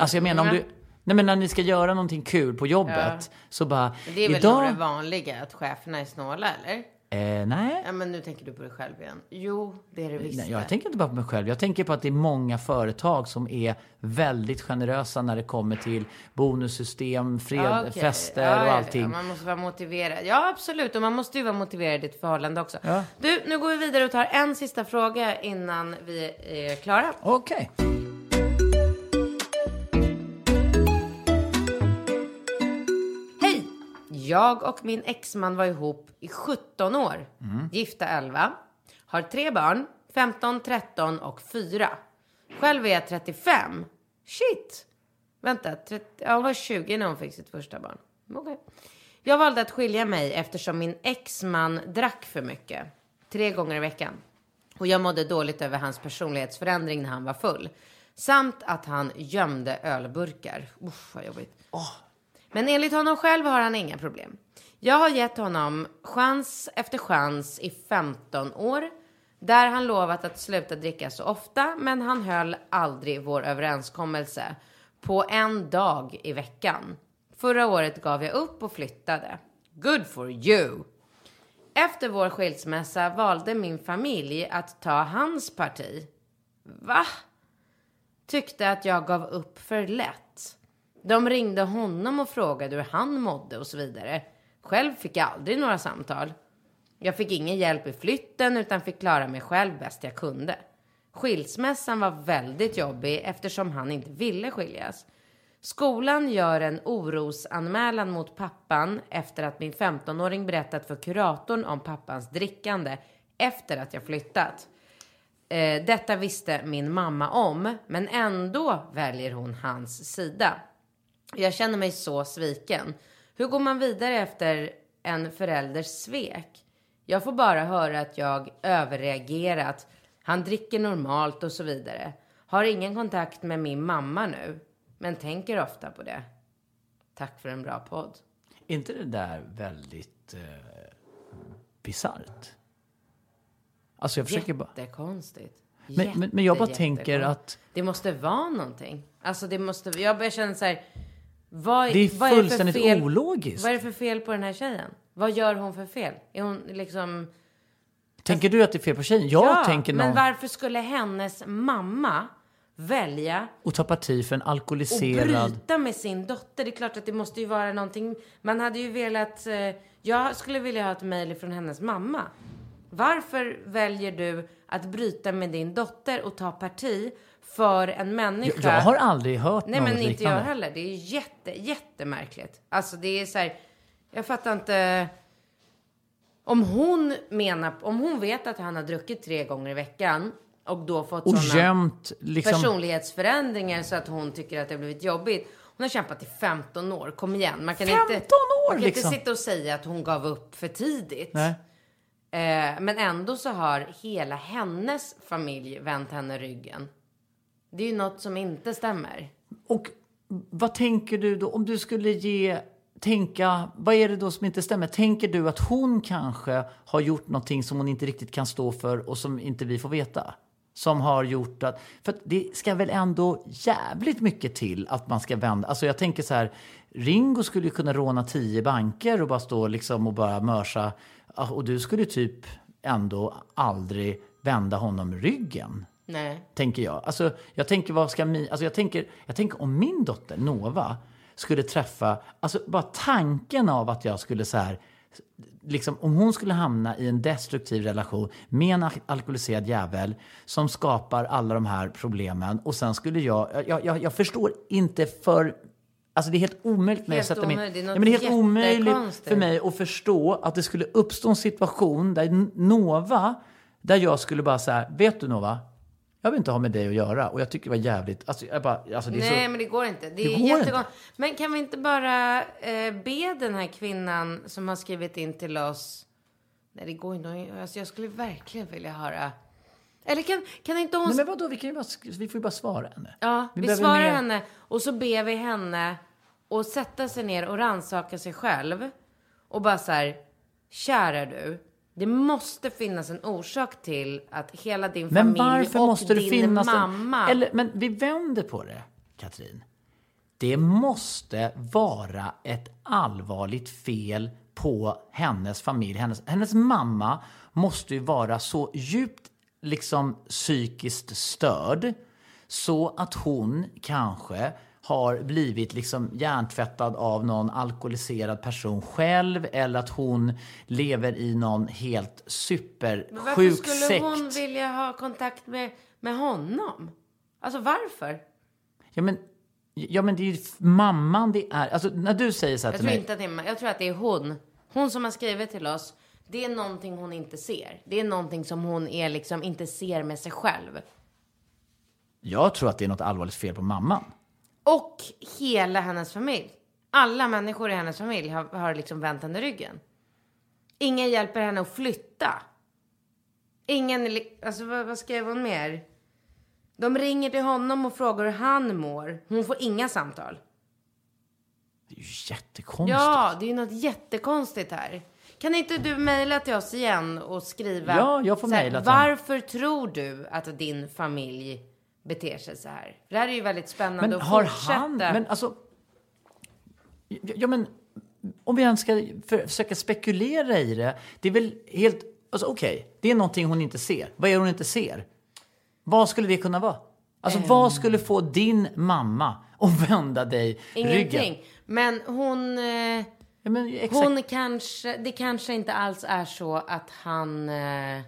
Alltså 0.00 0.16
jag 0.16 0.22
menar 0.22 0.42
om 0.42 0.48
du... 0.48 0.64
Nej 1.04 1.16
men 1.16 1.26
när 1.26 1.36
ni 1.36 1.48
ska 1.48 1.62
göra 1.62 1.94
någonting 1.94 2.22
kul 2.22 2.54
på 2.54 2.66
jobbet 2.66 3.30
så 3.48 3.66
bara... 3.66 3.92
Det 4.14 4.24
är 4.24 4.28
väl 4.28 4.38
idag... 4.38 4.62
det 4.62 4.78
vanliga, 4.78 5.42
att 5.42 5.54
cheferna 5.54 6.00
är 6.00 6.04
snåla, 6.04 6.46
eller? 6.48 6.82
Eh, 7.12 7.46
nej. 7.46 7.82
Ja, 7.86 7.92
men 7.92 8.12
nu 8.12 8.20
tänker 8.20 8.44
du 8.44 8.52
på 8.52 8.62
dig 8.62 8.70
själv 8.70 9.00
igen. 9.00 9.20
Jo, 9.30 9.74
det 9.94 10.04
är 10.04 10.10
det 10.10 10.18
visst. 10.18 10.38
Nej, 10.38 10.50
jag 10.50 10.68
tänker 10.68 10.86
inte 10.86 10.98
bara 10.98 11.08
på 11.08 11.14
mig 11.14 11.24
själv. 11.24 11.48
Jag 11.48 11.58
tänker 11.58 11.84
på 11.84 11.92
att 11.92 12.02
det 12.02 12.08
är 12.08 12.12
många 12.12 12.58
företag 12.58 13.28
som 13.28 13.48
är 13.48 13.74
väldigt 14.00 14.60
generösa 14.62 15.22
när 15.22 15.36
det 15.36 15.42
kommer 15.42 15.76
till 15.76 16.04
bonussystem, 16.34 17.40
fred, 17.40 17.60
Ja, 17.64 17.80
okej. 17.88 18.02
fester 18.02 18.42
Ja, 18.42 18.62
och 18.64 18.72
allting. 18.72 19.02
Ja, 19.02 19.08
man 19.08 19.26
måste 19.26 19.44
vara 19.46 19.56
motiverad. 19.56 20.18
Ja, 20.24 20.50
absolut. 20.50 20.94
Och 20.96 21.02
man 21.02 21.12
måste 21.12 21.38
ju 21.38 21.44
vara 21.44 21.54
motiverad 21.54 22.04
i 22.04 22.06
ett 22.06 22.20
förhållande 22.20 22.60
också. 22.60 22.78
Du, 23.18 23.42
nu 23.46 23.58
går 23.58 23.68
vi 23.68 23.76
vidare 23.76 24.04
och 24.04 24.10
tar 24.10 24.24
en 24.32 24.54
sista 24.56 24.84
fråga 24.84 25.40
innan 25.40 25.96
vi 26.06 26.24
är 26.48 26.76
klara. 26.76 27.12
Okej. 27.22 27.70
Jag 34.32 34.62
och 34.62 34.84
min 34.84 35.02
exman 35.04 35.56
var 35.56 35.64
ihop 35.64 36.10
i 36.20 36.28
17 36.28 36.96
år. 36.96 37.26
Gifta 37.72 38.06
11. 38.08 38.52
Har 39.06 39.22
tre 39.22 39.50
barn. 39.50 39.86
15, 40.14 40.60
13 40.60 41.18
och 41.18 41.40
4. 41.40 41.88
Själv 42.60 42.86
är 42.86 42.90
jag 42.90 43.08
35. 43.08 43.84
Shit! 44.26 44.86
Vänta, 45.40 45.76
30, 45.76 46.04
ja, 46.16 46.34
hon 46.34 46.42
var 46.42 46.54
20 46.54 46.96
när 46.96 47.06
hon 47.06 47.16
fick 47.16 47.34
sitt 47.34 47.48
första 47.48 47.80
barn. 47.80 47.98
Okay. 48.34 48.56
Jag 49.22 49.38
valde 49.38 49.60
att 49.60 49.70
skilja 49.70 50.04
mig 50.04 50.32
eftersom 50.32 50.78
min 50.78 50.94
exman 51.02 51.80
drack 51.86 52.24
för 52.24 52.42
mycket. 52.42 52.86
Tre 53.30 53.50
gånger 53.50 53.76
i 53.76 53.80
veckan. 53.80 54.14
Och 54.78 54.86
jag 54.86 55.00
mådde 55.00 55.24
dåligt 55.24 55.62
över 55.62 55.78
hans 55.78 55.98
personlighetsförändring 55.98 57.02
när 57.02 57.10
han 57.10 57.24
var 57.24 57.34
full. 57.34 57.68
Samt 58.14 58.62
att 58.62 58.86
han 58.86 59.12
gömde 59.16 59.76
ölburkar. 59.82 60.68
Usch, 60.82 61.14
vad 61.14 61.24
jobbigt. 61.24 61.54
Men 62.52 62.68
enligt 62.68 62.92
honom 62.92 63.16
själv 63.16 63.46
har 63.46 63.60
han 63.60 63.74
inga 63.74 63.98
problem. 63.98 64.36
Jag 64.80 64.94
har 64.94 65.08
gett 65.08 65.36
honom 65.36 65.86
chans 66.02 66.68
efter 66.76 66.98
chans 66.98 67.58
i 67.58 67.70
15 67.88 68.52
år. 68.52 68.90
Där 69.38 69.66
han 69.66 69.86
lovat 69.86 70.24
att 70.24 70.40
sluta 70.40 70.76
dricka 70.76 71.10
så 71.10 71.24
ofta, 71.24 71.76
men 71.78 72.02
han 72.02 72.22
höll 72.22 72.56
aldrig 72.70 73.24
vår 73.24 73.44
överenskommelse 73.44 74.56
på 75.00 75.24
en 75.28 75.70
dag 75.70 76.20
i 76.24 76.32
veckan. 76.32 76.96
Förra 77.36 77.66
året 77.66 78.02
gav 78.02 78.24
jag 78.24 78.34
upp 78.34 78.62
och 78.62 78.72
flyttade. 78.72 79.38
Good 79.74 80.06
for 80.06 80.30
you! 80.30 80.84
Efter 81.74 82.08
vår 82.08 82.30
skilsmässa 82.30 83.10
valde 83.10 83.54
min 83.54 83.78
familj 83.78 84.48
att 84.50 84.82
ta 84.82 85.02
hans 85.02 85.56
parti. 85.56 86.08
Va? 86.62 87.06
Tyckte 88.26 88.70
att 88.70 88.84
jag 88.84 89.06
gav 89.06 89.24
upp 89.24 89.58
för 89.58 89.86
lätt. 89.86 90.58
De 91.02 91.28
ringde 91.30 91.62
honom 91.62 92.20
och 92.20 92.28
frågade 92.28 92.76
hur 92.76 92.86
han 92.90 93.20
mådde 93.20 93.58
och 93.58 93.66
så 93.66 93.76
vidare. 93.76 94.22
Själv 94.62 94.94
fick 94.94 95.16
jag 95.16 95.28
aldrig 95.28 95.58
några 95.58 95.78
samtal. 95.78 96.32
Jag 96.98 97.16
fick 97.16 97.32
ingen 97.32 97.56
hjälp 97.56 97.86
i 97.86 97.92
flytten 97.92 98.56
utan 98.56 98.80
fick 98.80 99.00
klara 99.00 99.28
mig 99.28 99.40
själv 99.40 99.78
bäst 99.78 100.04
jag 100.04 100.14
kunde. 100.14 100.58
Skilsmässan 101.12 102.00
var 102.00 102.10
väldigt 102.10 102.76
jobbig 102.76 103.20
eftersom 103.24 103.70
han 103.70 103.90
inte 103.90 104.10
ville 104.10 104.50
skiljas. 104.50 105.06
Skolan 105.60 106.28
gör 106.28 106.60
en 106.60 106.80
orosanmälan 106.84 108.10
mot 108.10 108.36
pappan 108.36 109.00
efter 109.10 109.42
att 109.42 109.60
min 109.60 109.72
15-åring 109.72 110.46
berättat 110.46 110.86
för 110.86 110.96
kuratorn 110.96 111.64
om 111.64 111.80
pappans 111.80 112.30
drickande 112.30 112.98
efter 113.38 113.76
att 113.76 113.94
jag 113.94 114.02
flyttat. 114.02 114.68
Eh, 115.48 115.84
detta 115.84 116.16
visste 116.16 116.60
min 116.64 116.92
mamma 116.92 117.30
om, 117.30 117.76
men 117.86 118.08
ändå 118.08 118.82
väljer 118.92 119.32
hon 119.32 119.54
hans 119.54 120.12
sida. 120.14 120.60
Jag 121.36 121.54
känner 121.54 121.78
mig 121.78 121.90
så 121.90 122.24
sviken. 122.24 122.94
Hur 123.34 123.46
går 123.46 123.58
man 123.60 123.78
vidare 123.78 124.14
efter 124.14 124.70
en 125.02 125.32
förälders 125.32 125.86
svek? 125.86 126.64
Jag 127.04 127.24
får 127.24 127.32
bara 127.32 127.64
höra 127.64 128.00
att 128.00 128.18
jag 128.18 128.50
överreagerat. 128.62 129.86
Han 130.22 130.44
dricker 130.44 130.78
normalt 130.78 131.42
och 131.42 131.52
så 131.52 131.64
vidare. 131.64 132.12
Har 132.46 132.64
ingen 132.64 132.94
kontakt 132.94 133.42
med 133.42 133.60
min 133.60 133.82
mamma 133.82 134.26
nu, 134.26 134.60
men 134.98 135.16
tänker 135.16 135.62
ofta 135.62 135.90
på 135.90 136.02
det. 136.02 136.22
Tack 137.14 137.40
för 137.40 137.48
en 137.48 137.62
bra 137.62 137.80
podd. 137.80 138.18
Är 138.66 138.74
inte 138.74 138.92
det 138.92 139.04
där 139.04 139.42
väldigt 139.54 140.34
eh, 140.34 140.40
bisarrt? 141.82 142.52
Alltså 143.98 144.20
jag 144.20 144.26
försöker 144.26 144.54
bara... 144.54 144.68
Jättekonstigt. 144.76 145.62
Men, 145.86 146.18
men, 146.18 146.30
men 146.32 146.44
jag 146.44 146.58
bara 146.58 146.66
tänker 146.68 147.20
att 147.20 147.58
Det 147.72 147.82
måste 147.82 148.12
vara 148.12 148.48
någonting. 148.48 149.02
Alltså 149.22 149.46
det 149.46 149.58
måste, 149.58 149.90
jag 149.90 150.16
börjar 150.16 150.30
känna 150.30 150.54
så 150.54 150.64
här. 150.64 150.84
Vad, 151.54 151.92
det 151.92 151.98
är 151.98 152.18
vad 152.18 152.32
är 152.32 152.36
fullständigt 152.36 152.76
fel? 152.76 153.02
ologiskt. 153.02 153.62
Vad 153.62 153.70
är 153.70 153.74
det 153.74 153.80
för 153.80 153.92
fel 153.92 154.20
på 154.20 154.32
den 154.32 154.42
här 154.42 154.52
tjejen? 154.52 154.90
Vad 155.14 155.32
gör 155.32 155.54
hon 155.54 155.74
för 155.74 155.86
fel? 155.86 156.14
Är 156.32 156.42
hon 156.42 156.62
liksom... 156.68 157.26
Tänker 158.22 158.48
du 158.48 158.62
att 158.62 158.72
det 158.72 158.78
är 158.78 158.80
fel 158.80 158.96
på 158.96 159.02
tjejen? 159.02 159.28
Jag 159.28 159.64
tänker 159.64 159.92
men 159.92 160.06
någon... 160.06 160.16
varför 160.16 160.48
skulle 160.48 160.78
hennes 160.78 161.42
mamma 161.46 162.26
välja 162.76 163.48
Och 163.62 163.74
ta 163.74 163.84
parti 163.84 164.26
för 164.26 164.34
en 164.34 164.42
och 164.42 164.50
alkoholiserad... 164.50 165.50
bryta 165.50 165.78
med 165.78 165.94
sin 165.96 166.26
dotter? 166.26 166.64
Det 166.64 166.70
är 166.70 166.76
klart 166.76 166.96
att 166.96 167.06
det 167.06 167.12
måste 167.12 167.40
ju 167.40 167.46
vara 167.46 167.72
någonting. 167.72 168.16
Man 168.42 168.60
hade 168.60 168.78
ju 168.78 168.92
velat... 168.92 169.46
Eh, 169.46 169.54
jag 170.02 170.36
skulle 170.36 170.58
vilja 170.58 170.84
ha 170.84 170.92
ett 170.92 171.02
mejl 171.02 171.34
från 171.34 171.52
hennes 171.52 171.80
mamma. 171.80 172.22
Varför 172.90 173.58
väljer 173.64 174.12
du 174.12 174.48
att 174.66 174.84
bryta 174.84 175.32
med 175.32 175.50
din 175.50 175.74
dotter 175.74 176.22
och 176.22 176.36
ta 176.36 176.52
parti 176.52 177.12
för 177.42 177.88
en 177.88 178.14
människa? 178.14 178.60
Jag, 178.62 178.74
jag 178.74 178.80
har 178.80 178.94
aldrig 178.94 179.38
hört 179.38 179.66
Nej 179.66 179.80
något 179.80 179.88
men 179.88 179.98
inte 179.98 180.08
liknande. 180.08 180.38
jag 180.38 180.44
heller. 180.44 180.70
Det 180.74 180.80
är 180.80 180.94
jätte, 180.94 181.50
jättemärkligt. 181.50 182.60
Alltså 182.68 182.96
det 182.96 183.20
är 183.20 183.26
så 183.26 183.38
här, 183.38 183.54
jag 184.10 184.26
fattar 184.26 184.52
inte. 184.52 185.08
Om 186.44 186.62
hon 186.62 187.16
menar, 187.30 187.74
om 187.82 187.98
hon 187.98 188.20
vet 188.20 188.46
att 188.46 188.58
han 188.58 188.76
har 188.76 188.82
druckit 188.82 189.22
tre 189.22 189.44
gånger 189.44 189.70
i 189.70 189.74
veckan 189.74 190.32
och 190.68 190.78
då 190.78 191.04
fått 191.04 191.26
Och 191.26 191.38
sådana 191.38 191.64
gömt 191.64 192.12
liksom... 192.20 192.52
personlighetsförändringar 192.52 193.82
så 193.82 193.96
att 193.96 194.08
hon 194.08 194.32
tycker 194.32 194.62
att 194.62 194.68
det 194.68 194.74
har 194.74 194.78
blivit 194.78 195.02
jobbigt. 195.02 195.48
Hon 195.76 195.84
har 195.84 195.88
kämpat 195.88 196.22
i 196.22 196.26
15 196.40 196.92
år, 196.92 197.10
kom 197.10 197.34
igen. 197.34 197.64
Man 197.64 197.74
kan 197.74 197.86
15 197.86 198.14
inte, 198.14 198.24
år, 198.24 198.72
man 198.72 198.76
kan 198.76 198.84
liksom. 198.84 199.06
inte 199.06 199.18
sitta 199.18 199.30
och 199.30 199.38
säga 199.38 199.74
att 199.74 199.84
hon 199.84 200.04
gav 200.04 200.26
upp 200.26 200.54
för 200.54 200.68
tidigt. 200.68 201.34
Nej. 201.34 201.54
Eh, 202.30 202.80
men 202.80 202.98
ändå 202.98 203.36
så 203.36 203.50
har 203.50 203.94
hela 204.02 204.36
hennes 204.36 205.16
familj 205.26 205.78
vänt 205.78 206.10
henne 206.10 206.38
ryggen. 206.38 206.88
Det 207.74 207.84
är 207.84 207.88
ju 207.88 207.96
något 207.96 208.20
som 208.20 208.36
inte 208.36 208.74
stämmer. 208.74 209.28
Och 209.66 209.88
vad 210.50 210.74
tänker 210.74 211.18
du 211.18 211.36
då 211.36 211.50
om 211.50 211.64
du 211.64 211.78
skulle 211.78 212.10
ge 212.10 212.58
tänka, 213.00 213.68
vad 213.76 213.94
är 213.94 214.08
det 214.08 214.16
då 214.16 214.30
som 214.30 214.46
inte 214.46 214.62
stämmer? 214.62 214.86
Tänker 214.86 215.28
du 215.28 215.48
att 215.48 215.58
hon 215.58 216.00
kanske 216.00 216.64
har 216.84 217.00
gjort 217.00 217.28
någonting 217.28 217.62
som 217.62 217.78
hon 217.78 217.88
inte 217.88 218.06
riktigt 218.06 218.30
kan 218.30 218.46
stå 218.46 218.72
för 218.72 219.08
och 219.08 219.18
som 219.18 219.40
inte 219.40 219.64
vi 219.64 219.78
får 219.78 219.88
veta? 219.88 220.34
Som 220.74 221.00
har 221.00 221.24
gjort 221.24 221.62
att, 221.62 221.80
för 222.02 222.12
att 222.12 222.20
det 222.24 222.56
ska 222.56 222.74
väl 222.74 222.90
ändå 222.90 223.44
jävligt 223.46 224.20
mycket 224.20 224.54
till 224.54 224.86
att 224.90 225.08
man 225.08 225.20
ska 225.20 225.36
vända, 225.36 225.68
alltså 225.68 225.86
jag 225.86 225.98
tänker 225.98 226.22
så 226.22 226.34
här, 226.34 226.52
Ringo 226.94 227.42
skulle 227.42 227.64
ju 227.64 227.70
kunna 227.70 227.92
råna 227.92 228.24
tio 228.24 228.62
banker 228.62 229.22
och 229.22 229.28
bara 229.28 229.40
stå 229.40 229.68
liksom 229.68 230.06
och 230.06 230.12
bara 230.12 230.40
mörsa, 230.40 230.92
ah, 231.34 231.50
och 231.50 231.64
du 231.64 231.80
skulle 231.80 232.04
typ 232.04 232.46
ändå 232.82 233.34
aldrig 233.54 234.22
vända 234.42 234.76
honom 234.76 235.14
ryggen 235.14 235.86
Nej. 236.12 236.40
tänker 236.54 236.82
jag. 236.82 237.02
Alltså, 237.04 237.30
jag 237.54 237.68
tänker, 237.68 237.92
vad 237.92 238.10
ska 238.10 238.24
mi, 238.24 238.48
alltså 238.50 238.64
jag 238.64 238.74
tänker, 238.74 239.06
jag 239.26 239.36
tänker 239.36 239.62
om 239.62 239.78
min 239.78 240.04
dotter 240.04 240.36
Nova 240.36 240.96
skulle 241.34 241.62
träffa, 241.62 242.16
alltså 242.40 242.60
bara 242.66 242.82
tanken 242.82 243.68
av 243.68 243.90
att 243.90 244.04
jag 244.04 244.20
skulle 244.20 244.44
så 244.44 244.56
här, 244.56 244.78
liksom 245.66 245.96
om 246.00 246.14
hon 246.14 246.32
skulle 246.32 246.54
hamna 246.54 246.98
i 246.98 247.08
en 247.08 247.22
destruktiv 247.22 247.82
relation 247.82 248.28
med 248.48 248.74
en 248.74 248.82
al- 248.82 248.92
alkoholiserad 249.06 249.66
jävel 249.66 250.14
som 250.44 250.68
skapar 250.68 251.24
alla 251.24 251.54
de 251.54 251.66
här 251.66 251.88
problemen 251.88 252.60
och 252.64 252.74
sen 252.74 252.94
skulle 252.94 253.20
jag, 253.20 253.48
jag, 253.66 253.84
jag, 253.84 254.02
jag 254.02 254.12
förstår 254.12 254.52
inte 254.68 255.06
för 255.06 255.56
Alltså 256.14 256.30
det 256.30 256.36
är 256.36 256.40
helt 256.40 256.58
omöjligt 256.62 257.06
med 257.08 257.16
Helt 257.16 257.30
att 257.30 257.36
sätta 257.36 257.46
mig... 257.46 257.56
omöjligt. 257.56 257.74
Det 257.74 257.80
är 257.80 257.84
något 257.84 257.90
Nej, 257.90 257.98
men 257.98 258.12
det 258.12 258.16
är 258.16 258.20
helt 258.20 258.32
omöjligt 258.32 259.22
för 259.24 259.36
mig 259.36 259.60
att 259.64 259.76
förstå 259.76 260.32
att 260.32 260.54
det 260.54 260.62
skulle 260.62 260.84
uppstå 260.84 261.28
en 261.28 261.36
situation 261.36 262.14
där 262.14 262.46
Nova, 262.54 263.34
där 263.82 263.96
jag 263.96 264.20
skulle 264.20 264.42
bara 264.42 264.58
säga, 264.58 264.86
vet 264.98 265.20
du 265.20 265.28
Nova? 265.28 265.58
Jag 266.24 266.30
vill 266.30 266.38
inte 266.38 266.50
ha 266.50 266.58
med 266.58 266.70
dig 266.70 266.88
att 266.88 266.94
göra 266.94 267.28
och 267.28 267.40
jag 267.40 267.50
tycker 267.50 267.64
det 267.70 267.76
var 267.76 267.84
jävligt, 267.84 268.28
alltså, 268.28 268.46
jag 268.46 268.62
bara, 268.62 268.74
alltså 268.94 269.10
det 269.10 269.16
är 269.16 269.30
Nej, 269.30 269.44
så... 269.44 269.50
men 269.50 269.58
det 269.58 269.64
går 269.64 269.84
inte. 269.84 270.08
Det, 270.08 270.14
Det 270.14 270.34
är 270.34 270.38
går 270.38 270.48
jättegång. 270.48 270.82
Men 271.16 271.34
kan 271.34 271.52
vi 271.52 271.58
inte 271.58 271.76
bara 271.78 272.42
eh, 272.42 272.94
be 273.04 273.34
den 273.40 273.54
här 273.54 273.66
kvinnan 273.66 274.42
som 274.46 274.68
har 274.68 274.76
skrivit 274.76 275.16
in 275.16 275.38
till 275.38 275.58
oss? 275.58 276.06
Nej, 276.72 276.86
det 276.86 276.92
går 276.92 277.14
inte. 277.14 277.46
Alltså, 277.60 277.78
jag 277.78 277.88
skulle 277.88 278.08
verkligen 278.08 278.66
vilja 278.66 278.92
höra. 278.92 279.32
Eller 280.04 280.22
kan, 280.22 280.42
kan 280.62 280.78
inte 280.78 280.96
hon... 280.96 281.06
Nej 281.06 281.16
men 281.16 281.26
vadå, 281.26 281.48
vi, 281.48 281.56
kan 281.56 281.70
ju 281.70 281.74
bara, 281.74 281.84
vi 282.18 282.28
får 282.28 282.38
ju 282.38 282.42
bara 282.42 282.50
svara 282.50 282.88
henne. 282.88 283.14
ja, 283.20 283.48
vi, 283.54 283.60
behöver 283.60 283.82
svarar 283.82 283.98
mer- 283.98 284.10
henne 284.10 284.42
och 284.56 284.82
så 284.82 284.92
ber 284.92 285.22
vi 285.24 285.34
henne 285.34 285.96
och 286.48 286.66
sätta 286.66 287.08
sig 287.08 287.24
ner 287.24 287.48
och 287.48 287.58
rannsaka 287.58 288.18
sig 288.18 288.32
själv. 288.32 288.90
Och 289.48 289.62
bara 289.62 289.78
så 289.78 289.92
här, 289.92 290.16
kära 290.70 291.26
du. 291.26 291.64
Det 291.94 292.06
måste 292.06 292.70
finnas 292.70 293.10
en 293.10 293.24
orsak 293.24 293.82
till 293.82 294.20
att 294.30 294.50
hela 294.50 294.88
din 294.88 295.06
Men 295.06 295.24
familj 295.24 295.38
varför 295.38 295.80
och 295.80 295.86
måste 295.86 296.14
det 296.14 296.20
din 296.20 296.30
finnas 296.30 296.66
mamma... 296.66 297.24
en... 297.24 297.30
Eller, 297.30 297.50
men 297.52 297.70
vi 297.74 297.88
vänder 297.88 298.42
på 298.42 298.62
det, 298.62 298.82
Katrin. 299.16 299.64
Det 300.38 300.56
måste 300.56 301.52
vara 301.72 302.34
ett 302.44 302.68
allvarligt 302.82 303.68
fel 303.68 304.30
på 304.54 304.98
hennes 305.12 305.62
familj. 305.62 305.98
Hennes, 305.98 306.22
hennes 306.26 306.54
mamma 306.54 307.24
måste 307.52 307.94
ju 307.94 308.00
vara 308.00 308.38
så 308.38 308.70
djupt 308.74 309.30
liksom 309.62 310.16
psykiskt 310.28 311.16
störd 311.16 311.94
så 312.46 312.94
att 312.96 313.14
hon 313.14 313.66
kanske 313.82 314.52
har 314.84 315.22
blivit 315.22 315.74
liksom 315.74 316.10
hjärntvättad 316.14 316.96
av 316.96 317.24
någon 317.26 317.50
alkoholiserad 317.50 318.42
person 318.42 318.82
själv 318.82 319.46
eller 319.52 319.78
att 319.78 319.88
hon 319.88 320.32
lever 320.66 321.16
i 321.16 321.34
någon 321.34 321.68
helt 321.68 322.24
Men 322.26 323.24
varför 323.24 323.34
supersjuk 323.34 323.66
skulle 323.66 323.74
sekt. 323.86 324.02
hon 324.04 324.28
vilja 324.34 324.68
ha 324.68 324.92
kontakt 324.92 325.46
med, 325.46 325.70
med 326.00 326.18
honom? 326.18 326.90
Alltså 327.40 327.60
varför? 327.60 328.20
Ja, 328.92 329.02
men 329.02 329.18
Ja, 329.74 330.02
men 330.02 330.16
det 330.16 330.22
är 330.22 330.32
ju 330.32 330.38
mamman 330.58 331.32
det 331.32 331.46
är. 331.52 331.68
Alltså 331.68 331.88
när 331.94 332.14
du 332.14 332.32
säger 332.32 332.58
så 332.58 332.66
här 332.66 332.72
Jag 332.72 332.80
till 332.80 332.86
tror 332.86 332.90
mig. 332.92 333.00
inte 333.00 333.12
att 333.12 333.18
det 333.18 333.24
är, 333.24 333.46
jag 333.46 333.58
tror 333.58 333.68
att 333.68 333.78
det 333.78 333.88
är 333.88 333.94
hon. 333.94 334.34
Hon 334.72 334.90
som 334.90 335.04
har 335.04 335.10
skrivit 335.10 335.50
till 335.50 335.66
oss. 335.66 335.94
Det 336.28 336.44
är 336.44 336.48
någonting 336.56 336.96
hon 336.96 337.12
inte 337.12 337.36
ser. 337.36 337.82
Det 337.84 338.00
är 338.00 338.04
någonting 338.04 338.44
som 338.44 338.62
hon 338.62 338.88
är 338.88 339.08
liksom 339.08 339.42
inte 339.42 339.66
ser 339.66 340.02
med 340.02 340.18
sig 340.18 340.32
själv. 340.32 340.80
Jag 342.20 342.54
tror 342.54 342.68
att 342.68 342.78
det 342.78 342.84
är 342.84 342.88
något 342.88 343.00
allvarligt 343.00 343.34
fel 343.34 343.54
på 343.54 343.62
mamman. 343.62 344.04
Och 344.64 344.96
hela 345.38 345.80
hennes 345.80 346.12
familj. 346.12 346.50
Alla 346.90 347.28
människor 347.28 347.70
i 347.70 347.74
hennes 347.74 347.98
familj 347.98 348.28
har, 348.28 348.44
har 348.44 348.74
liksom 348.74 349.00
vänt 349.00 349.22
henne 349.22 349.40
ryggen. 349.40 349.80
Ingen 350.78 351.10
hjälper 351.10 351.40
henne 351.40 351.60
att 351.60 351.74
flytta. 351.74 352.42
Ingen, 353.66 354.18
alltså 354.42 354.64
vad, 354.64 354.86
vad 354.86 354.98
skrev 354.98 355.26
hon 355.26 355.42
mer? 355.42 355.84
De 356.76 356.98
ringer 356.98 357.30
till 357.30 357.42
honom 357.42 357.86
och 357.86 357.96
frågar 357.96 358.24
hur 358.24 358.32
han 358.32 358.76
mår. 358.76 359.24
Hon 359.28 359.44
får 359.44 359.56
inga 359.60 359.88
samtal. 359.88 360.38
Det 361.88 361.94
är 361.94 361.98
ju 361.98 362.34
jättekonstigt. 362.34 362.98
Ja, 362.98 363.36
det 363.40 363.46
är 363.46 363.48
ju 363.48 363.54
något 363.54 363.72
jättekonstigt 363.72 364.72
här. 364.72 365.02
Kan 365.38 365.54
inte 365.54 365.78
du 365.78 365.96
mejla 365.96 366.40
till 366.40 366.54
oss 366.54 366.74
igen 366.74 367.18
och 367.18 367.42
skriva? 367.42 367.96
Ja, 367.96 368.22
jag 368.24 368.40
får 368.40 368.48
mejla 368.48 368.80
till. 368.80 368.86
Varför 368.86 369.40
tror 369.40 369.88
du 369.88 370.26
att 370.30 370.58
din 370.58 370.88
familj 370.88 371.71
beter 372.02 372.38
sig 372.38 372.56
så 372.56 372.68
här? 372.68 372.96
För 373.08 373.14
det 373.14 373.18
här 373.18 373.28
är 373.28 373.32
ju 373.32 373.40
väldigt 373.40 373.68
spännande 373.68 374.08
Men 374.08 374.16
att 374.16 374.22
har 374.22 374.44
fortsätta. 374.44 374.72
han... 374.72 374.96
Men 374.96 375.26
alltså... 375.26 375.54
Ja, 377.08 377.46
men 377.46 377.66
om 378.44 378.56
vi 378.56 378.62
ens 378.62 378.80
ska 378.80 378.92
för, 379.26 379.46
försöka 379.46 379.74
spekulera 379.74 380.58
i 380.58 380.74
det. 380.74 380.98
Det 381.20 381.28
är 381.28 381.32
väl 381.32 381.54
helt... 381.66 381.98
Alltså 382.32 382.46
okej, 382.46 382.86
det 383.00 383.10
är 383.10 383.14
någonting 383.14 383.46
hon 383.46 383.60
inte 383.60 383.78
ser. 383.78 384.12
Vad 384.16 384.30
är 384.30 384.34
det 384.34 384.38
hon 384.40 384.48
inte 384.48 384.64
ser? 384.64 385.06
Vad 385.84 386.08
skulle 386.08 386.28
det 386.28 386.36
kunna 386.36 386.58
vara? 386.58 386.76
Alltså 387.20 387.38
Ehm. 387.38 387.48
vad 387.48 387.72
skulle 387.72 387.98
få 387.98 388.20
din 388.20 388.68
mamma 388.74 389.36
att 389.60 389.90
vända 389.90 390.24
dig 390.24 390.60
ryggen? 390.74 390.90
Ingenting. 391.22 391.44
Men 391.66 392.00
hon... 392.06 392.58
Eh, 392.58 393.04
Ja, 393.44 393.50
men, 393.50 393.78
hon 393.90 394.22
kanske... 394.22 394.96
Det 394.96 395.12
kanske 395.12 395.54
inte 395.54 395.72
alls 395.72 396.04
är 396.08 396.24
så 396.24 396.56
att 396.56 396.90
han... 396.90 397.48
Eh, 397.48 398.00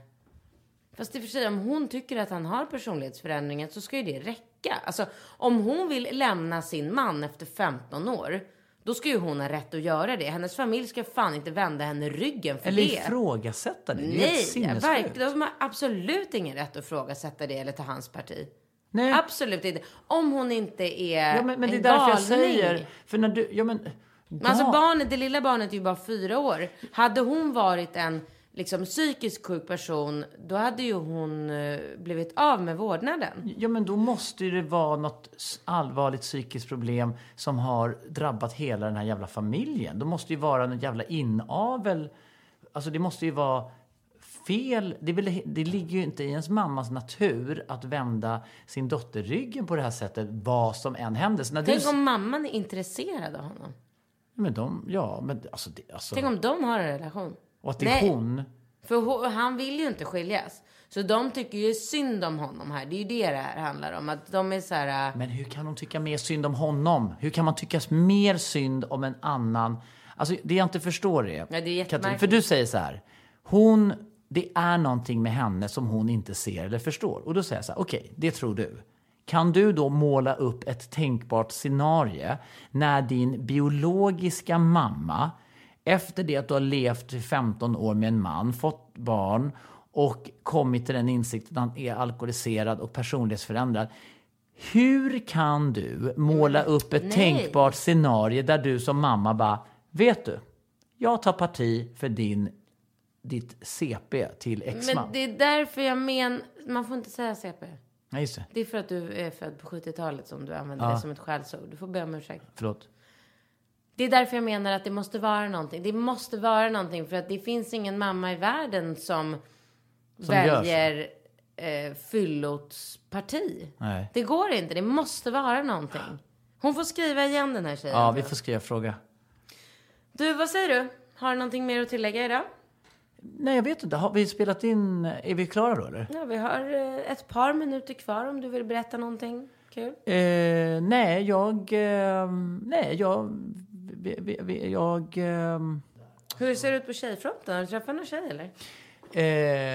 fast 0.97 1.17
i 1.17 1.19
och 1.19 1.23
för 1.23 1.29
sig, 1.29 1.47
om 1.47 1.59
hon 1.59 1.89
tycker 1.89 2.17
att 2.17 2.31
han 2.31 2.47
har 2.47 2.67
personlighetsförändringar 2.67 3.69
så 3.69 3.81
ska 3.81 3.97
ju 3.97 4.03
det 4.03 4.21
räcka. 4.21 4.75
Alltså, 4.85 5.07
om 5.25 5.57
hon 5.57 5.89
vill 5.89 6.09
lämna 6.13 6.63
sin 6.63 6.95
man 6.95 7.25
efter 7.25 7.47
15 7.47 8.09
år, 8.09 8.41
då 8.83 8.95
ska 8.95 9.09
ju 9.09 9.19
hon 9.19 9.41
ha 9.41 9.49
rätt 9.49 9.75
att 9.75 9.81
göra 9.81 10.17
det. 10.17 10.25
Hennes 10.25 10.57
familj 10.57 10.87
ska 10.87 11.05
fan 11.05 11.35
inte 11.35 11.51
vända 11.51 11.85
henne 11.85 12.09
ryggen 12.09 12.59
för 12.59 12.69
Eller 12.69 12.83
det. 12.83 12.93
ifrågasätta 12.93 13.95
det. 13.95 14.03
Det 14.03 14.57
Nej, 14.57 14.75
verkligen. 14.81 15.31
De 15.31 15.41
har 15.41 15.51
absolut 15.61 16.35
ingen 16.35 16.57
rätt 16.57 16.77
att 16.77 16.85
ifrågasätta 16.85 17.47
det 17.47 17.59
eller 17.59 17.73
ta 17.73 17.83
hans 17.83 18.09
parti. 18.09 18.49
Nej. 18.91 19.13
Absolut 19.13 19.65
inte. 19.65 19.81
Om 20.07 20.33
hon 20.33 20.53
inte 20.53 21.03
är 21.03 21.37
Ja, 21.37 21.43
men, 21.43 21.61
men 21.61 21.71
det 21.71 21.75
är 21.75 21.77
en 21.77 21.83
därför 21.83 22.09
jag 22.09 22.21
säger... 22.21 22.87
För 23.07 23.19
när 23.19 23.29
du... 23.29 23.49
Ja, 23.53 23.65
men... 23.65 23.89
Men 24.29 24.47
alltså 24.47 24.65
barnet, 24.65 25.11
det 25.11 25.17
lilla 25.17 25.41
barnet 25.41 25.71
är 25.71 25.75
ju 25.75 25.81
bara 25.81 25.97
fyra 26.07 26.39
år. 26.39 26.69
Hade 26.93 27.21
hon 27.21 27.53
varit 27.53 27.97
en 27.97 28.21
liksom 28.55 28.85
psykiskt 28.85 29.47
sjuk 29.47 29.67
person, 29.67 30.25
då 30.39 30.57
hade 30.57 30.83
ju 30.83 30.93
hon 30.93 31.51
eh, 31.51 31.81
blivit 31.99 32.33
av 32.37 32.63
med 32.63 32.77
vårdnaden. 32.77 33.55
Ja, 33.57 33.69
men 33.69 33.85
då 33.85 33.97
måste 33.97 34.45
ju 34.45 34.51
det 34.51 34.63
vara 34.63 34.97
något 34.97 35.61
allvarligt 35.65 36.21
psykiskt 36.21 36.69
problem 36.69 37.15
som 37.37 37.59
har 37.59 37.99
drabbat 38.09 38.53
hela 38.53 38.87
den 38.87 38.97
här 38.97 39.05
jävla 39.05 39.27
familjen. 39.27 39.99
Det 39.99 40.05
måste 40.05 40.33
ju 40.33 40.39
vara 40.39 40.65
en 40.65 40.79
jävla 40.79 41.05
inavel. 41.05 42.11
Alltså 42.73 42.91
det 42.91 42.99
måste 42.99 43.25
ju 43.25 43.31
vara 43.31 43.65
fel. 44.47 44.97
Det, 45.01 45.13
väl, 45.13 45.43
det 45.45 45.65
ligger 45.65 45.99
ju 45.99 46.03
inte 46.03 46.25
i 46.25 46.31
ens 46.31 46.49
mammas 46.49 46.91
natur 46.91 47.65
att 47.69 47.85
vända 47.85 48.41
sin 48.67 48.89
dotter 48.89 49.23
ryggen 49.23 49.67
på 49.67 49.77
det 49.77 49.83
här 49.83 49.91
sättet, 49.91 50.29
vad 50.31 50.77
som 50.77 50.97
än 50.97 51.15
händer. 51.15 51.45
Så 51.45 51.55
när 51.55 51.63
Tänk 51.63 51.83
du, 51.83 51.89
om 51.89 52.03
mamman 52.03 52.47
är 52.47 52.51
intresserad 52.51 53.35
av 53.35 53.43
honom. 53.43 53.73
Men 54.35 54.55
de, 54.55 54.85
ja, 54.89 55.21
men 55.23 55.43
alltså, 55.53 55.71
det, 55.71 55.93
alltså 55.93 56.15
Tänk 56.15 56.27
om 56.27 56.41
de 56.41 56.65
har 56.65 56.79
en 56.79 56.99
relation. 56.99 57.37
Och 57.65 57.71
att 57.71 57.79
det 57.79 57.87
är 57.87 58.03
Nej. 58.03 58.09
hon. 58.09 58.43
För 58.87 58.95
ho- 58.95 59.29
han 59.31 59.57
vill 59.57 59.79
ju 59.81 59.87
inte 59.87 60.05
skiljas. 60.05 60.63
Så 60.89 61.03
de 61.03 61.31
tycker 61.31 61.59
ju 61.59 61.75
synd 61.75 62.25
om 62.25 62.39
honom 62.39 62.71
här. 62.71 62.87
Det 62.87 62.97
är 62.97 62.99
ju 62.99 63.05
det 63.05 63.31
det 63.31 63.37
här 63.37 63.61
handlar 63.61 63.93
om. 63.93 64.09
Att 64.09 64.33
de 64.33 64.53
är 64.53 64.61
så 64.61 64.75
här... 64.75 65.09
äh, 65.09 65.17
Men 65.17 65.29
hur 65.31 65.45
kan 65.45 65.67
hon 65.67 65.75
tycka 65.75 66.01
mer 66.01 66.17
synd 66.17 66.47
om 66.47 66.55
honom? 66.55 67.15
Hur 67.19 67.31
kan 67.31 67.45
man 67.45 67.55
tycka 67.55 67.81
mer 67.89 68.37
synd 68.37 68.85
om 68.91 69.05
en 69.05 69.15
annan? 69.23 69.77
Alltså 70.17 70.37
det 70.45 70.55
jag 70.55 70.65
inte 70.65 70.81
förstår 70.81 71.29
är... 71.29 71.47
Det 71.51 71.81
är 71.81 71.85
Katrin, 71.85 72.19
för 72.19 72.27
du 72.27 72.43
säger 72.43 72.67
så 72.67 72.79
här. 72.79 73.03
Hon, 73.43 73.93
det 74.29 74.49
är 74.55 74.79
någonting 74.79 75.23
med 75.23 75.33
henne 75.33 75.69
som 75.69 75.87
hon 75.87 76.09
inte 76.09 76.35
ser 76.35 76.65
eller 76.65 76.79
förstår. 76.79 77.21
Och 77.27 77.35
då 77.35 77.43
säger 77.43 77.59
jag 77.59 77.65
så 77.65 77.73
här, 77.73 77.81
okej, 77.81 78.13
det 78.17 78.31
tror 78.31 78.55
du. 78.55 78.83
Kan 79.27 79.53
du 79.53 79.73
då 79.73 79.89
måla 79.89 80.35
upp 80.35 80.69
ett 80.69 80.91
tänkbart 80.91 81.53
scenario 81.53 82.37
när 82.71 83.03
din 83.03 83.47
biologiska 83.47 84.59
mamma 84.59 85.31
efter 85.85 86.25
det 86.25 86.37
att 86.37 86.49
du 86.49 86.55
har 86.55 86.61
levt 86.61 87.13
i 87.13 87.21
15 87.21 87.77
år 87.77 87.95
med 87.95 88.09
en 88.09 88.21
man, 88.21 88.53
fått 88.53 88.95
barn 88.95 89.53
och 89.93 90.31
kommit 90.43 90.87
till 90.87 90.95
den 90.95 91.09
insikten 91.09 91.59
att 91.59 91.69
han 91.69 91.79
är 91.79 91.95
alkoholiserad 91.95 92.81
och 92.81 92.93
personlighetsförändrad. 92.93 93.89
Hur 94.73 95.27
kan 95.27 95.73
du 95.73 96.15
måla 96.17 96.63
upp 96.63 96.93
ett 96.93 97.03
nej. 97.03 97.13
tänkbart 97.13 97.75
scenario 97.75 98.43
där 98.43 98.59
du 98.59 98.81
som 98.81 99.01
mamma 99.01 99.35
bara, 99.35 99.59
vet 99.91 100.25
du, 100.25 100.41
jag 100.97 101.23
tar 101.23 101.33
parti 101.33 101.97
för 101.97 102.09
din, 102.09 102.49
ditt 103.23 103.57
CP 103.63 104.29
till 104.29 104.63
exman. 104.63 105.05
Men 105.05 105.13
det 105.13 105.19
är 105.19 105.39
därför 105.39 105.83
jag 105.83 105.99
men... 105.99 106.43
Man 106.67 106.85
får 106.85 106.97
inte 106.97 107.11
säga 107.11 107.35
CP. 107.35 107.67
Nej, 108.11 108.21
just 108.23 108.37
det. 108.37 108.45
Det 108.53 108.61
är 108.61 108.65
för 108.65 108.79
att 108.79 108.89
du 108.89 109.13
är 109.13 109.31
född 109.31 109.59
på 109.59 109.69
70-talet 109.69 110.29
som 110.29 110.45
du 110.45 110.55
använder 110.55 110.85
Ja. 110.85 110.93
det 110.93 111.01
som 111.01 111.11
ett 111.11 111.19
skällsord. 111.19 111.69
Du 111.71 111.77
får 111.77 111.87
be 111.87 112.03
om 112.03 112.15
ursäkt. 112.15 112.45
Förlåt. 112.55 112.89
Det 113.97 114.05
är 114.05 114.09
därför 114.09 114.37
jag 114.37 114.45
menar 114.45 114.73
att 114.73 114.85
det 114.85 114.91
måste 114.91 115.19
vara 115.19 115.49
någonting. 115.49 115.83
Det 115.83 115.93
måste 115.93 116.37
vara 116.37 116.69
någonting 116.69 117.07
för 117.07 117.17
att 117.17 117.29
det 117.29 117.39
finns 117.39 117.75
ingen 117.75 117.99
mamma 117.99 118.33
i 118.33 118.37
världen 118.37 118.97
som, 118.97 119.37
Som 120.19 120.27
väljer 120.27 121.09
eh, 121.57 121.95
fyllots 121.95 122.99
parti. 123.11 123.69
Nej. 123.79 124.11
Det 124.15 124.23
går 124.23 124.51
inte. 124.51 124.75
Det 124.75 124.83
måste 124.83 125.31
vara 125.31 125.63
någonting. 125.63 126.01
Hon 126.61 126.75
får 126.75 126.85
skriva 126.85 127.25
igen 127.25 127.55
den 127.55 127.65
här 127.67 127.77
tjejen. 127.77 127.99
Ja, 127.99 128.11
vi 128.11 128.23
får 128.23 128.37
skriva 128.37 128.61
fråga. 128.61 128.95
Du, 130.13 130.35
vad 130.35 130.49
säger 130.49 130.69
du? 130.69 130.89
Har 131.15 131.31
du 131.31 131.39
någonting 131.39 131.67
mer 131.67 131.83
att 131.83 131.89
tillägga 131.89 132.25
idag? 132.25 132.43
Nej, 133.17 133.57
jag 133.57 133.63
vet 133.63 133.83
inte. 133.83 133.97
Har 133.97 134.13
vi 134.13 134.27
spelat 134.27 134.65
in? 134.65 135.05
Är 135.05 135.35
vi 135.35 135.47
klara 135.47 135.75
då, 135.75 135.87
eller? 135.87 136.07
Ja, 136.11 136.25
vi 136.25 136.37
har 136.37 136.75
eh, 136.75 137.13
ett 137.13 137.29
par 137.29 137.53
minuter 137.53 137.95
kvar 137.95 138.27
om 138.27 138.41
du 138.41 138.49
vill 138.49 138.65
berätta 138.65 138.97
någonting 138.97 139.49
kul. 139.71 139.95
Eh, 140.07 140.83
nej, 140.83 141.23
jag... 141.23 141.73
Eh, 141.73 142.31
nej, 142.63 142.97
jag... 142.99 143.31
Vi, 143.93 144.39
vi, 144.43 144.71
jag... 144.71 145.19
Eh, 145.19 145.59
Hur 146.39 146.55
ser 146.55 146.71
det 146.71 146.77
ut 146.77 146.87
på 146.87 146.93
tjejfronten? 146.93 147.55
Har 147.55 147.61
du 147.61 147.67
träffat 147.67 147.95
någon 147.97 148.07
tjej 148.07 148.29
eller? 148.31 148.51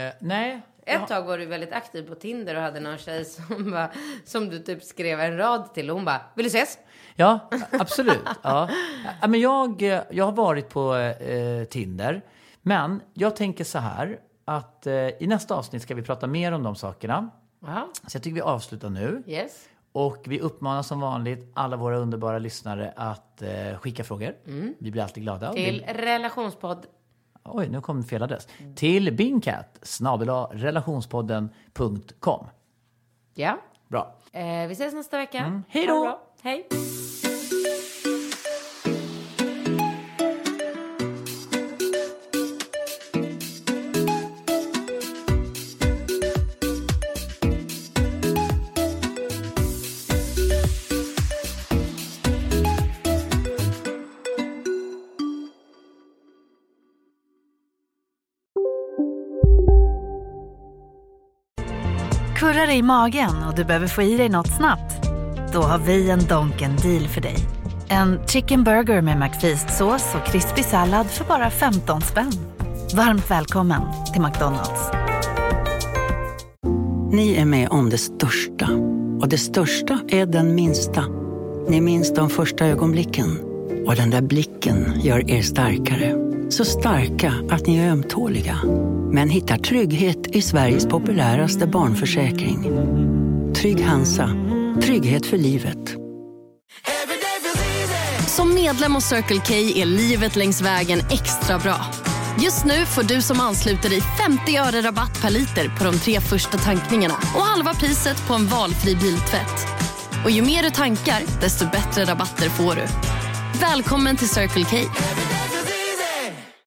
eh, 0.07 0.13
nej. 0.19 0.61
Ett 0.85 1.07
tag 1.07 1.23
var 1.23 1.37
du 1.37 1.45
väldigt 1.45 1.71
aktiv 1.73 2.07
på 2.07 2.15
Tinder 2.15 2.55
och 2.55 2.61
hade 2.61 2.79
någon 2.79 2.97
tjej 2.97 3.25
som, 3.25 3.71
bara, 3.71 3.89
som 4.25 4.49
du 4.49 4.59
typ 4.59 4.83
skrev 4.83 5.19
en 5.19 5.37
rad 5.37 5.73
till 5.73 5.89
och 5.89 5.95
hon 5.95 6.05
bara, 6.05 6.21
vill 6.35 6.43
du 6.45 6.47
ses? 6.47 6.77
Ja, 7.15 7.49
absolut. 7.71 8.19
ja. 8.43 8.69
Ja, 9.21 9.27
men 9.27 9.39
jag, 9.39 9.81
eh, 9.81 10.01
jag 10.09 10.25
har 10.25 10.31
varit 10.31 10.69
på 10.69 10.95
eh, 10.95 11.63
Tinder. 11.63 12.21
Men 12.61 13.01
jag 13.13 13.35
tänker 13.35 13.63
så 13.63 13.79
här 13.79 14.19
att 14.45 14.87
eh, 14.87 14.93
i 14.93 15.27
nästa 15.27 15.55
avsnitt 15.55 15.81
ska 15.81 15.95
vi 15.95 16.01
prata 16.01 16.27
mer 16.27 16.51
om 16.51 16.63
de 16.63 16.75
sakerna. 16.75 17.29
Ja, 17.65 17.89
Så 18.07 18.15
jag 18.15 18.23
tycker 18.23 18.35
vi 18.35 18.41
avslutar 18.41 18.89
nu. 18.89 19.23
yes. 19.27 19.69
Och 19.91 20.17
vi 20.27 20.39
uppmanar 20.39 20.81
som 20.81 20.99
vanligt 20.99 21.51
alla 21.53 21.77
våra 21.77 21.97
underbara 21.97 22.39
lyssnare 22.39 22.93
att 22.95 23.41
eh, 23.41 23.77
skicka 23.79 24.03
frågor. 24.03 24.35
Vi 24.79 24.91
blir 24.91 25.03
alltid 25.03 25.23
glada. 25.23 25.53
Till 25.53 25.83
det- 25.87 25.93
relationspodd. 25.93 26.85
Oj, 27.43 27.69
nu 27.69 27.81
kom 27.81 28.03
fel 28.03 28.23
adress. 28.23 28.47
Till 28.75 29.15
bingcat 29.15 29.79
relationspodden.com. 30.51 32.47
Ja. 33.35 33.57
Bra. 33.87 34.15
Eh, 34.31 34.67
vi 34.67 34.71
ses 34.73 34.93
nästa 34.93 35.17
vecka. 35.17 35.63
Hej 35.69 35.87
Ha 35.87 35.93
det 35.93 35.99
då! 36.09 36.19
Hej. 36.41 36.67
Kurrar 62.59 62.67
det 62.67 62.75
i 62.75 62.81
magen 62.81 63.43
och 63.47 63.55
du 63.55 63.63
behöver 63.63 63.87
få 63.87 64.01
i 64.01 64.17
dig 64.17 64.29
något 64.29 64.47
snabbt? 64.47 65.07
Då 65.53 65.61
har 65.61 65.77
vi 65.77 66.09
en 66.09 66.19
Donken 66.27 66.75
deal 66.75 67.07
för 67.07 67.21
dig. 67.21 67.35
En 67.87 68.19
chicken 68.27 68.63
burger 68.63 69.01
med 69.01 69.17
McFeast-sås 69.19 70.15
och 70.15 70.25
krispig 70.25 70.65
sallad 70.65 71.07
för 71.07 71.25
bara 71.25 71.49
15 71.49 72.01
spänn. 72.01 72.31
Varmt 72.95 73.31
välkommen 73.31 73.81
till 74.13 74.21
McDonalds. 74.21 74.91
Ni 77.11 77.35
är 77.35 77.45
med 77.45 77.69
om 77.69 77.89
det 77.89 77.97
största. 77.97 78.69
Och 79.21 79.29
det 79.29 79.37
största 79.37 79.99
är 80.07 80.25
den 80.25 80.55
minsta. 80.55 81.03
Ni 81.69 81.81
minns 81.81 82.13
de 82.13 82.29
första 82.29 82.65
ögonblicken. 82.65 83.39
Och 83.87 83.95
den 83.95 84.09
där 84.09 84.21
blicken 84.21 84.93
gör 85.01 85.31
er 85.31 85.41
starkare. 85.41 86.18
Så 86.49 86.65
starka 86.65 87.33
att 87.49 87.67
ni 87.67 87.77
är 87.77 87.91
ömtåliga. 87.91 88.59
Men 89.11 89.29
hittar 89.29 89.57
trygghet 89.57 90.27
i 90.27 90.41
Sveriges 90.41 90.87
populäraste 90.87 91.67
barnförsäkring. 91.67 92.63
Trygg 93.55 93.85
Hansa. 93.85 94.29
Trygghet 94.81 95.25
för 95.25 95.37
livet. 95.37 95.95
Som 98.27 98.53
medlem 98.53 98.95
hos 98.95 99.05
Circle 99.05 99.41
K 99.47 99.53
är 99.53 99.85
livet 99.85 100.35
längs 100.35 100.61
vägen 100.61 100.99
extra 100.99 101.59
bra. 101.59 101.85
Just 102.39 102.65
nu 102.65 102.85
får 102.85 103.03
du 103.03 103.21
som 103.21 103.39
ansluter 103.39 103.89
dig 103.89 104.01
50 104.01 104.57
öre 104.57 104.81
rabatt 104.81 105.21
per 105.21 105.29
liter 105.29 105.77
på 105.77 105.83
de 105.83 105.99
tre 105.99 106.19
första 106.19 106.57
tankningarna 106.57 107.15
och 107.35 107.41
halva 107.41 107.73
priset 107.73 108.27
på 108.27 108.33
en 108.33 108.47
valfri 108.47 108.95
biltvätt. 108.95 109.67
Och 110.25 110.31
ju 110.31 110.41
mer 110.41 110.63
du 110.63 110.69
tankar, 110.69 111.21
desto 111.41 111.65
bättre 111.65 112.05
rabatter 112.05 112.49
får 112.49 112.75
du. 112.75 112.85
Välkommen 113.59 114.17
till 114.17 114.29
Circle 114.29 114.63
K. 114.63 114.77